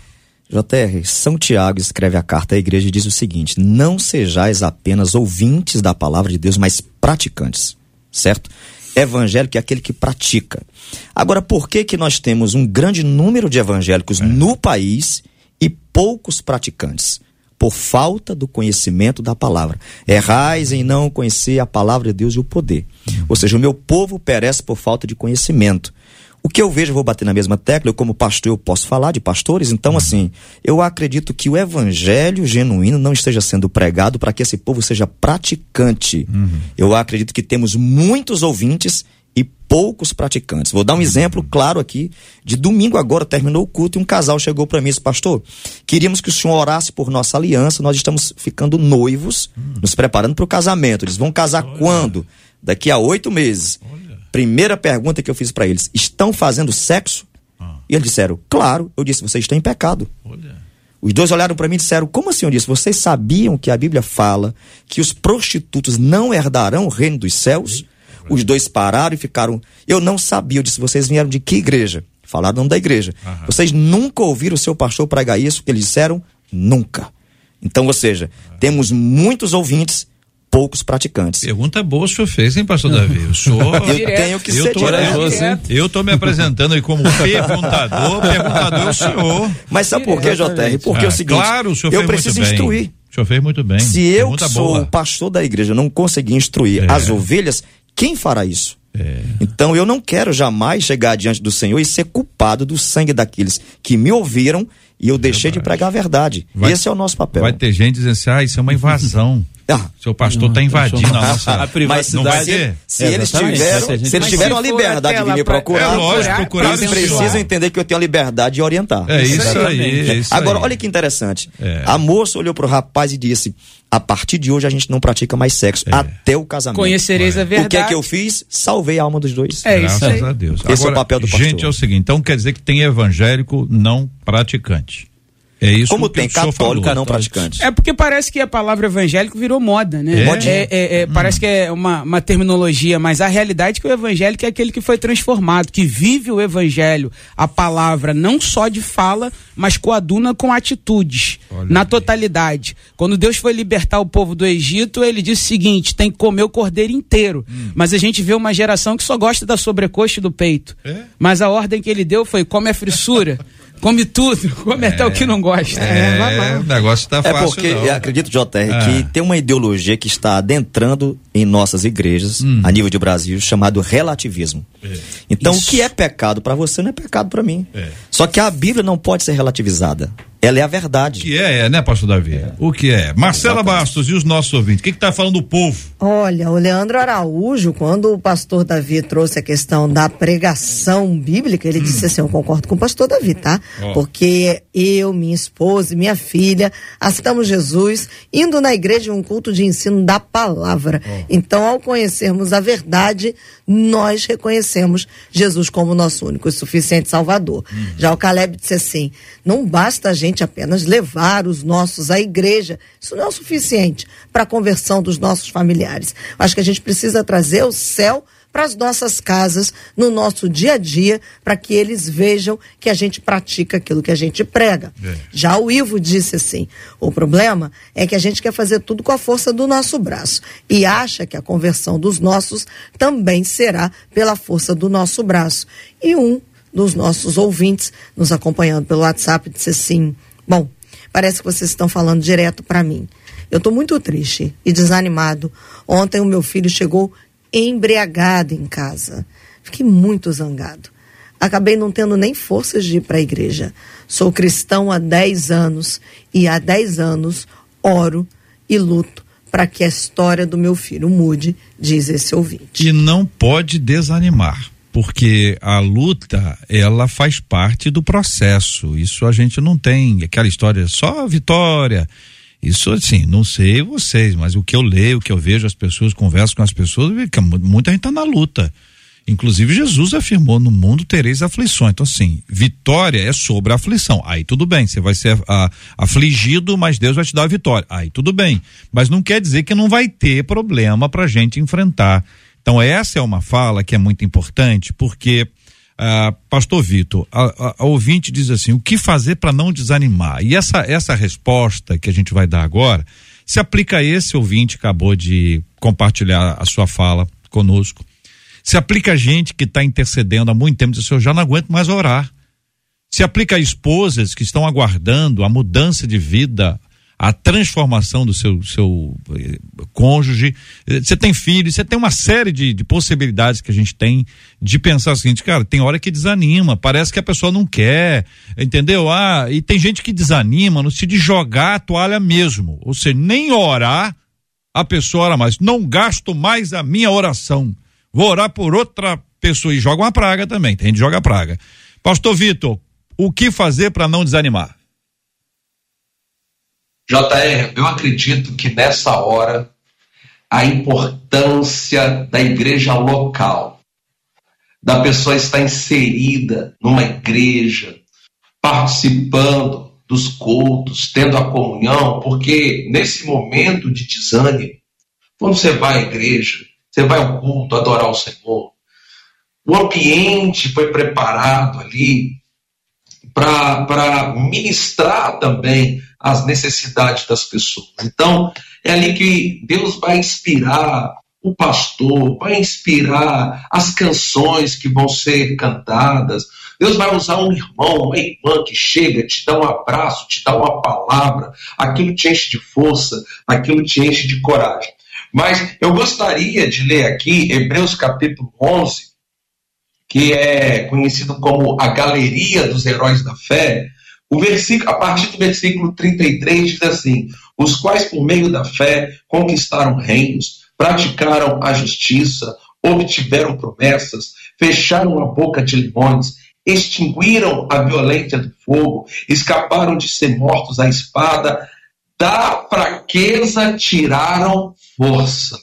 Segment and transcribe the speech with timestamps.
[0.50, 5.14] JR, São Tiago escreve a carta à igreja e diz o seguinte: Não sejais apenas
[5.14, 7.76] ouvintes da palavra de Deus, mas praticantes.
[8.10, 8.50] Certo?
[8.96, 10.60] Evangélico é aquele que pratica.
[11.14, 14.24] Agora, por que que nós temos um grande número de evangélicos é.
[14.24, 15.22] no país
[15.60, 17.20] e poucos praticantes?
[17.56, 19.78] Por falta do conhecimento da palavra.
[20.08, 22.86] Errais em não conhecer a palavra de Deus e o poder.
[23.28, 25.92] Ou seja, o meu povo perece por falta de conhecimento.
[26.42, 28.86] O que eu vejo, eu vou bater na mesma tecla, eu como pastor eu posso
[28.86, 30.30] falar de pastores, então assim,
[30.64, 35.06] eu acredito que o evangelho genuíno não esteja sendo pregado para que esse povo seja
[35.06, 36.26] praticante.
[36.32, 36.60] Uhum.
[36.78, 39.04] Eu acredito que temos muitos ouvintes
[39.36, 40.72] e poucos praticantes.
[40.72, 42.10] Vou dar um exemplo claro aqui.
[42.44, 45.42] De domingo agora terminou o culto e um casal chegou para mim e disse: Pastor,
[45.86, 47.82] queríamos que o senhor orasse por nossa aliança.
[47.82, 49.74] Nós estamos ficando noivos, uhum.
[49.82, 51.04] nos preparando para o casamento.
[51.04, 52.26] Eles vão casar quando?
[52.62, 53.78] Daqui a oito meses.
[54.32, 57.26] Primeira pergunta que eu fiz para eles: estão fazendo sexo?
[57.58, 57.78] Ah.
[57.88, 58.90] E eles disseram: claro.
[58.96, 60.08] Eu disse: vocês estão em pecado.
[60.24, 60.60] Olha.
[61.02, 62.46] Os dois olharam para mim e disseram: Como assim?
[62.46, 64.54] Eu disse: Vocês sabiam que a Bíblia fala
[64.86, 67.84] que os prostitutos não herdarão o reino dos céus?
[68.28, 69.60] Os dois pararam e ficaram.
[69.88, 70.58] Eu não sabia.
[70.58, 72.04] Eu disse: Vocês vieram de que igreja?
[72.22, 73.14] Falaram nome da igreja.
[73.24, 73.46] Aham.
[73.46, 75.62] Vocês nunca ouviram o seu pastor pregar isso?
[75.66, 76.22] Eles disseram:
[76.52, 77.08] Nunca.
[77.62, 80.06] Então, ou seja, temos muitos ouvintes
[80.50, 81.40] poucos praticantes.
[81.40, 83.18] Pergunta boa o senhor fez, hein, pastor Davi?
[83.18, 83.76] O senhor...
[83.88, 85.70] eu tenho que eu ser tô, direto.
[85.70, 89.50] Eu tô me apresentando aí como perguntador, perguntador é o senhor.
[89.70, 90.78] Mas sabe por quê, JR?
[90.82, 92.90] Porque ah, é o seguinte, claro, o senhor eu preciso instruir.
[93.10, 93.78] O senhor fez muito bem.
[93.78, 94.82] Se eu que sou boa.
[94.82, 96.92] o pastor da igreja não conseguir instruir é.
[96.92, 97.62] as ovelhas,
[97.94, 98.78] quem fará isso?
[98.92, 99.20] É.
[99.40, 103.60] Então eu não quero jamais chegar diante do Senhor e ser culpado do sangue daqueles
[103.82, 104.66] que me ouviram
[104.98, 106.46] e eu deixei de pregar a verdade.
[106.54, 107.42] Vai, Esse é o nosso papel.
[107.42, 109.44] Vai ter gente dizendo assim, ah, isso é uma invasão.
[109.74, 112.24] Ah, Seu pastor está invadindo a nossa a privacidade.
[112.24, 116.36] Mas se, se eles tiveram, se eles tiveram a liberdade de me procurar, é lógico,
[116.36, 119.04] procurar eles precisam entender que eu tenho a liberdade de orientar.
[119.08, 120.10] É isso aí.
[120.10, 120.64] É isso Agora, aí.
[120.64, 121.50] olha que interessante.
[121.60, 121.82] É.
[121.84, 123.54] A moça olhou pro rapaz e disse:
[123.90, 125.94] a partir de hoje a gente não pratica mais sexo é.
[125.94, 126.76] até o casamento.
[126.78, 127.66] Conhecereis a verdade.
[127.66, 128.44] O que é que eu fiz?
[128.48, 129.64] Salvei a alma dos dois.
[129.66, 130.60] É isso Graças a Deus.
[130.60, 131.46] Esse Agora, é o papel do pastor.
[131.46, 135.09] Gente, é o seguinte, então quer dizer que tem evangélico não praticante.
[135.60, 137.62] É isso Como tem católico não praticante.
[137.62, 140.24] É porque parece que a palavra evangélico virou moda, né?
[140.24, 140.48] É?
[140.48, 141.10] É, é, é hum.
[141.12, 144.72] Parece que é uma, uma terminologia, mas a realidade é que o evangélico é aquele
[144.72, 150.34] que foi transformado, que vive o evangelho, a palavra, não só de fala, mas coaduna
[150.34, 151.86] com atitudes, Olha na aí.
[151.86, 152.74] totalidade.
[152.96, 156.42] Quando Deus foi libertar o povo do Egito, ele disse o seguinte: tem que comer
[156.42, 157.44] o cordeiro inteiro.
[157.50, 157.72] Hum.
[157.74, 160.74] Mas a gente vê uma geração que só gosta da sobrecoxa e do peito.
[160.82, 161.02] É?
[161.18, 163.38] Mas a ordem que ele deu foi: come a frissura.
[163.80, 165.80] come tudo, come é, até o que não gosta.
[165.80, 167.38] É, é o negócio tá fácil.
[167.38, 167.94] É porque, não.
[167.94, 168.38] acredito, JR,
[168.72, 168.84] ah.
[168.84, 172.60] que tem uma ideologia que está adentrando em nossas igrejas, hum.
[172.62, 174.64] a nível de Brasil, chamado relativismo.
[174.82, 174.98] É.
[175.28, 175.68] Então, Isso.
[175.68, 177.66] o que é pecado para você não é pecado para mim.
[177.74, 177.88] É.
[178.10, 180.10] Só que a Bíblia não pode ser relativizada.
[180.42, 181.20] Ela é a verdade.
[181.20, 182.36] O que é, é né, pastor Davi?
[182.36, 182.52] É.
[182.58, 183.12] O que é?
[183.14, 183.80] Marcela Exatamente.
[183.80, 185.78] Bastos e os nossos ouvintes, o que está falando do povo?
[185.98, 191.80] Olha, o Leandro Araújo, quando o pastor Davi trouxe a questão da pregação bíblica, ele
[191.80, 191.82] hum.
[191.82, 193.60] disse assim: Eu concordo com o pastor Davi, tá?
[193.82, 193.92] Oh.
[193.92, 199.52] Porque eu, minha esposa e minha filha aceitamos Jesus indo na igreja em um culto
[199.52, 201.02] de ensino da palavra.
[201.04, 201.24] Oh.
[201.28, 203.34] Então, ao conhecermos a verdade,
[203.66, 207.62] nós reconhecemos Jesus como nosso único e suficiente Salvador.
[207.72, 207.86] Hum.
[207.98, 209.12] Já o Caleb disse assim:
[209.44, 212.78] Não basta a gente gente apenas levar os nossos à igreja.
[213.00, 216.14] Isso não é o suficiente para a conversão dos nossos familiares.
[216.38, 220.72] Acho que a gente precisa trazer o céu para as nossas casas, no nosso dia
[220.72, 224.92] a dia, para que eles vejam que a gente pratica aquilo que a gente prega.
[225.02, 225.14] É.
[225.32, 226.66] Já o Ivo disse assim:
[226.98, 230.40] o problema é que a gente quer fazer tudo com a força do nosso braço
[230.68, 232.66] e acha que a conversão dos nossos
[232.98, 235.66] também será pela força do nosso braço.
[236.02, 236.40] E um
[236.72, 240.14] dos nossos ouvintes nos acompanhando pelo WhatsApp disse assim:
[240.46, 240.68] Bom,
[241.12, 243.08] parece que vocês estão falando direto para mim.
[243.50, 245.50] Eu estou muito triste e desanimado.
[245.86, 247.12] Ontem o meu filho chegou
[247.52, 249.26] embriagado em casa.
[249.62, 250.88] Fiquei muito zangado.
[251.38, 253.72] Acabei não tendo nem forças de ir para a igreja.
[254.06, 256.00] Sou cristão há 10 anos
[256.32, 257.48] e há 10 anos
[257.82, 258.26] oro
[258.68, 262.86] e luto para que a história do meu filho mude, diz esse ouvinte.
[262.86, 268.98] E não pode desanimar porque a luta ela faz parte do processo.
[268.98, 272.08] Isso a gente não tem aquela história só vitória.
[272.62, 275.74] Isso assim, não sei vocês, mas o que eu leio, o que eu vejo, as
[275.74, 277.10] pessoas, converso com as pessoas,
[277.60, 278.72] muita gente está na luta.
[279.26, 281.92] Inclusive, Jesus afirmou: no mundo tereis aflições.
[281.92, 284.20] Então, assim, vitória é sobre a aflição.
[284.24, 287.86] Aí tudo bem, você vai ser a, afligido, mas Deus vai te dar a vitória.
[287.88, 288.60] Aí tudo bem.
[288.92, 292.24] Mas não quer dizer que não vai ter problema para gente enfrentar.
[292.62, 295.48] Então, essa é uma fala que é muito importante, porque,
[295.98, 300.42] uh, Pastor Vitor, a, a, ouvinte diz assim: o que fazer para não desanimar?
[300.42, 303.04] E essa, essa resposta que a gente vai dar agora
[303.46, 308.04] se aplica a esse ouvinte que acabou de compartilhar a sua fala conosco
[308.62, 311.42] se aplica a gente que está intercedendo há muito tempo, diz assim, eu já não
[311.42, 312.30] aguento mais orar.
[313.10, 316.80] Se aplica a esposas que estão aguardando a mudança de vida,
[317.22, 319.58] a transformação do seu, seu eh,
[319.92, 320.54] cônjuge.
[320.86, 324.24] Você tem filhos, você tem uma série de, de possibilidades que a gente tem
[324.60, 328.24] de pensar o seguinte, cara, tem hora que desanima, parece que a pessoa não quer,
[328.56, 329.10] entendeu?
[329.10, 332.78] Ah, e tem gente que desanima no sentido de jogar a toalha mesmo.
[332.80, 334.16] Ou seja, nem orar,
[334.72, 335.58] a pessoa ora mais.
[335.58, 337.76] Não gasto mais a minha oração
[338.12, 341.58] vou orar por outra pessoa e joga uma praga também, tem gente que joga praga.
[342.02, 342.78] Pastor Vitor,
[343.16, 344.79] o que fazer para não desanimar?
[347.10, 349.68] JR, eu acredito que nessa hora
[350.48, 353.80] a importância da igreja local,
[354.80, 357.98] da pessoa estar inserida numa igreja,
[358.62, 364.74] participando dos cultos, tendo a comunhão, porque nesse momento de desânimo,
[365.36, 366.58] quando você vai à igreja,
[366.88, 368.70] você vai ao culto adorar o Senhor.
[369.66, 372.36] O ambiente foi preparado ali
[373.34, 377.88] para ministrar também as necessidades das pessoas.
[378.02, 378.52] Então,
[378.84, 385.56] é ali que Deus vai inspirar o pastor, vai inspirar as canções que vão ser
[385.56, 386.44] cantadas.
[386.78, 390.54] Deus vai usar um irmão, uma irmã que chega, te dá um abraço, te dá
[390.54, 393.16] uma palavra, aquilo te enche de força,
[393.46, 394.92] aquilo te enche de coragem.
[395.32, 399.10] Mas eu gostaria de ler aqui Hebreus capítulo 11,
[400.08, 403.88] que é conhecido como a galeria dos heróis da fé.
[404.30, 407.28] O versículo, a partir do versículo 33 diz assim:
[407.58, 415.26] os quais por meio da fé conquistaram reinos, praticaram a justiça, obtiveram promessas, fecharam a
[415.26, 421.68] boca de limões, extinguiram a violência do fogo, escaparam de ser mortos à espada,
[422.18, 425.58] da fraqueza tiraram força.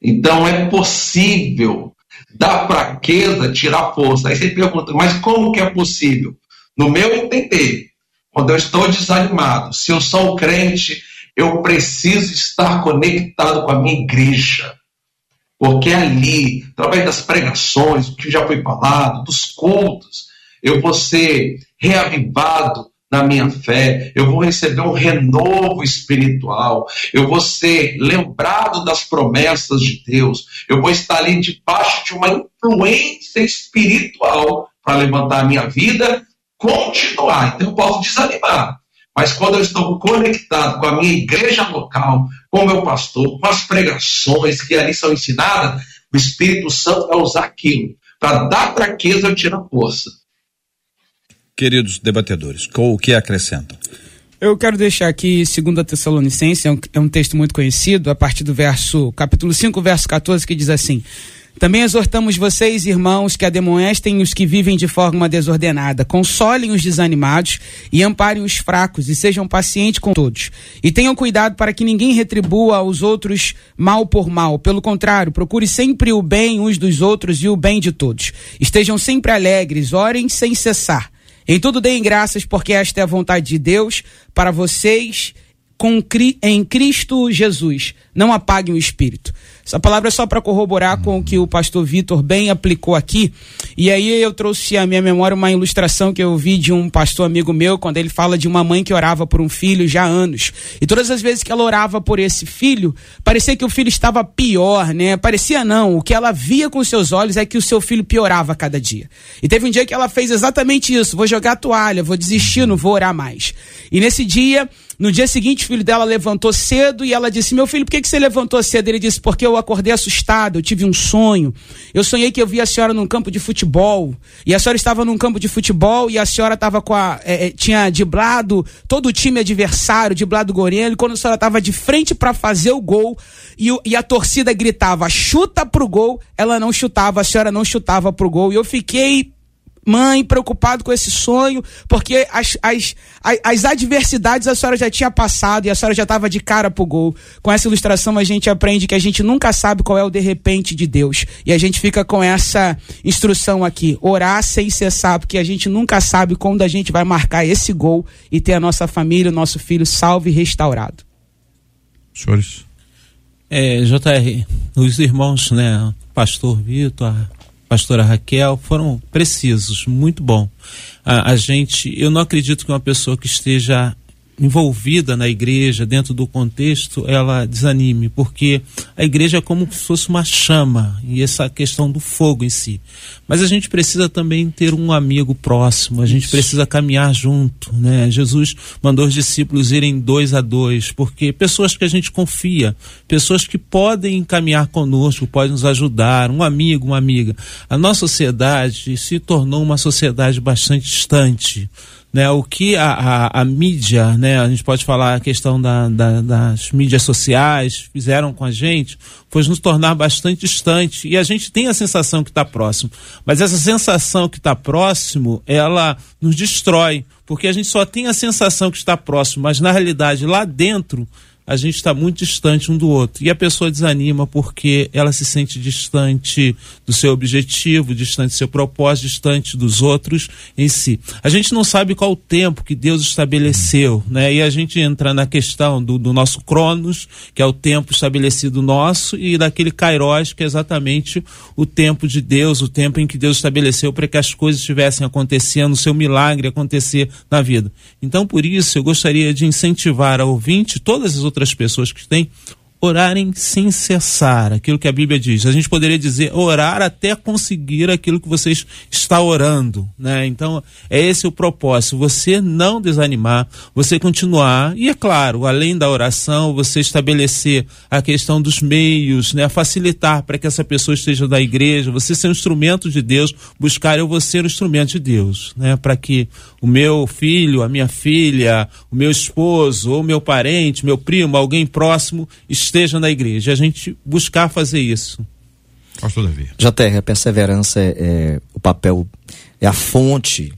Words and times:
Então 0.00 0.46
é 0.46 0.66
possível 0.66 1.94
da 2.34 2.66
fraqueza 2.66 3.52
tirar 3.52 3.92
força. 3.94 4.28
Aí 4.28 4.36
você 4.36 4.50
pergunta, 4.50 4.92
mas 4.92 5.14
como 5.14 5.50
que 5.50 5.60
é 5.60 5.70
possível? 5.70 6.36
No 6.76 6.90
meu 6.90 7.14
entender, 7.14 7.86
quando 8.32 8.50
eu 8.50 8.56
estou 8.56 8.88
desanimado, 8.88 9.72
se 9.72 9.92
eu 9.92 10.00
sou 10.00 10.34
crente, 10.36 11.02
eu 11.36 11.62
preciso 11.62 12.32
estar 12.32 12.82
conectado 12.82 13.64
com 13.64 13.72
a 13.72 13.80
minha 13.80 14.02
igreja. 14.02 14.74
Porque 15.58 15.90
ali, 15.90 16.64
através 16.72 17.04
das 17.04 17.20
pregações, 17.22 18.08
o 18.08 18.16
que 18.16 18.30
já 18.30 18.46
foi 18.46 18.62
falado, 18.62 19.24
dos 19.24 19.44
cultos, 19.46 20.26
eu 20.62 20.80
vou 20.80 20.92
ser 20.92 21.58
reavivado 21.78 22.90
na 23.10 23.22
minha 23.22 23.48
fé, 23.48 24.12
eu 24.16 24.26
vou 24.26 24.42
receber 24.42 24.80
um 24.80 24.92
renovo 24.92 25.84
espiritual, 25.84 26.86
eu 27.12 27.28
vou 27.28 27.40
ser 27.40 27.96
lembrado 28.00 28.84
das 28.84 29.04
promessas 29.04 29.80
de 29.80 30.02
Deus, 30.04 30.64
eu 30.68 30.80
vou 30.80 30.90
estar 30.90 31.18
ali 31.18 31.40
debaixo 31.40 32.06
de 32.06 32.14
uma 32.14 32.28
influência 32.28 33.40
espiritual 33.40 34.68
para 34.82 34.96
levantar 34.96 35.40
a 35.40 35.44
minha 35.44 35.68
vida, 35.68 36.26
continuar. 36.58 37.54
Então 37.54 37.68
eu 37.68 37.74
posso 37.74 38.02
desanimar. 38.02 38.78
Mas 39.16 39.32
quando 39.32 39.54
eu 39.54 39.60
estou 39.60 39.98
conectado 39.98 40.80
com 40.80 40.86
a 40.86 41.00
minha 41.00 41.12
igreja 41.12 41.68
local, 41.68 42.26
com 42.50 42.60
o 42.60 42.66
meu 42.66 42.82
pastor, 42.82 43.38
com 43.38 43.46
as 43.46 43.62
pregações 43.64 44.60
que 44.60 44.74
ali 44.74 44.92
são 44.92 45.12
ensinadas, 45.12 45.82
o 46.12 46.16
Espírito 46.16 46.70
Santo 46.70 47.08
vai 47.08 47.18
usar 47.18 47.44
aquilo. 47.44 47.94
Para 48.18 48.44
dar 48.48 48.74
fraqueza, 48.74 49.28
eu 49.28 49.34
tiro 49.34 49.56
a 49.56 49.68
força 49.68 50.10
queridos 51.56 51.98
debatedores? 51.98 52.68
O 52.76 52.98
que 52.98 53.14
acrescentam? 53.14 53.78
Eu 54.40 54.56
quero 54.58 54.76
deixar 54.76 55.08
aqui, 55.08 55.46
segundo 55.46 55.80
a 55.80 55.84
Tessalonicense, 55.84 56.68
é 56.68 56.72
um, 56.72 56.78
é 56.92 57.00
um 57.00 57.08
texto 57.08 57.36
muito 57.36 57.54
conhecido, 57.54 58.10
a 58.10 58.14
partir 58.14 58.44
do 58.44 58.52
verso, 58.52 59.10
capítulo 59.12 59.54
5, 59.54 59.80
verso 59.80 60.08
14, 60.08 60.46
que 60.46 60.54
diz 60.54 60.68
assim: 60.68 61.02
também 61.58 61.82
exortamos 61.82 62.36
vocês, 62.36 62.84
irmãos, 62.84 63.36
que 63.36 63.44
ademoestem 63.44 64.20
os 64.20 64.34
que 64.34 64.44
vivem 64.44 64.76
de 64.76 64.88
forma 64.88 65.28
desordenada, 65.28 66.04
consolem 66.04 66.72
os 66.72 66.82
desanimados 66.82 67.60
e 67.92 68.02
amparem 68.02 68.42
os 68.42 68.56
fracos, 68.56 69.08
e 69.08 69.14
sejam 69.14 69.46
pacientes 69.46 70.00
com 70.00 70.12
todos. 70.12 70.50
E 70.82 70.90
tenham 70.90 71.14
cuidado 71.14 71.54
para 71.54 71.72
que 71.72 71.84
ninguém 71.84 72.12
retribua 72.12 72.78
aos 72.78 73.02
outros 73.02 73.54
mal 73.76 74.04
por 74.04 74.28
mal. 74.28 74.58
Pelo 74.58 74.82
contrário, 74.82 75.30
procure 75.30 75.68
sempre 75.68 76.12
o 76.12 76.20
bem 76.20 76.60
uns 76.60 76.76
dos 76.76 77.00
outros 77.00 77.42
e 77.42 77.48
o 77.48 77.56
bem 77.56 77.78
de 77.78 77.92
todos. 77.92 78.32
Estejam 78.60 78.98
sempre 78.98 79.30
alegres, 79.30 79.92
orem 79.92 80.28
sem 80.28 80.54
cessar. 80.54 81.10
Em 81.46 81.60
tudo 81.60 81.80
deem 81.80 82.02
graças, 82.02 82.44
porque 82.44 82.72
esta 82.72 83.00
é 83.00 83.02
a 83.02 83.06
vontade 83.06 83.46
de 83.46 83.58
Deus 83.58 84.02
para 84.34 84.50
vocês 84.50 85.34
com, 85.76 86.02
em 86.42 86.64
Cristo 86.64 87.30
Jesus. 87.30 87.94
Não 88.14 88.32
apaguem 88.32 88.74
o 88.74 88.78
espírito. 88.78 89.32
Essa 89.66 89.80
palavra 89.80 90.08
é 90.08 90.10
só 90.10 90.26
para 90.26 90.42
corroborar 90.42 91.00
com 91.00 91.18
o 91.18 91.24
que 91.24 91.38
o 91.38 91.46
pastor 91.46 91.84
Vitor 91.86 92.22
bem 92.22 92.50
aplicou 92.50 92.94
aqui. 92.94 93.32
E 93.78 93.90
aí 93.90 94.20
eu 94.20 94.32
trouxe 94.32 94.76
à 94.76 94.86
minha 94.86 95.00
memória 95.00 95.34
uma 95.34 95.50
ilustração 95.50 96.12
que 96.12 96.22
eu 96.22 96.36
vi 96.36 96.58
de 96.58 96.70
um 96.70 96.90
pastor 96.90 97.24
amigo 97.24 97.50
meu, 97.50 97.78
quando 97.78 97.96
ele 97.96 98.10
fala 98.10 98.36
de 98.36 98.46
uma 98.46 98.62
mãe 98.62 98.84
que 98.84 98.92
orava 98.92 99.26
por 99.26 99.40
um 99.40 99.48
filho 99.48 99.88
já 99.88 100.02
há 100.02 100.06
anos. 100.06 100.52
E 100.80 100.86
todas 100.86 101.10
as 101.10 101.22
vezes 101.22 101.42
que 101.42 101.50
ela 101.50 101.62
orava 101.62 101.98
por 101.98 102.18
esse 102.18 102.44
filho, 102.44 102.94
parecia 103.22 103.56
que 103.56 103.64
o 103.64 103.70
filho 103.70 103.88
estava 103.88 104.22
pior, 104.22 104.92
né? 104.92 105.16
Parecia 105.16 105.64
não. 105.64 105.96
O 105.96 106.02
que 106.02 106.12
ela 106.12 106.30
via 106.30 106.68
com 106.68 106.84
seus 106.84 107.10
olhos 107.10 107.38
é 107.38 107.46
que 107.46 107.56
o 107.56 107.62
seu 107.62 107.80
filho 107.80 108.04
piorava 108.04 108.52
a 108.52 108.56
cada 108.56 108.78
dia. 108.78 109.08
E 109.42 109.48
teve 109.48 109.66
um 109.66 109.70
dia 109.70 109.86
que 109.86 109.94
ela 109.94 110.10
fez 110.10 110.30
exatamente 110.30 110.94
isso: 110.94 111.16
vou 111.16 111.26
jogar 111.26 111.52
a 111.52 111.56
toalha, 111.56 112.02
vou 112.02 112.18
desistir, 112.18 112.66
não 112.66 112.76
vou 112.76 112.92
orar 112.92 113.14
mais. 113.14 113.54
E 113.90 113.98
nesse 113.98 114.26
dia 114.26 114.68
no 114.98 115.10
dia 115.10 115.26
seguinte, 115.26 115.64
o 115.64 115.66
filho 115.66 115.84
dela 115.84 116.04
levantou 116.04 116.52
cedo 116.52 117.04
e 117.04 117.12
ela 117.12 117.30
disse: 117.30 117.54
Meu 117.54 117.66
filho, 117.66 117.84
por 117.84 117.90
que, 117.90 118.00
que 118.00 118.08
você 118.08 118.18
levantou 118.18 118.62
cedo? 118.62 118.88
Ele 118.88 118.98
disse: 118.98 119.20
Porque 119.20 119.44
eu 119.44 119.56
acordei 119.56 119.92
assustado, 119.92 120.58
eu 120.58 120.62
tive 120.62 120.84
um 120.84 120.92
sonho. 120.92 121.52
Eu 121.92 122.04
sonhei 122.04 122.30
que 122.30 122.40
eu 122.40 122.46
vi 122.46 122.60
a 122.60 122.66
senhora 122.66 122.94
num 122.94 123.06
campo 123.06 123.30
de 123.30 123.38
futebol. 123.38 124.14
E 124.46 124.54
a 124.54 124.58
senhora 124.58 124.76
estava 124.76 125.04
num 125.04 125.18
campo 125.18 125.40
de 125.40 125.48
futebol 125.48 126.10
e 126.10 126.18
a 126.18 126.24
senhora 126.24 126.54
estava 126.54 126.80
com 126.80 126.94
a. 126.94 127.20
É, 127.24 127.50
tinha 127.50 127.90
diblado 127.90 128.64
todo 128.86 129.06
o 129.06 129.12
time 129.12 129.40
adversário, 129.40 130.14
diblado 130.14 130.52
o 130.52 130.54
Gorelo. 130.54 130.94
E 130.94 130.96
quando 130.96 131.12
a 131.12 131.16
senhora 131.16 131.36
estava 131.36 131.60
de 131.60 131.72
frente 131.72 132.14
para 132.14 132.32
fazer 132.32 132.72
o 132.72 132.80
gol 132.80 133.18
e, 133.58 133.68
e 133.84 133.96
a 133.96 134.02
torcida 134.02 134.52
gritava: 134.52 135.08
chuta 135.08 135.66
pro 135.66 135.88
gol, 135.88 136.20
ela 136.36 136.60
não 136.60 136.72
chutava, 136.72 137.20
a 137.20 137.24
senhora 137.24 137.50
não 137.50 137.64
chutava 137.64 138.12
pro 138.12 138.30
gol. 138.30 138.52
E 138.52 138.56
eu 138.56 138.64
fiquei 138.64 139.33
mãe, 139.86 140.24
preocupado 140.24 140.82
com 140.82 140.92
esse 140.92 141.10
sonho, 141.10 141.62
porque 141.88 142.26
as, 142.32 142.56
as, 142.62 142.94
as, 143.22 143.38
as 143.42 143.64
adversidades 143.64 144.48
a 144.48 144.54
senhora 144.54 144.76
já 144.76 144.90
tinha 144.90 145.10
passado 145.10 145.66
e 145.66 145.70
a 145.70 145.74
senhora 145.74 145.94
já 145.94 146.04
estava 146.04 146.28
de 146.28 146.40
cara 146.40 146.70
pro 146.70 146.86
gol. 146.86 147.14
Com 147.42 147.52
essa 147.52 147.68
ilustração 147.68 148.18
a 148.18 148.24
gente 148.24 148.48
aprende 148.48 148.86
que 148.86 148.94
a 148.94 148.98
gente 148.98 149.22
nunca 149.22 149.52
sabe 149.52 149.82
qual 149.82 149.98
é 149.98 150.04
o 150.04 150.10
de 150.10 150.20
repente 150.20 150.74
de 150.74 150.86
Deus. 150.86 151.26
E 151.44 151.52
a 151.52 151.58
gente 151.58 151.80
fica 151.80 152.04
com 152.04 152.22
essa 152.22 152.76
instrução 153.04 153.64
aqui: 153.64 153.98
orar 154.00 154.42
sem 154.42 154.70
cessar, 154.70 155.18
porque 155.18 155.38
a 155.38 155.44
gente 155.44 155.68
nunca 155.68 156.00
sabe 156.00 156.36
quando 156.36 156.62
a 156.62 156.68
gente 156.68 156.92
vai 156.92 157.04
marcar 157.04 157.44
esse 157.44 157.72
gol 157.72 158.06
e 158.30 158.40
ter 158.40 158.54
a 158.54 158.60
nossa 158.60 158.86
família, 158.86 159.30
o 159.30 159.34
nosso 159.34 159.58
filho 159.58 159.86
salvo 159.86 160.28
e 160.28 160.32
restaurado. 160.32 161.04
Senhores. 162.14 162.64
É, 163.50 163.82
JR, 163.82 164.46
os 164.74 164.98
irmãos, 164.98 165.50
né, 165.50 165.92
pastor 166.14 166.60
Vitor, 166.60 167.08
a 167.08 167.43
pastora 167.68 168.04
Raquel, 168.04 168.58
foram 168.62 169.00
precisos, 169.10 169.86
muito 169.86 170.22
bom. 170.22 170.48
A, 171.04 171.32
a 171.32 171.36
gente, 171.36 171.92
eu 172.00 172.10
não 172.10 172.20
acredito 172.20 172.64
que 172.64 172.72
uma 172.72 172.80
pessoa 172.80 173.16
que 173.16 173.26
esteja 173.26 173.96
envolvida 174.38 175.16
na 175.16 175.28
igreja, 175.28 175.86
dentro 175.86 176.12
do 176.12 176.26
contexto, 176.26 177.04
ela 177.06 177.46
desanime, 177.46 178.08
porque 178.08 178.60
a 178.96 179.04
igreja 179.04 179.38
é 179.38 179.40
como 179.40 179.66
se 179.70 179.84
fosse 179.84 180.08
uma 180.08 180.24
chama 180.24 181.00
e 181.06 181.22
essa 181.22 181.48
questão 181.48 181.90
do 181.90 182.00
fogo 182.00 182.44
em 182.44 182.50
si. 182.50 182.80
Mas 183.28 183.42
a 183.42 183.46
gente 183.46 183.68
precisa 183.68 184.08
também 184.08 184.50
ter 184.50 184.74
um 184.74 184.92
amigo 184.92 185.34
próximo, 185.34 186.02
a 186.02 186.06
gente 186.06 186.24
Isso. 186.24 186.32
precisa 186.32 186.66
caminhar 186.66 187.14
junto, 187.14 187.72
né? 187.74 188.10
Jesus 188.10 188.54
mandou 188.82 189.06
os 189.06 189.14
discípulos 189.14 189.72
irem 189.72 190.00
dois 190.00 190.34
a 190.34 190.40
dois, 190.40 190.92
porque 190.92 191.32
pessoas 191.32 191.76
que 191.76 191.84
a 191.84 191.88
gente 191.88 192.10
confia, 192.10 192.76
pessoas 193.06 193.46
que 193.46 193.56
podem 193.56 194.22
caminhar 194.24 194.66
conosco, 194.66 195.26
podem 195.26 195.52
nos 195.52 195.64
ajudar, 195.64 196.30
um 196.30 196.42
amigo, 196.42 196.88
uma 196.88 196.98
amiga. 196.98 197.34
A 197.68 197.78
nossa 197.78 198.00
sociedade 198.00 198.96
se 198.96 199.18
tornou 199.18 199.62
uma 199.62 199.78
sociedade 199.78 200.40
bastante 200.40 200.86
distante 200.86 201.70
né, 202.14 202.30
o 202.30 202.44
que 202.44 202.76
a, 202.76 202.92
a, 202.92 203.40
a, 203.40 203.44
mídia, 203.44 204.16
né, 204.16 204.38
a 204.38 204.48
gente 204.48 204.62
pode 204.62 204.84
falar 204.84 205.16
a 205.16 205.20
questão 205.20 205.60
da, 205.60 205.88
da, 205.88 206.20
das 206.20 206.70
mídias 206.70 207.02
sociais 207.02 207.90
fizeram 207.92 208.32
com 208.32 208.44
a 208.44 208.52
gente, 208.52 208.96
foi 209.28 209.42
nos 209.48 209.58
tornar 209.58 209.96
bastante 209.96 210.42
distante. 210.42 211.08
E 211.08 211.16
a 211.16 211.24
gente 211.24 211.50
tem 211.50 211.66
a 211.66 211.74
sensação 211.74 212.22
que 212.22 212.30
está 212.30 212.44
próximo. 212.44 212.88
Mas 213.26 213.40
essa 213.40 213.58
sensação 213.58 214.28
que 214.28 214.38
está 214.38 214.54
próximo, 214.54 215.42
ela 215.44 215.96
nos 216.20 216.36
destrói. 216.36 217.04
Porque 217.26 217.48
a 217.48 217.52
gente 217.52 217.66
só 217.66 217.84
tem 217.84 218.06
a 218.06 218.14
sensação 218.14 218.70
que 218.70 218.76
está 218.76 218.96
próximo, 218.96 219.42
mas 219.42 219.58
na 219.58 219.72
realidade 219.72 220.24
lá 220.24 220.44
dentro 220.44 221.08
a 221.46 221.56
gente 221.56 221.76
está 221.76 221.92
muito 221.92 222.18
distante 222.18 222.72
um 222.72 222.76
do 222.76 222.88
outro. 222.88 223.22
E 223.22 223.28
a 223.28 223.34
pessoa 223.34 223.70
desanima 223.70 224.26
porque 224.26 224.88
ela 224.92 225.12
se 225.12 225.24
sente 225.24 225.58
distante 225.58 226.56
do 226.86 226.92
seu 226.92 227.12
objetivo, 227.12 227.94
distante 227.94 228.30
do 228.30 228.34
seu 228.34 228.48
propósito, 228.48 229.06
distante 229.06 229.56
dos 229.56 229.82
outros 229.82 230.28
em 230.56 230.68
si. 230.68 230.98
A 231.22 231.28
gente 231.28 231.52
não 231.52 231.62
sabe 231.62 231.94
qual 231.94 232.12
o 232.12 232.16
tempo 232.16 232.64
que 232.64 232.74
Deus 232.74 233.02
estabeleceu, 233.02 234.02
né? 234.08 234.32
E 234.32 234.40
a 234.40 234.48
gente 234.48 234.80
entra 234.80 235.12
na 235.12 235.26
questão 235.26 235.82
do, 235.82 235.98
do 235.98 236.12
nosso 236.12 236.40
Cronos, 236.40 237.06
que 237.34 237.42
é 237.42 237.46
o 237.46 237.52
tempo 237.52 237.92
estabelecido 237.92 238.62
nosso, 238.62 239.16
e 239.16 239.36
daquele 239.36 239.70
Kairos, 239.70 240.32
que 240.32 240.42
é 240.42 240.46
exatamente 240.46 241.22
o 241.54 241.66
tempo 241.66 242.08
de 242.08 242.22
Deus, 242.22 242.62
o 242.62 242.68
tempo 242.68 243.00
em 243.00 243.06
que 243.06 243.18
Deus 243.18 243.36
estabeleceu 243.36 243.92
para 243.92 244.08
que 244.08 244.16
as 244.16 244.32
coisas 244.32 244.60
estivessem 244.60 245.06
acontecendo, 245.06 245.74
o 245.74 245.76
seu 245.76 245.92
milagre 245.92 246.48
acontecer 246.48 247.10
na 247.30 247.42
vida. 247.42 247.70
Então, 248.00 248.26
por 248.26 248.46
isso, 248.46 248.78
eu 248.78 248.82
gostaria 248.82 249.34
de 249.34 249.44
incentivar 249.44 250.20
a 250.20 250.24
ouvinte, 250.24 250.80
todas 250.80 251.18
as 251.18 251.24
outras 251.24 251.33
outras 251.34 251.52
pessoas 251.52 251.90
que 251.90 252.06
têm 252.06 252.30
orarem 252.86 253.32
sem 253.34 253.70
cessar, 253.70 254.52
aquilo 254.52 254.78
que 254.78 254.88
a 254.88 254.92
Bíblia 254.92 255.18
diz. 255.18 255.46
A 255.46 255.52
gente 255.52 255.68
poderia 255.68 255.98
dizer 255.98 256.32
orar 256.34 256.82
até 256.82 257.14
conseguir 257.14 257.90
aquilo 257.90 258.20
que 258.20 258.28
você 258.28 258.52
está 258.90 259.20
orando, 259.20 259.88
né? 259.98 260.26
Então, 260.26 260.62
é 260.90 261.00
esse 261.00 261.26
o 261.26 261.32
propósito, 261.32 261.96
você 261.96 262.40
não 262.40 262.80
desanimar, 262.80 263.48
você 263.74 263.98
continuar, 263.98 264.76
e 264.76 264.88
é 264.88 264.94
claro, 264.94 265.46
além 265.46 265.76
da 265.76 265.88
oração, 265.88 266.54
você 266.54 266.80
estabelecer 266.80 267.66
a 267.90 268.02
questão 268.02 268.40
dos 268.40 268.60
meios, 268.60 269.32
né? 269.32 269.48
Facilitar 269.48 270.22
para 270.22 270.36
que 270.36 270.46
essa 270.46 270.64
pessoa 270.64 270.94
esteja 270.94 271.26
da 271.26 271.40
igreja, 271.40 271.90
você 271.90 272.14
ser 272.14 272.28
um 272.28 272.32
instrumento 272.32 272.90
de 272.90 273.00
Deus, 273.00 273.34
buscar 273.58 273.98
eu 273.98 274.06
vou 274.06 274.20
ser 274.20 274.44
um 274.44 274.46
instrumento 274.46 274.92
de 274.92 274.98
Deus, 274.98 275.54
né? 275.56 275.76
Para 275.76 275.96
que 275.96 276.28
o 276.64 276.66
meu 276.66 277.06
filho, 277.06 277.62
a 277.62 277.68
minha 277.68 277.86
filha, 277.86 278.66
o 278.90 278.96
meu 278.96 279.10
esposo, 279.10 279.92
ou 279.92 280.02
meu 280.02 280.18
parente, 280.18 280.86
meu 280.86 280.96
primo, 280.96 281.36
alguém 281.36 281.66
próximo 281.66 282.26
esteja 282.48 282.84
estejam 282.84 283.00
na 283.00 283.10
igreja, 283.10 283.52
a 283.52 283.54
gente 283.54 283.94
buscar 284.02 284.48
fazer 284.48 284.80
isso. 284.80 285.24
Pastor 286.00 286.24
Davi. 286.24 286.48
JR, 286.56 286.96
a 286.96 287.02
perseverança 287.02 287.80
é, 287.80 287.94
é, 287.98 288.40
o 288.54 288.58
papel, 288.58 289.06
é 289.60 289.66
a 289.66 289.74
fonte 289.74 290.54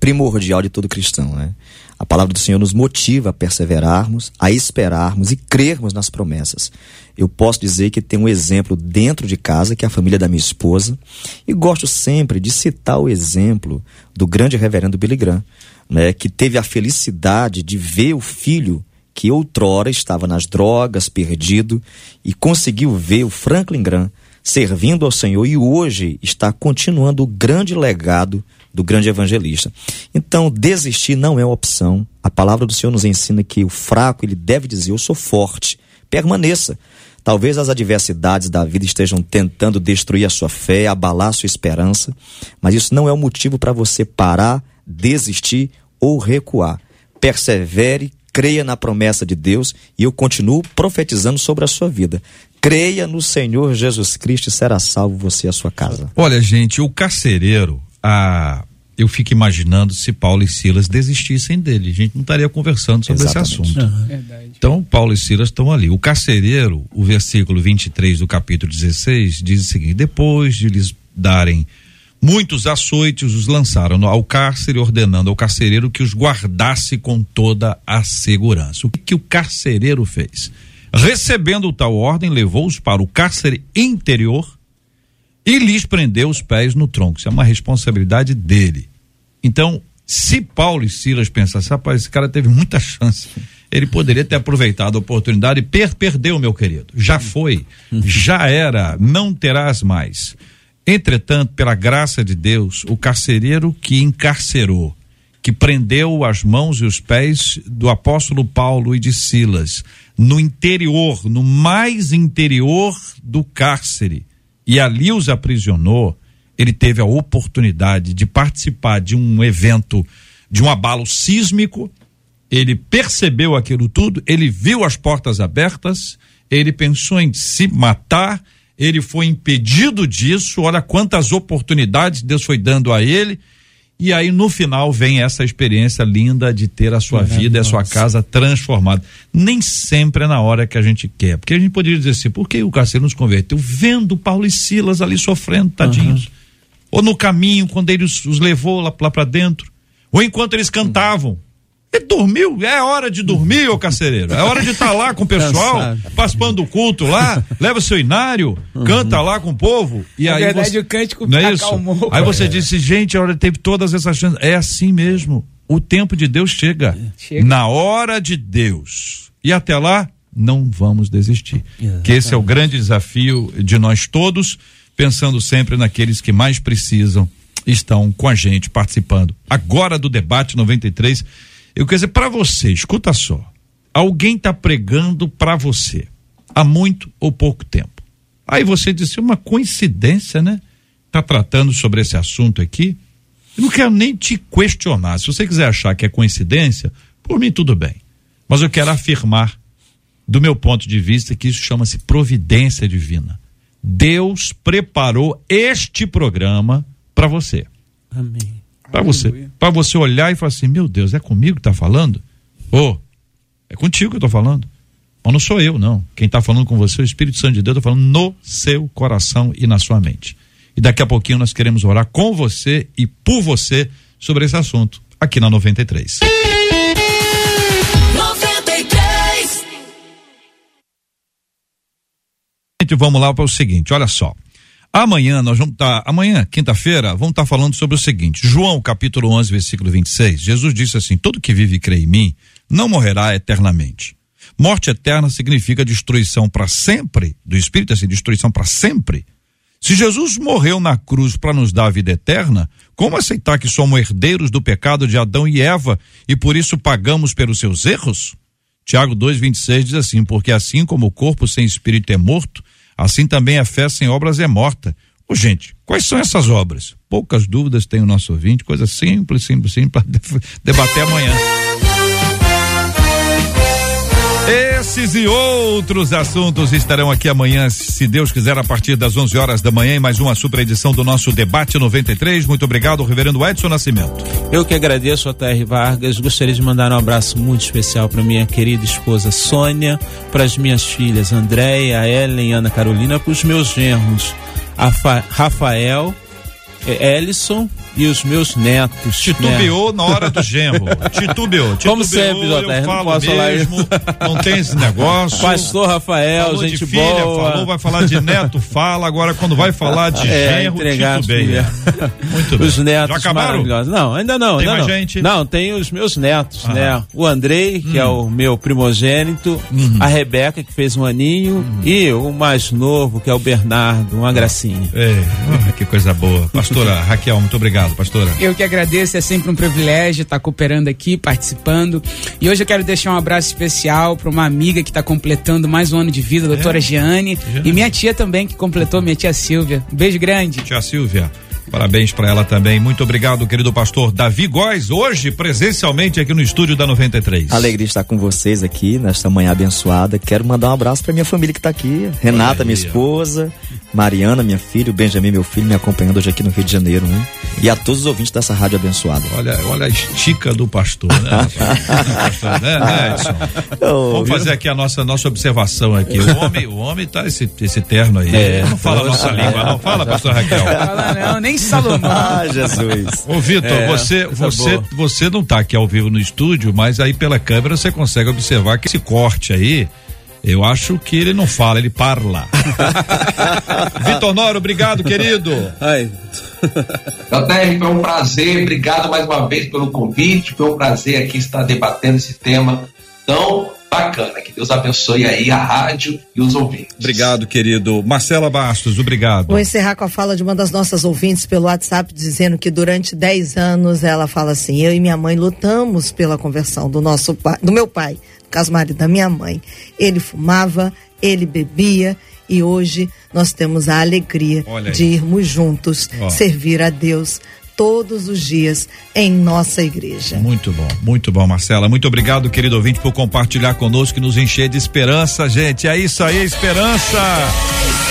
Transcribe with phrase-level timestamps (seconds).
[0.00, 1.54] primordial de todo cristão, né?
[1.96, 6.72] A palavra do Senhor nos motiva a perseverarmos, a esperarmos e crermos nas promessas.
[7.16, 10.28] Eu posso dizer que tem um exemplo dentro de casa, que é a família da
[10.28, 10.98] minha esposa,
[11.46, 13.84] e gosto sempre de citar o exemplo
[14.14, 15.44] do grande reverendo Billy Graham,
[15.88, 18.84] né, que teve a felicidade de ver o filho
[19.14, 21.80] que outrora estava nas drogas, perdido,
[22.24, 24.10] e conseguiu ver o Franklin Graham
[24.42, 29.72] servindo ao Senhor e hoje está continuando o grande legado do grande evangelista.
[30.14, 32.06] Então, desistir não é opção.
[32.22, 35.78] A palavra do Senhor nos ensina que o fraco ele deve dizer: Eu sou forte.
[36.10, 36.78] Permaneça.
[37.24, 42.14] Talvez as adversidades da vida estejam tentando destruir a sua fé, abalar a sua esperança,
[42.60, 46.78] mas isso não é o um motivo para você parar, desistir ou recuar.
[47.18, 52.22] Persevere, creia na promessa de Deus e eu continuo profetizando sobre a sua vida.
[52.60, 56.10] Creia no Senhor Jesus Cristo e será salvo você e a sua casa.
[56.14, 58.66] Olha, gente, o carcereiro, a
[58.96, 61.90] eu fico imaginando se Paulo e Silas desistissem dele.
[61.90, 63.52] A gente não estaria conversando sobre Exatamente.
[63.52, 63.80] esse assunto.
[63.80, 64.22] Uhum.
[64.56, 65.90] Então, Paulo e Silas estão ali.
[65.90, 71.66] O carcereiro, o versículo 23 do capítulo 16, diz o seguinte: depois de lhes darem
[72.24, 78.02] Muitos açoites os lançaram ao cárcere, ordenando ao carcereiro que os guardasse com toda a
[78.02, 78.86] segurança.
[78.86, 80.50] O que, que o carcereiro fez?
[80.90, 84.58] Recebendo tal ordem, levou-os para o cárcere interior
[85.46, 87.18] e lhes prendeu os pés no tronco.
[87.18, 88.88] Isso é uma responsabilidade dele.
[89.42, 93.28] Então, se Paulo e Silas pensassem, rapaz, esse cara teve muita chance.
[93.70, 96.86] Ele poderia ter aproveitado a oportunidade e per perdeu, meu querido.
[96.94, 100.36] Já foi, já era, não terás mais.
[100.86, 104.94] Entretanto, pela graça de Deus, o carcereiro que encarcerou,
[105.42, 109.82] que prendeu as mãos e os pés do apóstolo Paulo e de Silas,
[110.16, 114.24] no interior, no mais interior do cárcere,
[114.66, 116.18] e ali os aprisionou,
[116.56, 120.06] ele teve a oportunidade de participar de um evento,
[120.50, 121.90] de um abalo sísmico,
[122.50, 126.18] ele percebeu aquilo tudo, ele viu as portas abertas,
[126.50, 128.42] ele pensou em se matar
[128.78, 130.62] ele foi impedido disso.
[130.62, 133.38] Olha quantas oportunidades Deus foi dando a ele.
[134.04, 137.64] E aí no final vem essa experiência linda de ter a sua vida e a
[137.64, 139.02] sua casa transformada.
[139.32, 141.38] Nem sempre é na hora que a gente quer.
[141.38, 143.56] Porque a gente poderia dizer assim, por que o carcereiro nos converteu?
[143.56, 146.26] Vendo Paulo e Silas ali sofrendo, tadinhos.
[146.26, 146.32] Uhum.
[146.90, 149.72] ou no caminho, quando ele os, os levou lá, lá para dentro,
[150.12, 151.38] ou enquanto eles cantavam.
[151.94, 154.34] Ele dormiu, é hora de dormir, ô carcereiro.
[154.34, 157.96] É hora de estar tá lá com o pessoal, participando do culto lá, leva seu
[157.96, 158.82] inário, uhum.
[158.82, 160.04] canta lá com o povo.
[160.18, 161.64] E Na aí verdade, você, o cântico não é isso?
[161.64, 164.38] Acalmou, aí você disse, gente, a hora teve todas essas chances.
[164.42, 165.46] É assim mesmo.
[165.68, 166.98] O tempo de Deus chega.
[167.16, 167.44] chega.
[167.44, 169.30] Na hora de Deus.
[169.42, 171.64] E até lá, não vamos desistir.
[171.78, 172.02] Exatamente.
[172.04, 174.58] Que esse é o grande desafio de nós todos,
[174.96, 177.28] pensando sempre naqueles que mais precisam,
[177.64, 179.34] estão com a gente participando.
[179.48, 181.24] Agora do debate 93,
[181.74, 183.52] eu quero dizer para você, escuta só.
[183.92, 186.08] Alguém está pregando para você
[186.54, 188.02] há muito ou pouco tempo.
[188.46, 190.60] Aí você disse uma coincidência, né?
[191.10, 192.96] Tá tratando sobre esse assunto aqui.
[193.56, 195.18] Eu não quero nem te questionar.
[195.18, 197.96] Se você quiser achar que é coincidência, por mim tudo bem.
[198.48, 199.58] Mas eu quero afirmar
[200.26, 203.38] do meu ponto de vista, que isso chama-se providência divina.
[203.82, 207.66] Deus preparou este programa para você.
[208.10, 208.63] Amém.
[208.94, 212.22] Para você, para você olhar e falar assim: "Meu Deus, é comigo que tá falando?"
[212.70, 212.98] Ô, oh,
[213.68, 214.68] é contigo que eu tô falando.
[215.24, 216.04] Mas não sou eu, não.
[216.14, 219.52] Quem está falando com você, o Espírito Santo de Deus, está falando no seu coração
[219.56, 220.36] e na sua mente.
[220.76, 225.02] E daqui a pouquinho nós queremos orar com você e por você sobre esse assunto,
[225.18, 226.20] aqui na 93.
[232.96, 234.34] vamos lá para o seguinte, olha só.
[234.96, 238.46] Amanhã nós vamos estar, tá, amanhã, quinta-feira, vamos estar tá falando sobre o seguinte.
[238.46, 240.40] João, capítulo 11, versículo 26.
[240.40, 242.32] Jesus disse assim: Todo que vive e crê em mim
[242.70, 244.16] não morrerá eternamente.
[244.56, 249.26] Morte eterna significa destruição para sempre, do espírito assim, destruição para sempre.
[249.80, 253.98] Se Jesus morreu na cruz para nos dar a vida eterna, como aceitar que somos
[253.98, 258.36] herdeiros do pecado de Adão e Eva e por isso pagamos pelos seus erros?
[258.84, 262.62] Tiago 2:26 diz assim: Porque assim como o corpo sem espírito é morto,
[262.96, 264.96] Assim também a fé sem obras é morta.
[265.28, 266.94] Ô, gente, quais são essas obras?
[267.08, 271.32] Poucas dúvidas tem o nosso ouvinte, coisa simples, simples, simples, para debater amanhã.
[274.86, 279.62] Esses e outros assuntos estarão aqui amanhã, se Deus quiser, a partir das 11 horas
[279.62, 282.44] da manhã, em mais uma super edição do nosso Debate 93.
[282.44, 284.22] Muito obrigado, Reverendo Edson Nascimento.
[284.52, 286.20] Eu que agradeço TR Vargas.
[286.20, 289.98] Gostaria de mandar um abraço muito especial para minha querida esposa Sônia,
[290.30, 294.34] para as minhas filhas Andréia, Ellen, Ana Carolina, para os meus genros
[295.30, 296.14] Rafael,
[296.86, 299.20] Ellison e os meus netos.
[299.20, 299.96] Titubeou né?
[299.96, 300.86] na hora do genro.
[301.12, 301.76] Titubeou.
[301.76, 303.88] Titubeou Como sempre, JR, eu não mesmo,
[304.20, 305.38] não tem esse negócio.
[305.38, 307.50] Pastor Rafael, falou gente de filha, boa.
[307.50, 309.06] falou, vai falar de neto, fala.
[309.06, 311.66] Agora, quando vai falar de é, genro, titubeia.
[312.30, 312.66] Muito bem.
[312.66, 313.62] Os netos Já acabaram?
[313.84, 314.58] Não, ainda não.
[314.58, 314.94] Tem ainda mais não.
[314.94, 315.22] gente?
[315.22, 317.02] Não, tem os meus netos, né?
[317.12, 318.08] O Andrei, que é hum.
[318.08, 319.96] é o meu primogênito, uhum.
[320.00, 321.80] a Rebeca, que fez um aninho, uhum.
[321.84, 324.88] e o mais novo, que é o Bernardo, uma gracinha.
[324.94, 326.48] É, que coisa boa.
[326.74, 328.28] Pastora Raquel, muito obrigado, pastora.
[328.40, 332.02] Eu que agradeço, é sempre um privilégio estar cooperando aqui, participando.
[332.40, 335.92] E hoje eu quero deixar um abraço especial para uma amiga que está completando mais
[335.92, 336.80] um ano de vida, a doutora é?
[336.80, 339.84] Giane, Giane, e minha tia também, que completou, minha tia Silvia.
[339.92, 340.62] Um beijo grande.
[340.62, 341.30] Tia Silvia.
[341.70, 342.78] Parabéns para ela também.
[342.78, 347.50] Muito obrigado, querido pastor Davi Góes, hoje presencialmente aqui no estúdio da 93.
[347.52, 350.18] Alegria estar com vocês aqui nesta manhã abençoada.
[350.18, 353.52] Quero mandar um abraço para minha família que está aqui, Renata, minha esposa,
[353.94, 357.06] Mariana, minha filha, o Benjamin, meu filho, me acompanhando hoje aqui no Rio de Janeiro,
[357.06, 357.26] né?
[357.62, 359.24] E a todos os ouvintes dessa rádio abençoada.
[359.36, 361.30] Olha, olha a estica do pastor, né?
[362.16, 363.34] pastor, né, né Edson?
[363.80, 366.18] Vamos fazer aqui a nossa, nossa observação aqui.
[366.18, 368.34] O homem, o homem tá esse, esse terno aí.
[368.34, 369.78] É, não fala a nossa língua, não.
[369.78, 370.64] Fala, pastor Raquel.
[370.64, 372.10] Fala não, nem Salomão.
[372.10, 373.24] Ah, Jesus.
[373.28, 377.14] Ô, Vitor, é, você, você, você não tá aqui ao vivo no estúdio, mas aí
[377.14, 379.88] pela câmera você consegue observar que esse corte aí
[380.44, 382.46] eu acho que ele não fala, ele parla.
[384.04, 385.72] Vitor Noro, obrigado, querido.
[385.80, 386.10] Ai.
[386.62, 391.62] JR, foi um prazer, obrigado mais uma vez pelo convite, foi um prazer aqui estar
[391.62, 392.84] debatendo esse tema
[393.26, 394.40] tão bacana.
[394.40, 396.94] Que Deus abençoe aí a rádio e os ouvintes.
[396.98, 398.02] Obrigado, querido.
[398.02, 399.46] Marcela Bastos, obrigado.
[399.46, 403.14] Vou encerrar com a fala de uma das nossas ouvintes pelo WhatsApp, dizendo que durante
[403.16, 407.56] 10 anos ela fala assim: eu e minha mãe lutamos pela conversão do nosso pai,
[407.62, 408.18] do meu pai
[408.50, 409.60] caso marido da minha mãe.
[409.98, 412.16] Ele fumava, ele bebia
[412.48, 416.30] e hoje nós temos a alegria de irmos juntos oh.
[416.30, 417.40] servir a Deus
[417.76, 420.36] todos os dias em nossa igreja.
[420.36, 421.88] Muito bom, muito bom, Marcela.
[421.88, 425.88] Muito obrigado, querido ouvinte, por compartilhar conosco e nos encher de esperança, gente.
[425.88, 427.18] É isso aí, esperança.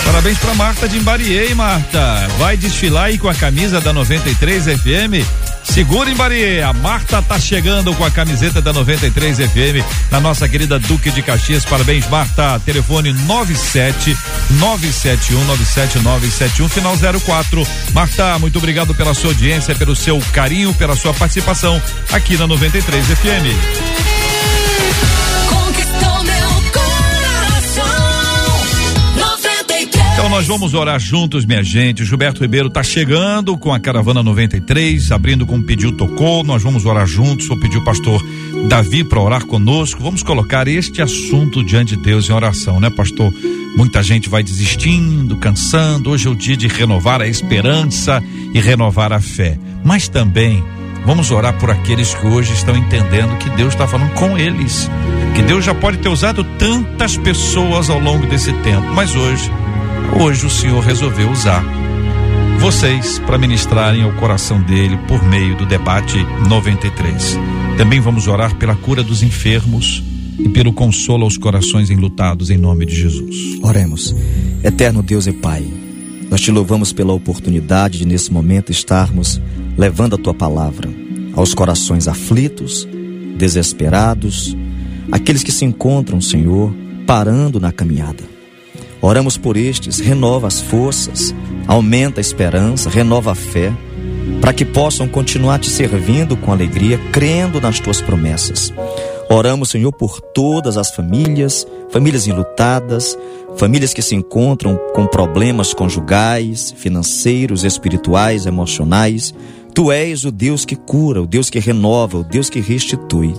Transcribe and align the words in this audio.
Parabéns 0.04 0.38
para 0.38 0.54
Marta 0.54 0.86
de 0.86 0.98
Imbariei, 0.98 1.54
Marta. 1.54 2.28
Vai 2.38 2.56
desfilar 2.56 3.04
aí 3.04 3.16
com 3.16 3.28
a 3.28 3.34
camisa 3.34 3.80
da 3.80 3.92
93 3.92 4.64
FM 4.64 5.24
Segura 5.64 6.10
em 6.10 6.14
Bari, 6.14 6.60
a 6.60 6.72
Marta 6.72 7.20
tá 7.20 7.38
chegando 7.38 7.92
com 7.94 8.04
a 8.04 8.10
camiseta 8.10 8.62
da 8.62 8.72
93 8.72 9.38
FM 9.38 9.84
na 10.10 10.20
nossa 10.20 10.48
querida 10.48 10.78
Duque 10.78 11.10
de 11.10 11.22
Caxias. 11.22 11.64
Parabéns, 11.64 12.06
Marta. 12.08 12.60
Telefone 12.64 13.12
97 13.12 14.16
971 14.50 15.44
97971 15.44 16.68
final 16.68 16.94
04. 16.96 17.66
Marta, 17.92 18.38
muito 18.38 18.58
obrigado 18.58 18.94
pela 18.94 19.14
sua 19.14 19.30
audiência, 19.30 19.74
pelo 19.74 19.96
seu 19.96 20.20
carinho, 20.32 20.72
pela 20.74 20.94
sua 20.94 21.12
participação 21.12 21.82
aqui 22.12 22.36
na 22.36 22.46
93 22.46 23.06
FM. 23.06 24.13
Então 30.14 30.28
nós 30.28 30.46
vamos 30.46 30.74
orar 30.74 31.00
juntos, 31.00 31.44
minha 31.44 31.62
gente. 31.62 32.02
O 32.02 32.06
Gilberto 32.06 32.40
Ribeiro 32.40 32.68
está 32.68 32.84
chegando 32.84 33.58
com 33.58 33.74
a 33.74 33.80
caravana 33.80 34.22
93, 34.22 35.10
abrindo 35.10 35.44
com 35.44 35.60
pediu 35.60 35.90
tocou. 35.90 36.44
Nós 36.44 36.62
vamos 36.62 36.86
orar 36.86 37.04
juntos. 37.04 37.48
Vou 37.48 37.58
pedir 37.58 37.78
o 37.78 37.84
pastor 37.84 38.24
Davi 38.68 39.02
para 39.02 39.20
orar 39.20 39.44
conosco. 39.44 40.00
Vamos 40.00 40.22
colocar 40.22 40.68
este 40.68 41.02
assunto 41.02 41.64
diante 41.64 41.96
de 41.96 42.02
Deus 42.04 42.30
em 42.30 42.32
oração, 42.32 42.78
né, 42.78 42.90
pastor? 42.90 43.34
Muita 43.76 44.04
gente 44.04 44.28
vai 44.28 44.44
desistindo, 44.44 45.36
cansando. 45.36 46.10
Hoje 46.10 46.28
é 46.28 46.30
o 46.30 46.36
dia 46.36 46.56
de 46.56 46.68
renovar 46.68 47.20
a 47.20 47.26
esperança 47.26 48.22
e 48.54 48.60
renovar 48.60 49.12
a 49.12 49.20
fé. 49.20 49.58
Mas 49.82 50.06
também 50.06 50.62
vamos 51.04 51.32
orar 51.32 51.58
por 51.58 51.72
aqueles 51.72 52.14
que 52.14 52.24
hoje 52.24 52.52
estão 52.54 52.76
entendendo 52.76 53.36
que 53.38 53.50
Deus 53.50 53.74
está 53.74 53.88
falando 53.88 54.14
com 54.14 54.38
eles. 54.38 54.88
Que 55.34 55.42
Deus 55.42 55.64
já 55.64 55.74
pode 55.74 55.98
ter 55.98 56.08
usado 56.08 56.44
tantas 56.56 57.16
pessoas 57.16 57.90
ao 57.90 57.98
longo 57.98 58.24
desse 58.28 58.52
tempo, 58.62 58.86
mas 58.94 59.16
hoje 59.16 59.50
Hoje 60.12 60.46
o 60.46 60.50
Senhor 60.50 60.80
resolveu 60.82 61.30
usar 61.30 61.64
vocês 62.64 63.18
para 63.18 63.36
ministrarem 63.36 64.02
ao 64.02 64.12
coração 64.14 64.62
dele 64.62 64.96
por 65.06 65.22
meio 65.22 65.54
do 65.56 65.66
debate 65.66 66.16
93. 66.48 67.38
Também 67.76 68.00
vamos 68.00 68.26
orar 68.26 68.56
pela 68.56 68.74
cura 68.74 69.02
dos 69.02 69.22
enfermos 69.22 70.02
e 70.38 70.48
pelo 70.48 70.72
consolo 70.72 71.24
aos 71.24 71.36
corações 71.36 71.90
enlutados 71.90 72.48
em 72.48 72.56
nome 72.56 72.86
de 72.86 72.96
Jesus. 72.96 73.58
Oremos. 73.62 74.14
Eterno 74.62 75.02
Deus 75.02 75.26
e 75.26 75.32
Pai, 75.32 75.62
nós 76.30 76.40
te 76.40 76.50
louvamos 76.50 76.92
pela 76.92 77.12
oportunidade 77.12 77.98
de 77.98 78.06
nesse 78.06 78.32
momento 78.32 78.72
estarmos 78.72 79.40
levando 79.76 80.14
a 80.14 80.18
tua 80.18 80.32
palavra 80.32 80.88
aos 81.34 81.52
corações 81.52 82.08
aflitos, 82.08 82.88
desesperados, 83.36 84.56
aqueles 85.12 85.42
que 85.42 85.52
se 85.52 85.64
encontram, 85.64 86.20
Senhor, 86.20 86.72
parando 87.06 87.60
na 87.60 87.70
caminhada. 87.70 88.33
Oramos 89.04 89.36
por 89.36 89.54
estes, 89.54 90.00
renova 90.00 90.46
as 90.46 90.62
forças, 90.62 91.34
aumenta 91.66 92.20
a 92.20 92.22
esperança, 92.22 92.88
renova 92.88 93.32
a 93.32 93.34
fé, 93.34 93.70
para 94.40 94.54
que 94.54 94.64
possam 94.64 95.06
continuar 95.06 95.58
te 95.58 95.68
servindo 95.68 96.38
com 96.38 96.50
alegria, 96.50 96.98
crendo 97.12 97.60
nas 97.60 97.78
tuas 97.78 98.00
promessas. 98.00 98.72
Oramos, 99.28 99.68
Senhor, 99.68 99.92
por 99.92 100.22
todas 100.22 100.78
as 100.78 100.90
famílias, 100.90 101.66
famílias 101.90 102.26
enlutadas, 102.26 103.14
famílias 103.58 103.92
que 103.92 104.00
se 104.00 104.14
encontram 104.14 104.80
com 104.94 105.06
problemas 105.06 105.74
conjugais, 105.74 106.74
financeiros, 106.74 107.62
espirituais, 107.62 108.46
emocionais. 108.46 109.34
Tu 109.74 109.92
és 109.92 110.24
o 110.24 110.32
Deus 110.32 110.64
que 110.64 110.76
cura, 110.76 111.20
o 111.20 111.26
Deus 111.26 111.50
que 111.50 111.58
renova, 111.58 112.16
o 112.16 112.24
Deus 112.24 112.48
que 112.48 112.58
restitui. 112.58 113.34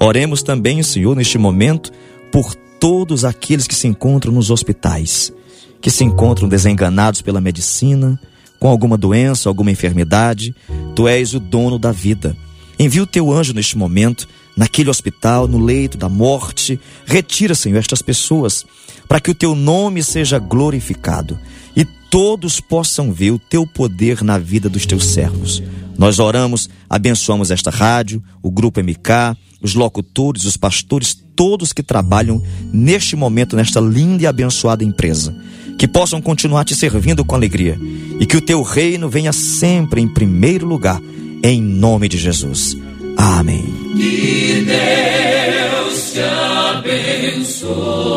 Oremos 0.00 0.42
também, 0.42 0.82
Senhor, 0.82 1.14
neste 1.14 1.38
momento, 1.38 1.92
por 2.32 2.56
todos 2.80 3.24
aqueles 3.24 3.66
que 3.66 3.74
se 3.74 3.86
encontram 3.86 4.32
nos 4.32 4.50
hospitais, 4.50 5.32
que 5.80 5.90
se 5.90 6.04
encontram 6.04 6.48
desenganados 6.48 7.22
pela 7.22 7.40
medicina, 7.40 8.18
com 8.58 8.68
alguma 8.68 8.96
doença, 8.96 9.48
alguma 9.48 9.70
enfermidade, 9.70 10.54
tu 10.94 11.06
és 11.06 11.34
o 11.34 11.40
dono 11.40 11.78
da 11.78 11.92
vida. 11.92 12.36
Envia 12.78 13.02
o 13.02 13.06
teu 13.06 13.32
anjo 13.32 13.52
neste 13.52 13.76
momento, 13.76 14.28
naquele 14.56 14.90
hospital, 14.90 15.46
no 15.46 15.58
leito 15.58 15.96
da 15.96 16.08
morte. 16.08 16.80
Retira, 17.04 17.54
Senhor, 17.54 17.78
estas 17.78 18.02
pessoas, 18.02 18.64
para 19.08 19.20
que 19.20 19.30
o 19.30 19.34
teu 19.34 19.54
nome 19.54 20.02
seja 20.02 20.38
glorificado 20.38 21.38
e 21.74 21.84
todos 21.84 22.60
possam 22.60 23.12
ver 23.12 23.30
o 23.30 23.38
teu 23.38 23.66
poder 23.66 24.22
na 24.22 24.38
vida 24.38 24.68
dos 24.68 24.86
teus 24.86 25.06
servos. 25.06 25.62
Nós 25.98 26.18
oramos, 26.18 26.68
abençoamos 26.88 27.50
esta 27.50 27.70
rádio, 27.70 28.22
o 28.42 28.50
Grupo 28.50 28.80
MK, 28.80 29.36
os 29.62 29.74
locutores, 29.74 30.44
os 30.44 30.56
pastores, 30.56 31.22
todos 31.36 31.72
que 31.72 31.82
trabalham 31.82 32.42
neste 32.72 33.14
momento 33.14 33.54
nesta 33.54 33.78
linda 33.78 34.22
e 34.24 34.26
abençoada 34.26 34.82
empresa. 34.82 35.34
Que 35.78 35.86
possam 35.86 36.22
continuar 36.22 36.64
te 36.64 36.74
servindo 36.74 37.24
com 37.24 37.34
alegria 37.34 37.78
e 38.18 38.24
que 38.24 38.36
o 38.36 38.40
teu 38.40 38.62
reino 38.62 39.08
venha 39.08 39.32
sempre 39.32 40.00
em 40.00 40.08
primeiro 40.08 40.66
lugar, 40.66 41.00
em 41.42 41.60
nome 41.60 42.08
de 42.08 42.16
Jesus. 42.16 42.76
Amém. 43.16 43.62
Que 43.94 44.64
Deus 44.66 46.12
te 46.12 46.20
abençoe. 46.20 48.16